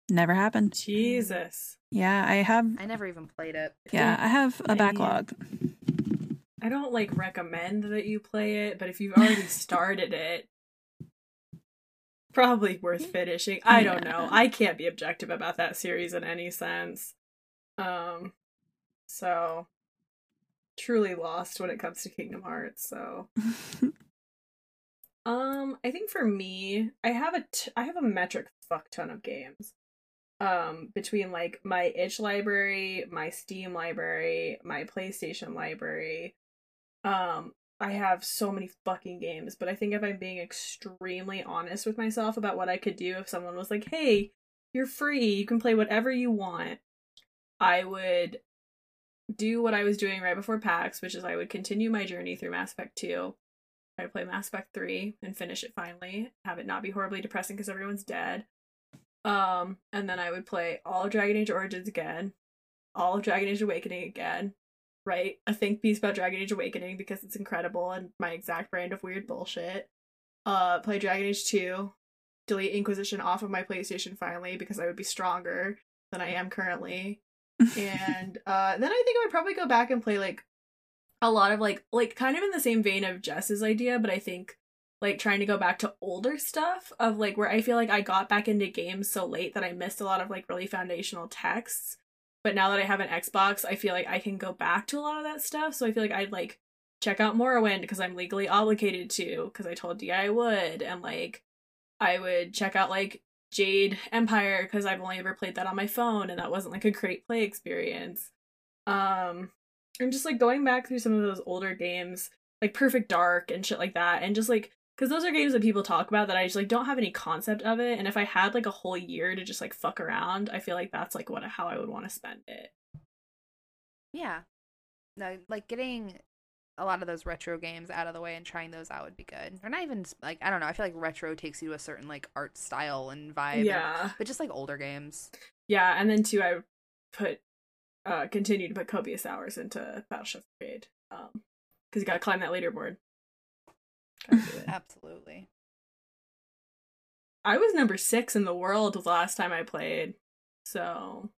Never 0.08 0.34
happened. 0.34 0.72
Jesus. 0.72 1.75
Yeah, 1.90 2.24
I 2.26 2.36
have 2.36 2.66
I 2.78 2.86
never 2.86 3.06
even 3.06 3.26
played 3.26 3.54
it. 3.54 3.74
yeah, 3.92 4.16
I 4.18 4.28
have 4.28 4.60
a 4.64 4.76
backlog. 4.76 5.32
I 6.60 6.68
don't 6.68 6.92
like 6.92 7.16
recommend 7.16 7.84
that 7.84 8.06
you 8.06 8.18
play 8.18 8.66
it, 8.68 8.78
but 8.78 8.88
if 8.88 9.00
you've 9.00 9.16
already 9.16 9.42
started 9.46 10.12
it, 10.12 10.48
probably 12.32 12.78
worth 12.82 13.06
finishing. 13.06 13.60
I 13.64 13.82
don't 13.82 14.04
know. 14.04 14.28
I 14.30 14.48
can't 14.48 14.78
be 14.78 14.86
objective 14.86 15.30
about 15.30 15.56
that 15.58 15.76
series 15.76 16.12
in 16.14 16.24
any 16.24 16.50
sense. 16.50 17.14
Um 17.78 18.32
so 19.06 19.68
truly 20.78 21.14
lost 21.14 21.60
when 21.60 21.70
it 21.70 21.78
comes 21.78 22.02
to 22.02 22.10
Kingdom 22.10 22.42
Hearts, 22.42 22.88
so 22.88 23.28
Um, 25.26 25.76
I 25.84 25.90
think 25.90 26.08
for 26.08 26.24
me, 26.24 26.92
I 27.02 27.08
have 27.08 27.34
a 27.34 27.44
t- 27.50 27.72
I 27.76 27.82
have 27.82 27.96
a 27.96 28.02
metric 28.02 28.46
fuck 28.68 28.88
ton 28.90 29.10
of 29.10 29.24
games. 29.24 29.74
Um, 30.38 30.90
between 30.94 31.32
like 31.32 31.60
my 31.64 31.84
itch 31.84 32.20
library, 32.20 33.06
my 33.10 33.30
Steam 33.30 33.72
library, 33.72 34.58
my 34.62 34.84
PlayStation 34.84 35.54
library. 35.54 36.34
Um, 37.04 37.52
I 37.80 37.92
have 37.92 38.24
so 38.24 38.52
many 38.52 38.70
fucking 38.84 39.20
games, 39.20 39.54
but 39.54 39.68
I 39.68 39.74
think 39.74 39.94
if 39.94 40.02
I'm 40.02 40.18
being 40.18 40.38
extremely 40.38 41.42
honest 41.42 41.86
with 41.86 41.96
myself 41.98 42.36
about 42.36 42.56
what 42.56 42.68
I 42.68 42.76
could 42.76 42.96
do 42.96 43.16
if 43.18 43.28
someone 43.28 43.56
was 43.56 43.70
like, 43.70 43.88
"Hey, 43.90 44.32
you're 44.74 44.86
free. 44.86 45.34
You 45.34 45.46
can 45.46 45.60
play 45.60 45.74
whatever 45.74 46.10
you 46.10 46.30
want." 46.30 46.80
I 47.60 47.84
would 47.84 48.40
do 49.34 49.62
what 49.62 49.74
I 49.74 49.84
was 49.84 49.96
doing 49.96 50.20
right 50.20 50.36
before 50.36 50.58
PAX, 50.60 51.00
which 51.02 51.14
is 51.14 51.24
I 51.24 51.36
would 51.36 51.50
continue 51.50 51.90
my 51.90 52.04
journey 52.04 52.36
through 52.36 52.50
Mass 52.50 52.72
Effect 52.72 52.96
2 52.98 53.34
try 53.96 54.06
to 54.06 54.12
play 54.12 54.24
Mass 54.24 54.48
Effect 54.48 54.72
3 54.74 55.16
and 55.22 55.36
finish 55.36 55.64
it 55.64 55.72
finally, 55.74 56.32
have 56.44 56.58
it 56.58 56.66
not 56.66 56.82
be 56.82 56.90
horribly 56.90 57.20
depressing 57.20 57.56
because 57.56 57.68
everyone's 57.68 58.04
dead. 58.04 58.44
Um, 59.26 59.78
and 59.92 60.08
then 60.08 60.20
I 60.20 60.30
would 60.30 60.46
play 60.46 60.80
all 60.86 61.02
of 61.02 61.10
Dragon 61.10 61.36
Age 61.36 61.50
Origins 61.50 61.88
again, 61.88 62.32
all 62.94 63.16
of 63.16 63.22
Dragon 63.22 63.48
Age 63.48 63.60
Awakening 63.60 64.04
again, 64.04 64.54
write 65.04 65.38
a 65.48 65.52
think 65.52 65.82
piece 65.82 65.98
about 65.98 66.14
Dragon 66.14 66.40
Age 66.40 66.52
Awakening 66.52 66.96
because 66.96 67.24
it's 67.24 67.34
incredible 67.34 67.90
and 67.90 68.10
my 68.20 68.30
exact 68.30 68.70
brand 68.70 68.92
of 68.92 69.02
weird 69.02 69.26
bullshit. 69.26 69.90
Uh, 70.46 70.78
play 70.78 71.00
Dragon 71.00 71.26
Age 71.26 71.44
2, 71.46 71.92
delete 72.46 72.72
Inquisition 72.72 73.20
off 73.20 73.42
of 73.42 73.50
my 73.50 73.64
PlayStation 73.64 74.16
finally 74.16 74.56
because 74.56 74.78
I 74.78 74.86
would 74.86 74.94
be 74.94 75.02
stronger 75.02 75.80
than 76.12 76.20
I 76.20 76.34
am 76.34 76.48
currently. 76.48 77.20
and 77.58 78.38
uh, 78.46 78.78
then 78.78 78.90
I 78.90 79.02
think 79.04 79.16
I 79.18 79.24
would 79.24 79.32
probably 79.32 79.54
go 79.54 79.66
back 79.66 79.90
and 79.90 80.00
play 80.00 80.20
like 80.20 80.44
a 81.20 81.32
lot 81.32 81.50
of 81.50 81.58
like 81.58 81.84
like 81.92 82.14
kind 82.14 82.36
of 82.36 82.44
in 82.44 82.50
the 82.50 82.60
same 82.60 82.80
vein 82.80 83.02
of 83.02 83.22
Jess's 83.22 83.64
idea, 83.64 83.98
but 83.98 84.10
I 84.10 84.20
think 84.20 84.56
like 85.02 85.18
trying 85.18 85.40
to 85.40 85.46
go 85.46 85.58
back 85.58 85.78
to 85.80 85.94
older 86.00 86.38
stuff 86.38 86.92
of 86.98 87.18
like 87.18 87.36
where 87.36 87.50
I 87.50 87.60
feel 87.60 87.76
like 87.76 87.90
I 87.90 88.00
got 88.00 88.28
back 88.28 88.48
into 88.48 88.66
games 88.66 89.10
so 89.10 89.26
late 89.26 89.54
that 89.54 89.64
I 89.64 89.72
missed 89.72 90.00
a 90.00 90.04
lot 90.04 90.20
of 90.20 90.30
like 90.30 90.48
really 90.48 90.66
foundational 90.66 91.28
texts. 91.28 91.98
But 92.42 92.54
now 92.54 92.70
that 92.70 92.78
I 92.78 92.84
have 92.84 93.00
an 93.00 93.08
Xbox, 93.08 93.64
I 93.64 93.74
feel 93.74 93.92
like 93.92 94.06
I 94.06 94.18
can 94.18 94.38
go 94.38 94.52
back 94.52 94.86
to 94.88 94.98
a 94.98 95.00
lot 95.00 95.18
of 95.18 95.24
that 95.24 95.42
stuff. 95.42 95.74
So 95.74 95.86
I 95.86 95.92
feel 95.92 96.02
like 96.02 96.12
I'd 96.12 96.32
like 96.32 96.58
check 97.02 97.20
out 97.20 97.36
Morrowind 97.36 97.82
because 97.82 98.00
I'm 98.00 98.14
legally 98.14 98.48
obligated 98.48 99.10
to 99.10 99.50
because 99.52 99.66
I 99.66 99.74
told 99.74 99.98
Di 99.98 100.12
I 100.12 100.30
would, 100.30 100.82
and 100.82 101.02
like 101.02 101.42
I 102.00 102.18
would 102.18 102.54
check 102.54 102.76
out 102.76 102.88
like 102.88 103.22
Jade 103.50 103.98
Empire 104.12 104.62
because 104.62 104.86
I've 104.86 105.00
only 105.00 105.18
ever 105.18 105.34
played 105.34 105.56
that 105.56 105.66
on 105.66 105.76
my 105.76 105.86
phone 105.86 106.30
and 106.30 106.38
that 106.38 106.50
wasn't 106.50 106.72
like 106.72 106.84
a 106.84 106.90
great 106.90 107.26
play 107.26 107.42
experience. 107.42 108.30
Um 108.86 109.50
and 110.00 110.12
just 110.12 110.24
like 110.24 110.38
going 110.38 110.64
back 110.64 110.86
through 110.86 110.98
some 110.98 111.14
of 111.14 111.22
those 111.22 111.40
older 111.46 111.74
games, 111.74 112.30
like 112.62 112.74
Perfect 112.74 113.08
Dark 113.08 113.50
and 113.50 113.64
shit 113.64 113.78
like 113.78 113.94
that, 113.94 114.22
and 114.22 114.34
just 114.34 114.48
like 114.48 114.70
because 114.96 115.10
those 115.10 115.24
are 115.24 115.30
games 115.32 115.52
that 115.52 115.62
people 115.62 115.82
talk 115.82 116.08
about 116.08 116.28
that 116.28 116.36
I 116.36 116.44
just 116.44 116.56
like 116.56 116.68
don't 116.68 116.86
have 116.86 116.98
any 116.98 117.10
concept 117.10 117.62
of 117.62 117.80
it. 117.80 117.98
And 117.98 118.08
if 118.08 118.16
I 118.16 118.24
had 118.24 118.54
like 118.54 118.66
a 118.66 118.70
whole 118.70 118.96
year 118.96 119.34
to 119.34 119.44
just 119.44 119.60
like 119.60 119.74
fuck 119.74 120.00
around, 120.00 120.48
I 120.50 120.58
feel 120.58 120.74
like 120.74 120.90
that's 120.90 121.14
like 121.14 121.28
what 121.28 121.42
how 121.44 121.66
I 121.68 121.78
would 121.78 121.88
want 121.88 122.04
to 122.04 122.10
spend 122.10 122.40
it. 122.48 122.70
Yeah. 124.12 124.40
No, 125.18 125.36
like 125.48 125.68
getting 125.68 126.18
a 126.78 126.84
lot 126.84 127.00
of 127.00 127.06
those 127.06 127.24
retro 127.24 127.58
games 127.58 127.90
out 127.90 128.06
of 128.06 128.14
the 128.14 128.20
way 128.20 128.36
and 128.36 128.44
trying 128.44 128.70
those 128.70 128.90
out 128.90 129.04
would 129.04 129.16
be 129.16 129.24
good. 129.24 129.60
Or 129.62 129.68
not 129.68 129.82
even 129.82 130.04
like 130.22 130.38
I 130.42 130.50
don't 130.50 130.60
know. 130.60 130.66
I 130.66 130.72
feel 130.72 130.86
like 130.86 130.94
retro 130.96 131.34
takes 131.34 131.62
you 131.62 131.70
to 131.70 131.74
a 131.74 131.78
certain 131.78 132.08
like 132.08 132.28
art 132.34 132.56
style 132.56 133.10
and 133.10 133.34
vibe. 133.34 133.64
Yeah, 133.64 134.10
but 134.18 134.26
just 134.26 134.40
like 134.40 134.50
older 134.50 134.76
games. 134.76 135.30
yeah, 135.68 135.94
and 135.98 136.08
then 136.08 136.22
too, 136.22 136.42
I 136.42 136.56
put 137.12 137.40
uh 138.04 138.26
continue 138.28 138.68
to 138.68 138.74
put 138.74 138.88
copious 138.88 139.26
hours 139.26 139.58
into 139.58 140.04
Battle 140.08 140.24
Chef 140.24 140.42
Brigade, 140.58 140.86
um, 141.10 141.42
because 141.90 142.02
you 142.02 142.06
gotta 142.06 142.18
climb 142.18 142.40
that 142.40 142.50
leaderboard. 142.50 142.96
Gotta 144.30 144.42
do 144.42 144.58
it. 144.58 144.64
Absolutely. 144.68 145.48
I 147.44 147.58
was 147.58 147.74
number 147.74 147.96
six 147.96 148.34
in 148.34 148.44
the 148.44 148.54
world 148.54 148.94
the 148.94 149.00
last 149.08 149.36
time 149.36 149.52
I 149.52 149.62
played, 149.62 150.14
so. 150.64 151.30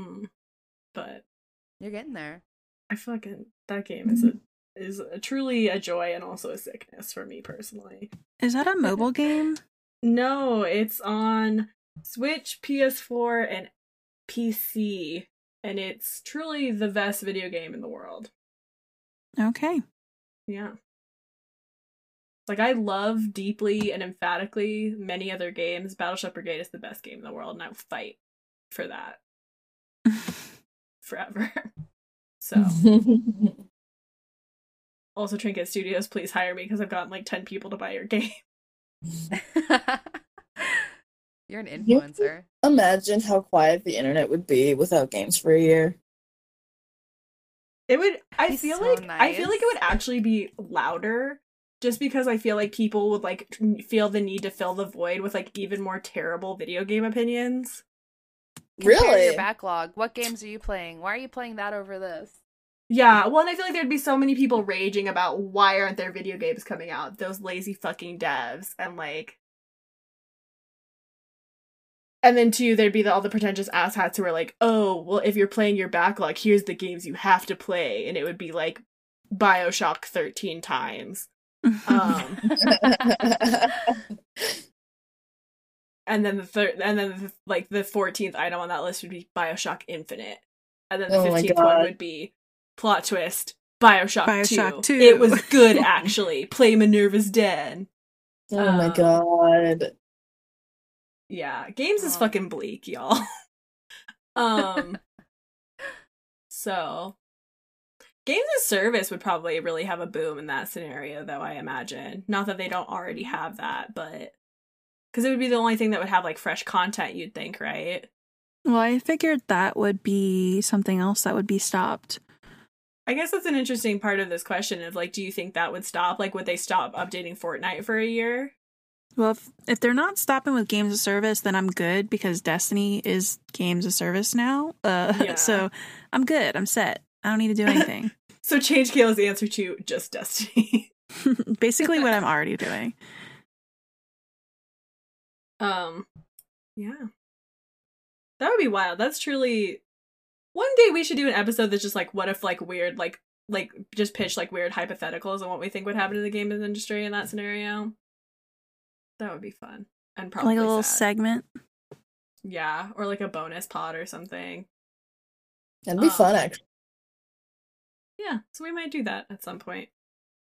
Mm. 0.00 0.28
But 0.94 1.24
You're 1.80 1.90
getting 1.90 2.14
there. 2.14 2.42
I 2.90 2.96
fucking 2.96 3.46
that 3.68 3.84
game 3.86 4.10
is 4.10 4.24
a 4.24 4.32
is 4.76 5.00
a, 5.00 5.18
truly 5.18 5.68
a 5.68 5.78
joy 5.78 6.14
and 6.14 6.24
also 6.24 6.50
a 6.50 6.58
sickness 6.58 7.12
for 7.12 7.24
me 7.26 7.40
personally. 7.40 8.10
Is 8.40 8.54
that 8.54 8.66
a 8.66 8.76
mobile 8.76 9.12
game? 9.12 9.56
No, 10.02 10.64
it's 10.64 11.00
on 11.00 11.70
Switch, 12.02 12.58
PS4, 12.62 13.46
and 13.50 13.70
PC, 14.28 15.28
and 15.62 15.78
it's 15.78 16.20
truly 16.20 16.70
the 16.72 16.88
best 16.88 17.22
video 17.22 17.48
game 17.48 17.72
in 17.72 17.80
the 17.80 17.88
world. 17.88 18.28
Okay. 19.40 19.80
Yeah. 20.46 20.72
Like 22.46 22.60
I 22.60 22.72
love 22.72 23.32
deeply 23.32 23.92
and 23.92 24.02
emphatically 24.02 24.94
many 24.98 25.32
other 25.32 25.50
games. 25.50 25.94
Battle 25.94 26.16
Chef 26.16 26.34
Brigade 26.34 26.60
is 26.60 26.70
the 26.70 26.78
best 26.78 27.02
game 27.02 27.18
in 27.18 27.24
the 27.24 27.32
world, 27.32 27.54
and 27.54 27.62
I 27.62 27.68
will 27.68 27.74
fight 27.74 28.16
for 28.70 28.86
that 28.86 29.20
forever. 31.02 31.52
So 32.40 32.62
also 35.16 35.38
Trinket 35.38 35.66
Studios, 35.66 36.06
please 36.08 36.30
hire 36.30 36.54
me 36.54 36.64
because 36.64 36.78
I've 36.82 36.90
gotten 36.90 37.08
like 37.10 37.24
ten 37.24 37.46
people 37.46 37.70
to 37.70 37.78
buy 37.78 37.92
your 37.92 38.04
game. 38.04 38.32
You're 41.48 41.60
an 41.60 41.84
You- 41.86 42.00
influencer. 42.00 42.44
Imagine 42.62 43.20
how 43.20 43.40
quiet 43.40 43.84
the 43.84 43.96
internet 43.96 44.28
would 44.28 44.46
be 44.46 44.74
without 44.74 45.10
games 45.10 45.38
for 45.38 45.52
a 45.54 45.60
year. 45.60 45.96
It 47.88 47.98
would. 47.98 48.18
I 48.38 48.48
He's 48.48 48.60
feel 48.60 48.76
so 48.78 48.84
like 48.84 49.08
I 49.08 49.32
feel 49.34 49.48
like 49.48 49.62
it 49.62 49.66
would 49.72 49.82
actually 49.82 50.20
be 50.20 50.50
louder, 50.58 51.40
just 51.84 52.00
because 52.00 52.26
I 52.26 52.38
feel 52.38 52.56
like 52.56 52.72
people 52.72 53.10
would 53.10 53.22
like 53.22 53.46
t- 53.52 53.82
feel 53.82 54.08
the 54.08 54.20
need 54.20 54.42
to 54.42 54.50
fill 54.50 54.74
the 54.74 54.86
void 54.86 55.20
with 55.20 55.34
like 55.34 55.56
even 55.56 55.82
more 55.82 56.00
terrible 56.00 56.56
video 56.56 56.82
game 56.82 57.04
opinions. 57.04 57.84
Compare 58.80 59.00
Really? 59.00 59.24
Your 59.26 59.36
backlog. 59.36 59.92
What 59.94 60.14
games 60.14 60.42
are 60.42 60.48
you 60.48 60.58
playing? 60.58 61.00
Why 61.00 61.12
are 61.12 61.18
you 61.18 61.28
playing 61.28 61.56
that 61.56 61.74
over 61.74 61.98
this? 61.98 62.30
Yeah, 62.88 63.26
well, 63.26 63.40
and 63.40 63.50
I 63.50 63.54
feel 63.54 63.66
like 63.66 63.74
there'd 63.74 63.88
be 63.88 63.98
so 63.98 64.16
many 64.16 64.34
people 64.34 64.62
raging 64.64 65.08
about 65.08 65.40
why 65.40 65.80
aren't 65.80 65.98
there 65.98 66.10
video 66.10 66.38
games 66.38 66.64
coming 66.64 66.90
out? 66.90 67.18
Those 67.18 67.40
lazy 67.40 67.74
fucking 67.74 68.18
devs, 68.18 68.70
and 68.78 68.96
like. 68.96 69.38
And 72.22 72.36
then 72.36 72.50
too, 72.50 72.76
there'd 72.76 72.94
be 72.94 73.02
the, 73.02 73.12
all 73.12 73.20
the 73.20 73.28
pretentious 73.28 73.68
asshats 73.70 74.16
who 74.16 74.24
are 74.24 74.32
like, 74.32 74.56
"Oh, 74.60 75.02
well, 75.02 75.18
if 75.18 75.36
you're 75.36 75.46
playing 75.46 75.76
your 75.76 75.88
backlog, 75.88 76.38
here's 76.38 76.64
the 76.64 76.74
games 76.74 77.06
you 77.06 77.14
have 77.14 77.44
to 77.46 77.56
play," 77.56 78.06
and 78.08 78.16
it 78.16 78.24
would 78.24 78.38
be 78.38 78.52
like 78.52 78.80
Bioshock 79.32 80.04
thirteen 80.04 80.62
times. 80.62 81.28
Um, 81.86 82.38
and 86.06 86.24
then 86.24 86.36
the 86.36 86.44
third, 86.46 86.80
and 86.82 86.98
then 86.98 87.10
the, 87.10 87.32
like 87.46 87.68
the 87.70 87.84
fourteenth 87.84 88.34
item 88.36 88.60
on 88.60 88.68
that 88.68 88.82
list 88.82 89.02
would 89.02 89.10
be 89.10 89.28
Bioshock 89.36 89.82
Infinite, 89.88 90.38
and 90.90 91.00
then 91.02 91.10
the 91.10 91.16
Oh 91.18 91.24
fifteenth 91.32 91.56
one 91.56 91.66
God. 91.66 91.82
would 91.82 91.98
be 91.98 92.32
plot 92.76 93.04
twist 93.04 93.54
Bioshock, 93.82 94.26
Bioshock 94.26 94.82
2. 94.82 94.94
2. 94.98 95.00
It 95.00 95.18
was 95.18 95.40
good 95.42 95.76
actually. 95.78 96.46
Play 96.50 96.76
Minerva's 96.76 97.30
Den. 97.30 97.88
oh 98.52 98.72
my 98.72 98.86
Um, 98.86 98.92
god. 98.94 99.92
Yeah, 101.28 101.70
games 101.70 102.02
is 102.02 102.16
Oh. 102.16 102.20
fucking 102.20 102.48
bleak, 102.48 102.86
y'all. 102.86 103.18
um, 104.36 104.98
so 106.48 107.16
Games 108.26 108.46
as 108.56 108.64
service 108.64 109.10
would 109.10 109.20
probably 109.20 109.60
really 109.60 109.84
have 109.84 110.00
a 110.00 110.06
boom 110.06 110.38
in 110.38 110.46
that 110.46 110.68
scenario, 110.68 111.24
though, 111.24 111.40
I 111.40 111.54
imagine. 111.54 112.24
Not 112.26 112.46
that 112.46 112.56
they 112.56 112.68
don't 112.68 112.88
already 112.88 113.24
have 113.24 113.58
that, 113.58 113.94
but. 113.94 114.32
Because 115.12 115.24
it 115.24 115.30
would 115.30 115.38
be 115.38 115.48
the 115.48 115.56
only 115.56 115.76
thing 115.76 115.90
that 115.90 116.00
would 116.00 116.08
have 116.08 116.24
like 116.24 116.38
fresh 116.38 116.62
content, 116.64 117.14
you'd 117.14 117.34
think, 117.34 117.60
right? 117.60 118.06
Well, 118.64 118.76
I 118.76 118.98
figured 118.98 119.42
that 119.48 119.76
would 119.76 120.02
be 120.02 120.60
something 120.60 120.98
else 120.98 121.22
that 121.22 121.34
would 121.34 121.46
be 121.46 121.58
stopped. 121.58 122.18
I 123.06 123.12
guess 123.12 123.30
that's 123.30 123.46
an 123.46 123.54
interesting 123.54 124.00
part 124.00 124.18
of 124.20 124.30
this 124.30 124.42
question 124.42 124.82
of 124.82 124.94
like, 124.94 125.12
do 125.12 125.22
you 125.22 125.30
think 125.30 125.54
that 125.54 125.70
would 125.72 125.84
stop? 125.84 126.18
Like, 126.18 126.34
would 126.34 126.46
they 126.46 126.56
stop 126.56 126.94
updating 126.94 127.38
Fortnite 127.38 127.84
for 127.84 127.98
a 127.98 128.06
year? 128.06 128.52
Well, 129.16 129.32
if, 129.32 129.50
if 129.68 129.80
they're 129.80 129.94
not 129.94 130.18
stopping 130.18 130.54
with 130.54 130.66
games 130.66 130.92
of 130.92 130.98
service, 130.98 131.40
then 131.40 131.54
I'm 131.54 131.68
good 131.68 132.10
because 132.10 132.40
Destiny 132.40 133.00
is 133.04 133.38
games 133.52 133.86
of 133.86 133.92
service 133.92 134.34
now. 134.34 134.74
Uh, 134.82 135.12
Yeah. 135.20 135.34
So 135.36 135.70
I'm 136.12 136.24
good. 136.24 136.56
I'm 136.56 136.66
set. 136.66 137.02
I 137.24 137.30
don't 137.30 137.38
need 137.38 137.48
to 137.48 137.54
do 137.54 137.66
anything. 137.66 138.10
So 138.46 138.58
change 138.60 138.92
Kayla's 138.92 139.18
answer 139.18 139.48
to 139.48 139.76
just 139.86 140.12
Destiny. 140.12 140.92
Basically, 141.60 141.98
what 141.98 142.12
I'm 142.12 142.24
already 142.24 142.58
doing. 142.58 142.92
um, 145.60 146.06
yeah, 146.76 146.92
that 148.38 148.48
would 148.50 148.58
be 148.58 148.68
wild. 148.68 148.98
That's 148.98 149.18
truly. 149.18 149.80
One 150.52 150.68
day 150.76 150.90
we 150.92 151.04
should 151.04 151.16
do 151.16 151.26
an 151.26 151.32
episode 151.34 151.68
that's 151.70 151.82
just 151.82 151.94
like, 151.94 152.12
what 152.12 152.28
if 152.28 152.44
like 152.44 152.60
weird 152.60 152.98
like 152.98 153.18
like 153.48 153.70
just 153.94 154.12
pitch 154.14 154.36
like 154.36 154.52
weird 154.52 154.72
hypotheticals 154.72 155.40
and 155.40 155.48
what 155.50 155.58
we 155.60 155.68
think 155.70 155.86
would 155.86 155.96
happen 155.96 156.16
to 156.16 156.22
the 156.22 156.28
games 156.30 156.60
industry 156.62 157.04
in 157.06 157.12
that 157.12 157.30
scenario. 157.30 157.92
That 159.20 159.32
would 159.32 159.40
be 159.42 159.52
fun 159.52 159.86
and 160.16 160.30
probably 160.30 160.56
like 160.56 160.64
a 160.64 160.66
little 160.68 160.82
sad. 160.82 160.98
segment. 160.98 161.44
yeah, 162.42 162.88
or 162.96 163.06
like 163.06 163.20
a 163.22 163.28
bonus 163.28 163.66
pod 163.66 163.94
or 163.94 164.04
something. 164.06 164.66
That'd 165.84 166.00
be 166.00 166.08
Um, 166.08 166.12
fun, 166.12 166.34
actually. 166.34 166.66
Yeah, 168.18 168.38
so 168.52 168.64
we 168.64 168.72
might 168.72 168.90
do 168.90 169.02
that 169.04 169.26
at 169.30 169.42
some 169.42 169.58
point. 169.58 169.88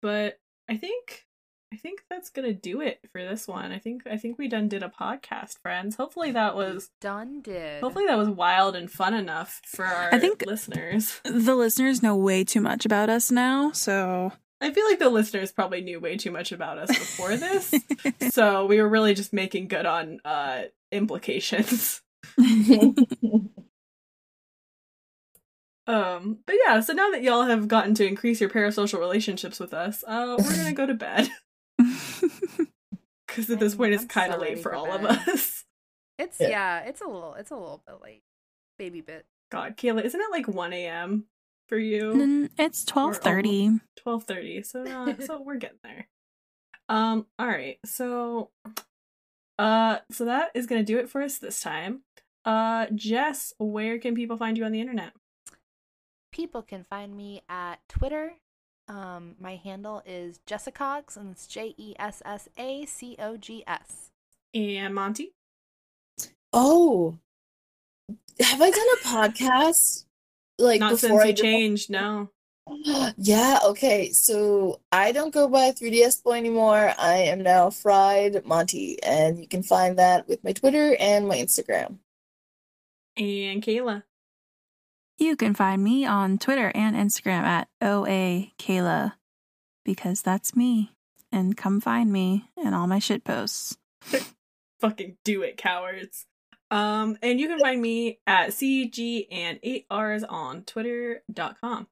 But 0.01 0.39
I 0.69 0.77
think 0.77 1.25
I 1.73 1.77
think 1.77 2.01
that's 2.09 2.29
gonna 2.29 2.53
do 2.53 2.81
it 2.81 2.99
for 3.11 3.23
this 3.23 3.47
one. 3.47 3.71
I 3.71 3.79
think 3.79 4.03
I 4.09 4.17
think 4.17 4.37
we 4.37 4.47
done 4.47 4.67
did 4.67 4.83
a 4.83 4.89
podcast, 4.89 5.59
friends. 5.61 5.95
Hopefully 5.95 6.31
that 6.31 6.55
was 6.55 6.89
Done 6.99 7.41
did. 7.41 7.81
hopefully 7.81 8.05
that 8.07 8.17
was 8.17 8.29
wild 8.29 8.75
and 8.75 8.89
fun 8.91 9.13
enough 9.13 9.61
for 9.65 9.85
our 9.85 10.13
I 10.13 10.19
think- 10.19 10.43
listeners. 10.45 11.21
The 11.23 11.55
listeners 11.55 12.01
know 12.03 12.15
way 12.15 12.43
too 12.43 12.61
much 12.61 12.85
about 12.85 13.09
us 13.09 13.31
now, 13.31 13.71
so 13.71 14.31
I 14.59 14.71
feel 14.73 14.85
like 14.85 14.99
the 14.99 15.09
listeners 15.09 15.51
probably 15.51 15.81
knew 15.81 15.99
way 15.99 16.17
too 16.17 16.31
much 16.31 16.51
about 16.51 16.77
us 16.77 16.89
before 16.89 17.35
this. 17.37 17.73
so 18.31 18.65
we 18.65 18.81
were 18.81 18.89
really 18.89 19.13
just 19.13 19.33
making 19.33 19.67
good 19.69 19.85
on 19.85 20.19
uh 20.25 20.63
implications. 20.91 22.01
Um, 25.91 26.39
but 26.45 26.55
yeah, 26.65 26.79
so 26.79 26.93
now 26.93 27.09
that 27.11 27.23
y'all 27.23 27.43
have 27.43 27.67
gotten 27.67 27.93
to 27.95 28.07
increase 28.07 28.39
your 28.39 28.49
parasocial 28.49 28.99
relationships 28.99 29.59
with 29.59 29.73
us, 29.73 30.03
uh, 30.07 30.35
we're 30.37 30.55
gonna 30.55 30.73
go 30.73 30.85
to 30.85 30.93
bed 30.93 31.29
because 33.27 33.49
at 33.49 33.59
this 33.59 33.75
point 33.75 33.93
it's 33.93 34.03
I'm 34.03 34.09
kind 34.09 34.31
so 34.31 34.35
of 34.35 34.41
late 34.41 34.57
for 34.57 34.63
for 34.71 34.75
all 34.75 34.91
of 34.91 35.03
us. 35.05 35.63
It's 36.19 36.39
Yeah. 36.39 36.49
yeah. 36.49 36.79
it's 36.81 37.01
a 37.01 37.07
little 37.07 37.33
it's 37.33 37.49
a 37.49 37.55
little 37.55 37.81
bit 37.87 37.95
late. 38.03 38.21
Baby 38.77 39.01
bit. 39.01 39.25
God, 39.51 39.75
Kayla, 39.75 40.03
isn't 40.03 40.21
it 40.21 40.29
like 40.31 40.47
one 40.47 40.71
a.m. 40.71 41.25
for 41.67 41.79
you? 41.79 42.13
Mm, 42.13 42.49
it's 42.59 42.85
twelve 42.85 43.17
thirty. 43.17 43.71
Twelve 43.97 44.25
thirty. 44.25 44.61
So 44.61 44.83
uh, 44.85 45.15
so 45.19 45.41
we're 45.41 45.55
getting 45.55 45.79
there. 45.83 46.07
Um. 46.89 47.25
All 47.39 47.47
right. 47.47 47.79
So, 47.85 48.51
uh, 49.57 49.97
so 50.11 50.25
that 50.25 50.51
is 50.53 50.67
gonna 50.67 50.83
do 50.83 50.99
it 50.99 51.09
for 51.09 51.23
us 51.23 51.39
this 51.39 51.59
time. 51.59 52.01
Uh, 52.45 52.85
Jess, 52.93 53.53
where 53.57 53.97
can 53.97 54.13
people 54.13 54.37
find 54.37 54.59
you 54.59 54.65
on 54.65 54.71
the 54.71 54.81
internet? 54.81 55.13
People 56.31 56.61
can 56.61 56.85
find 56.89 57.15
me 57.15 57.41
at 57.49 57.79
Twitter. 57.89 58.33
Um, 58.87 59.35
my 59.39 59.55
handle 59.55 60.01
is 60.05 60.39
Jessacogs, 60.47 61.17
and 61.17 61.31
it's 61.31 61.45
J 61.45 61.75
E 61.77 61.93
S 61.99 62.21
S 62.25 62.47
A 62.57 62.85
C 62.85 63.15
O 63.19 63.37
G 63.37 63.63
S. 63.67 64.11
And 64.53 64.95
Monty. 64.95 65.33
oh, 66.53 67.17
have 68.39 68.61
I 68.61 68.69
done 68.69 68.87
a 69.01 69.07
podcast? 69.07 70.05
Like 70.57 70.79
Not 70.79 70.91
before 70.91 71.21
since 71.21 71.23
I 71.23 71.31
changed. 71.33 71.89
No. 71.89 72.29
Yeah, 73.17 73.59
okay. 73.65 74.11
So 74.11 74.79
I 74.91 75.11
don't 75.11 75.33
go 75.33 75.47
by 75.47 75.71
3DS 75.71 76.23
Boy 76.23 76.33
anymore. 76.33 76.93
I 76.97 77.15
am 77.15 77.43
now 77.43 77.69
Fried 77.69 78.45
Monty, 78.45 79.01
and 79.03 79.39
you 79.39 79.47
can 79.47 79.63
find 79.63 79.97
that 79.99 80.27
with 80.27 80.43
my 80.43 80.53
Twitter 80.53 80.95
and 80.99 81.27
my 81.27 81.37
Instagram. 81.37 81.97
And 83.17 83.61
Kayla. 83.61 84.03
You 85.21 85.35
can 85.35 85.53
find 85.53 85.83
me 85.83 86.03
on 86.03 86.39
Twitter 86.39 86.71
and 86.73 86.95
Instagram 86.95 87.43
at 87.43 87.67
OA 87.79 88.47
Kayla 88.57 89.13
because 89.85 90.23
that's 90.23 90.55
me. 90.55 90.93
And 91.31 91.55
come 91.55 91.79
find 91.79 92.11
me 92.11 92.49
and 92.57 92.73
all 92.73 92.87
my 92.87 92.97
shit 92.97 93.23
posts. 93.23 93.77
fucking 94.81 95.17
do 95.23 95.43
it, 95.43 95.57
cowards. 95.57 96.25
Um, 96.71 97.19
and 97.21 97.39
you 97.39 97.47
can 97.47 97.59
find 97.59 97.79
me 97.79 98.17
at 98.25 98.49
CG 98.49 99.27
and 99.29 99.59
8Rs 99.61 100.23
on 100.27 100.63
Twitter.com. 100.63 101.87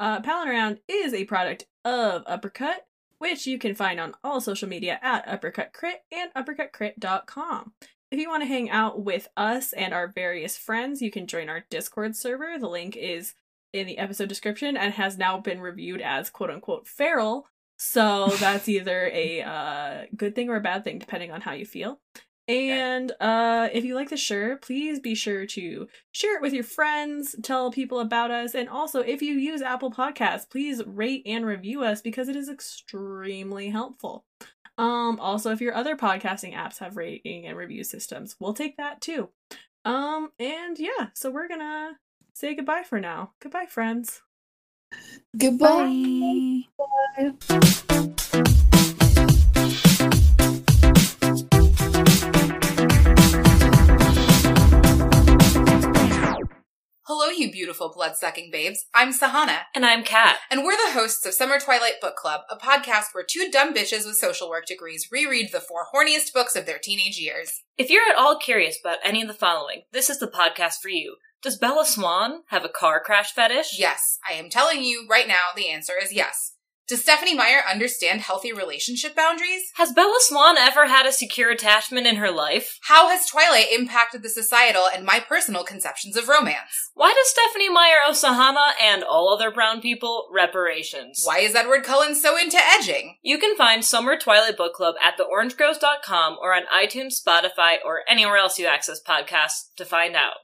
Uh, 0.00 0.20
Palin 0.20 0.48
Around 0.48 0.80
is 0.88 1.14
a 1.14 1.24
product 1.24 1.66
of 1.84 2.24
Uppercut, 2.26 2.84
which 3.18 3.46
you 3.46 3.60
can 3.60 3.76
find 3.76 4.00
on 4.00 4.14
all 4.24 4.40
social 4.40 4.68
media 4.68 4.98
at 5.00 5.28
Uppercut 5.28 5.72
Crit 5.72 6.02
and 6.10 6.34
uppercutcrit.com. 6.34 7.74
If 8.12 8.18
you 8.18 8.28
want 8.28 8.42
to 8.42 8.46
hang 8.46 8.68
out 8.68 9.02
with 9.02 9.26
us 9.38 9.72
and 9.72 9.94
our 9.94 10.06
various 10.06 10.58
friends, 10.58 11.00
you 11.00 11.10
can 11.10 11.26
join 11.26 11.48
our 11.48 11.64
Discord 11.70 12.14
server. 12.14 12.58
The 12.60 12.68
link 12.68 12.94
is 12.94 13.32
in 13.72 13.86
the 13.86 13.96
episode 13.96 14.28
description 14.28 14.76
and 14.76 14.92
has 14.92 15.16
now 15.16 15.40
been 15.40 15.62
reviewed 15.62 16.02
as 16.02 16.28
quote 16.28 16.50
unquote 16.50 16.86
feral. 16.86 17.48
So 17.78 18.28
that's 18.38 18.68
either 18.68 19.10
a 19.14 19.40
uh, 19.40 20.04
good 20.14 20.34
thing 20.34 20.50
or 20.50 20.56
a 20.56 20.60
bad 20.60 20.84
thing, 20.84 20.98
depending 20.98 21.30
on 21.30 21.40
how 21.40 21.52
you 21.52 21.64
feel. 21.64 22.00
And 22.46 23.12
uh, 23.18 23.70
if 23.72 23.82
you 23.82 23.94
like 23.94 24.10
the 24.10 24.18
shirt, 24.18 24.60
please 24.60 25.00
be 25.00 25.14
sure 25.14 25.46
to 25.46 25.88
share 26.10 26.36
it 26.36 26.42
with 26.42 26.52
your 26.52 26.64
friends, 26.64 27.34
tell 27.42 27.70
people 27.70 27.98
about 27.98 28.30
us, 28.30 28.54
and 28.54 28.68
also 28.68 29.00
if 29.00 29.22
you 29.22 29.36
use 29.36 29.62
Apple 29.62 29.90
Podcasts, 29.90 30.50
please 30.50 30.82
rate 30.84 31.22
and 31.24 31.46
review 31.46 31.82
us 31.82 32.02
because 32.02 32.28
it 32.28 32.36
is 32.36 32.50
extremely 32.50 33.70
helpful. 33.70 34.26
Um, 34.82 35.20
also, 35.20 35.52
if 35.52 35.60
your 35.60 35.76
other 35.76 35.96
podcasting 35.96 36.54
apps 36.54 36.78
have 36.78 36.96
rating 36.96 37.46
and 37.46 37.56
review 37.56 37.84
systems, 37.84 38.34
we'll 38.40 38.52
take 38.52 38.76
that 38.78 39.00
too. 39.00 39.28
Um, 39.84 40.30
and 40.40 40.76
yeah, 40.76 41.10
so 41.14 41.30
we're 41.30 41.46
gonna 41.46 41.98
say 42.34 42.56
goodbye 42.56 42.82
for 42.82 42.98
now. 42.98 43.30
Goodbye, 43.40 43.66
friends. 43.66 44.22
Goodbye. 45.38 46.64
Bye. 47.48 48.14
Hello, 57.14 57.28
you 57.28 57.52
beautiful 57.52 57.92
blood-sucking 57.94 58.50
babes. 58.50 58.86
I'm 58.94 59.12
Sahana, 59.12 59.64
And 59.74 59.84
I'm 59.84 60.02
Kat. 60.02 60.38
and 60.50 60.64
we're 60.64 60.78
the 60.78 60.98
hosts 60.98 61.26
of 61.26 61.34
Summer 61.34 61.60
Twilight 61.60 62.00
Book 62.00 62.16
Club, 62.16 62.40
a 62.48 62.56
podcast 62.56 63.08
where 63.12 63.22
two 63.22 63.50
dumb 63.52 63.74
bitches 63.74 64.06
with 64.06 64.16
social 64.16 64.48
work 64.48 64.64
degrees 64.64 65.08
reread 65.12 65.52
the 65.52 65.60
four 65.60 65.84
horniest 65.94 66.32
books 66.32 66.56
of 66.56 66.64
their 66.64 66.78
teenage 66.78 67.18
years. 67.18 67.64
If 67.76 67.90
you're 67.90 68.08
at 68.10 68.16
all 68.16 68.38
curious 68.38 68.80
about 68.82 68.96
any 69.04 69.20
of 69.20 69.28
the 69.28 69.34
following, 69.34 69.82
this 69.92 70.08
is 70.08 70.20
the 70.20 70.26
podcast 70.26 70.76
for 70.80 70.88
you. 70.88 71.16
Does 71.42 71.58
Bella 71.58 71.84
Swan 71.84 72.44
have 72.48 72.64
a 72.64 72.70
car 72.70 72.98
crash 73.04 73.30
fetish? 73.32 73.78
Yes, 73.78 74.18
I 74.26 74.32
am 74.32 74.48
telling 74.48 74.82
you 74.82 75.06
right 75.10 75.28
now, 75.28 75.52
the 75.54 75.68
answer 75.68 75.92
is 76.02 76.14
yes. 76.14 76.51
Does 76.92 77.00
Stephenie 77.00 77.34
Meyer 77.34 77.62
understand 77.66 78.20
healthy 78.20 78.52
relationship 78.52 79.16
boundaries? 79.16 79.72
Has 79.76 79.94
Bella 79.94 80.18
Swan 80.18 80.58
ever 80.58 80.88
had 80.88 81.06
a 81.06 81.12
secure 81.12 81.50
attachment 81.50 82.06
in 82.06 82.16
her 82.16 82.30
life? 82.30 82.78
How 82.82 83.08
has 83.08 83.24
Twilight 83.24 83.72
impacted 83.72 84.22
the 84.22 84.28
societal 84.28 84.84
and 84.94 85.02
my 85.02 85.18
personal 85.18 85.64
conceptions 85.64 86.18
of 86.18 86.28
romance? 86.28 86.90
Why 86.92 87.14
does 87.14 87.30
Stephenie 87.30 87.70
Meyer 87.70 87.96
owe 88.06 88.12
Sahana 88.12 88.72
and 88.78 89.02
all 89.04 89.32
other 89.32 89.50
brown 89.50 89.80
people 89.80 90.28
reparations? 90.30 91.22
Why 91.24 91.38
is 91.38 91.54
Edward 91.54 91.84
Cullen 91.84 92.14
so 92.14 92.36
into 92.36 92.58
edging? 92.62 93.16
You 93.22 93.38
can 93.38 93.56
find 93.56 93.82
Summer 93.82 94.18
Twilight 94.18 94.58
Book 94.58 94.74
Club 94.74 94.96
at 95.02 95.16
theorangegrows.com 95.16 96.36
or 96.42 96.54
on 96.54 96.64
iTunes, 96.66 97.14
Spotify, 97.26 97.76
or 97.82 98.00
anywhere 98.06 98.36
else 98.36 98.58
you 98.58 98.66
access 98.66 99.00
podcasts 99.02 99.74
to 99.76 99.86
find 99.86 100.14
out. 100.14 100.40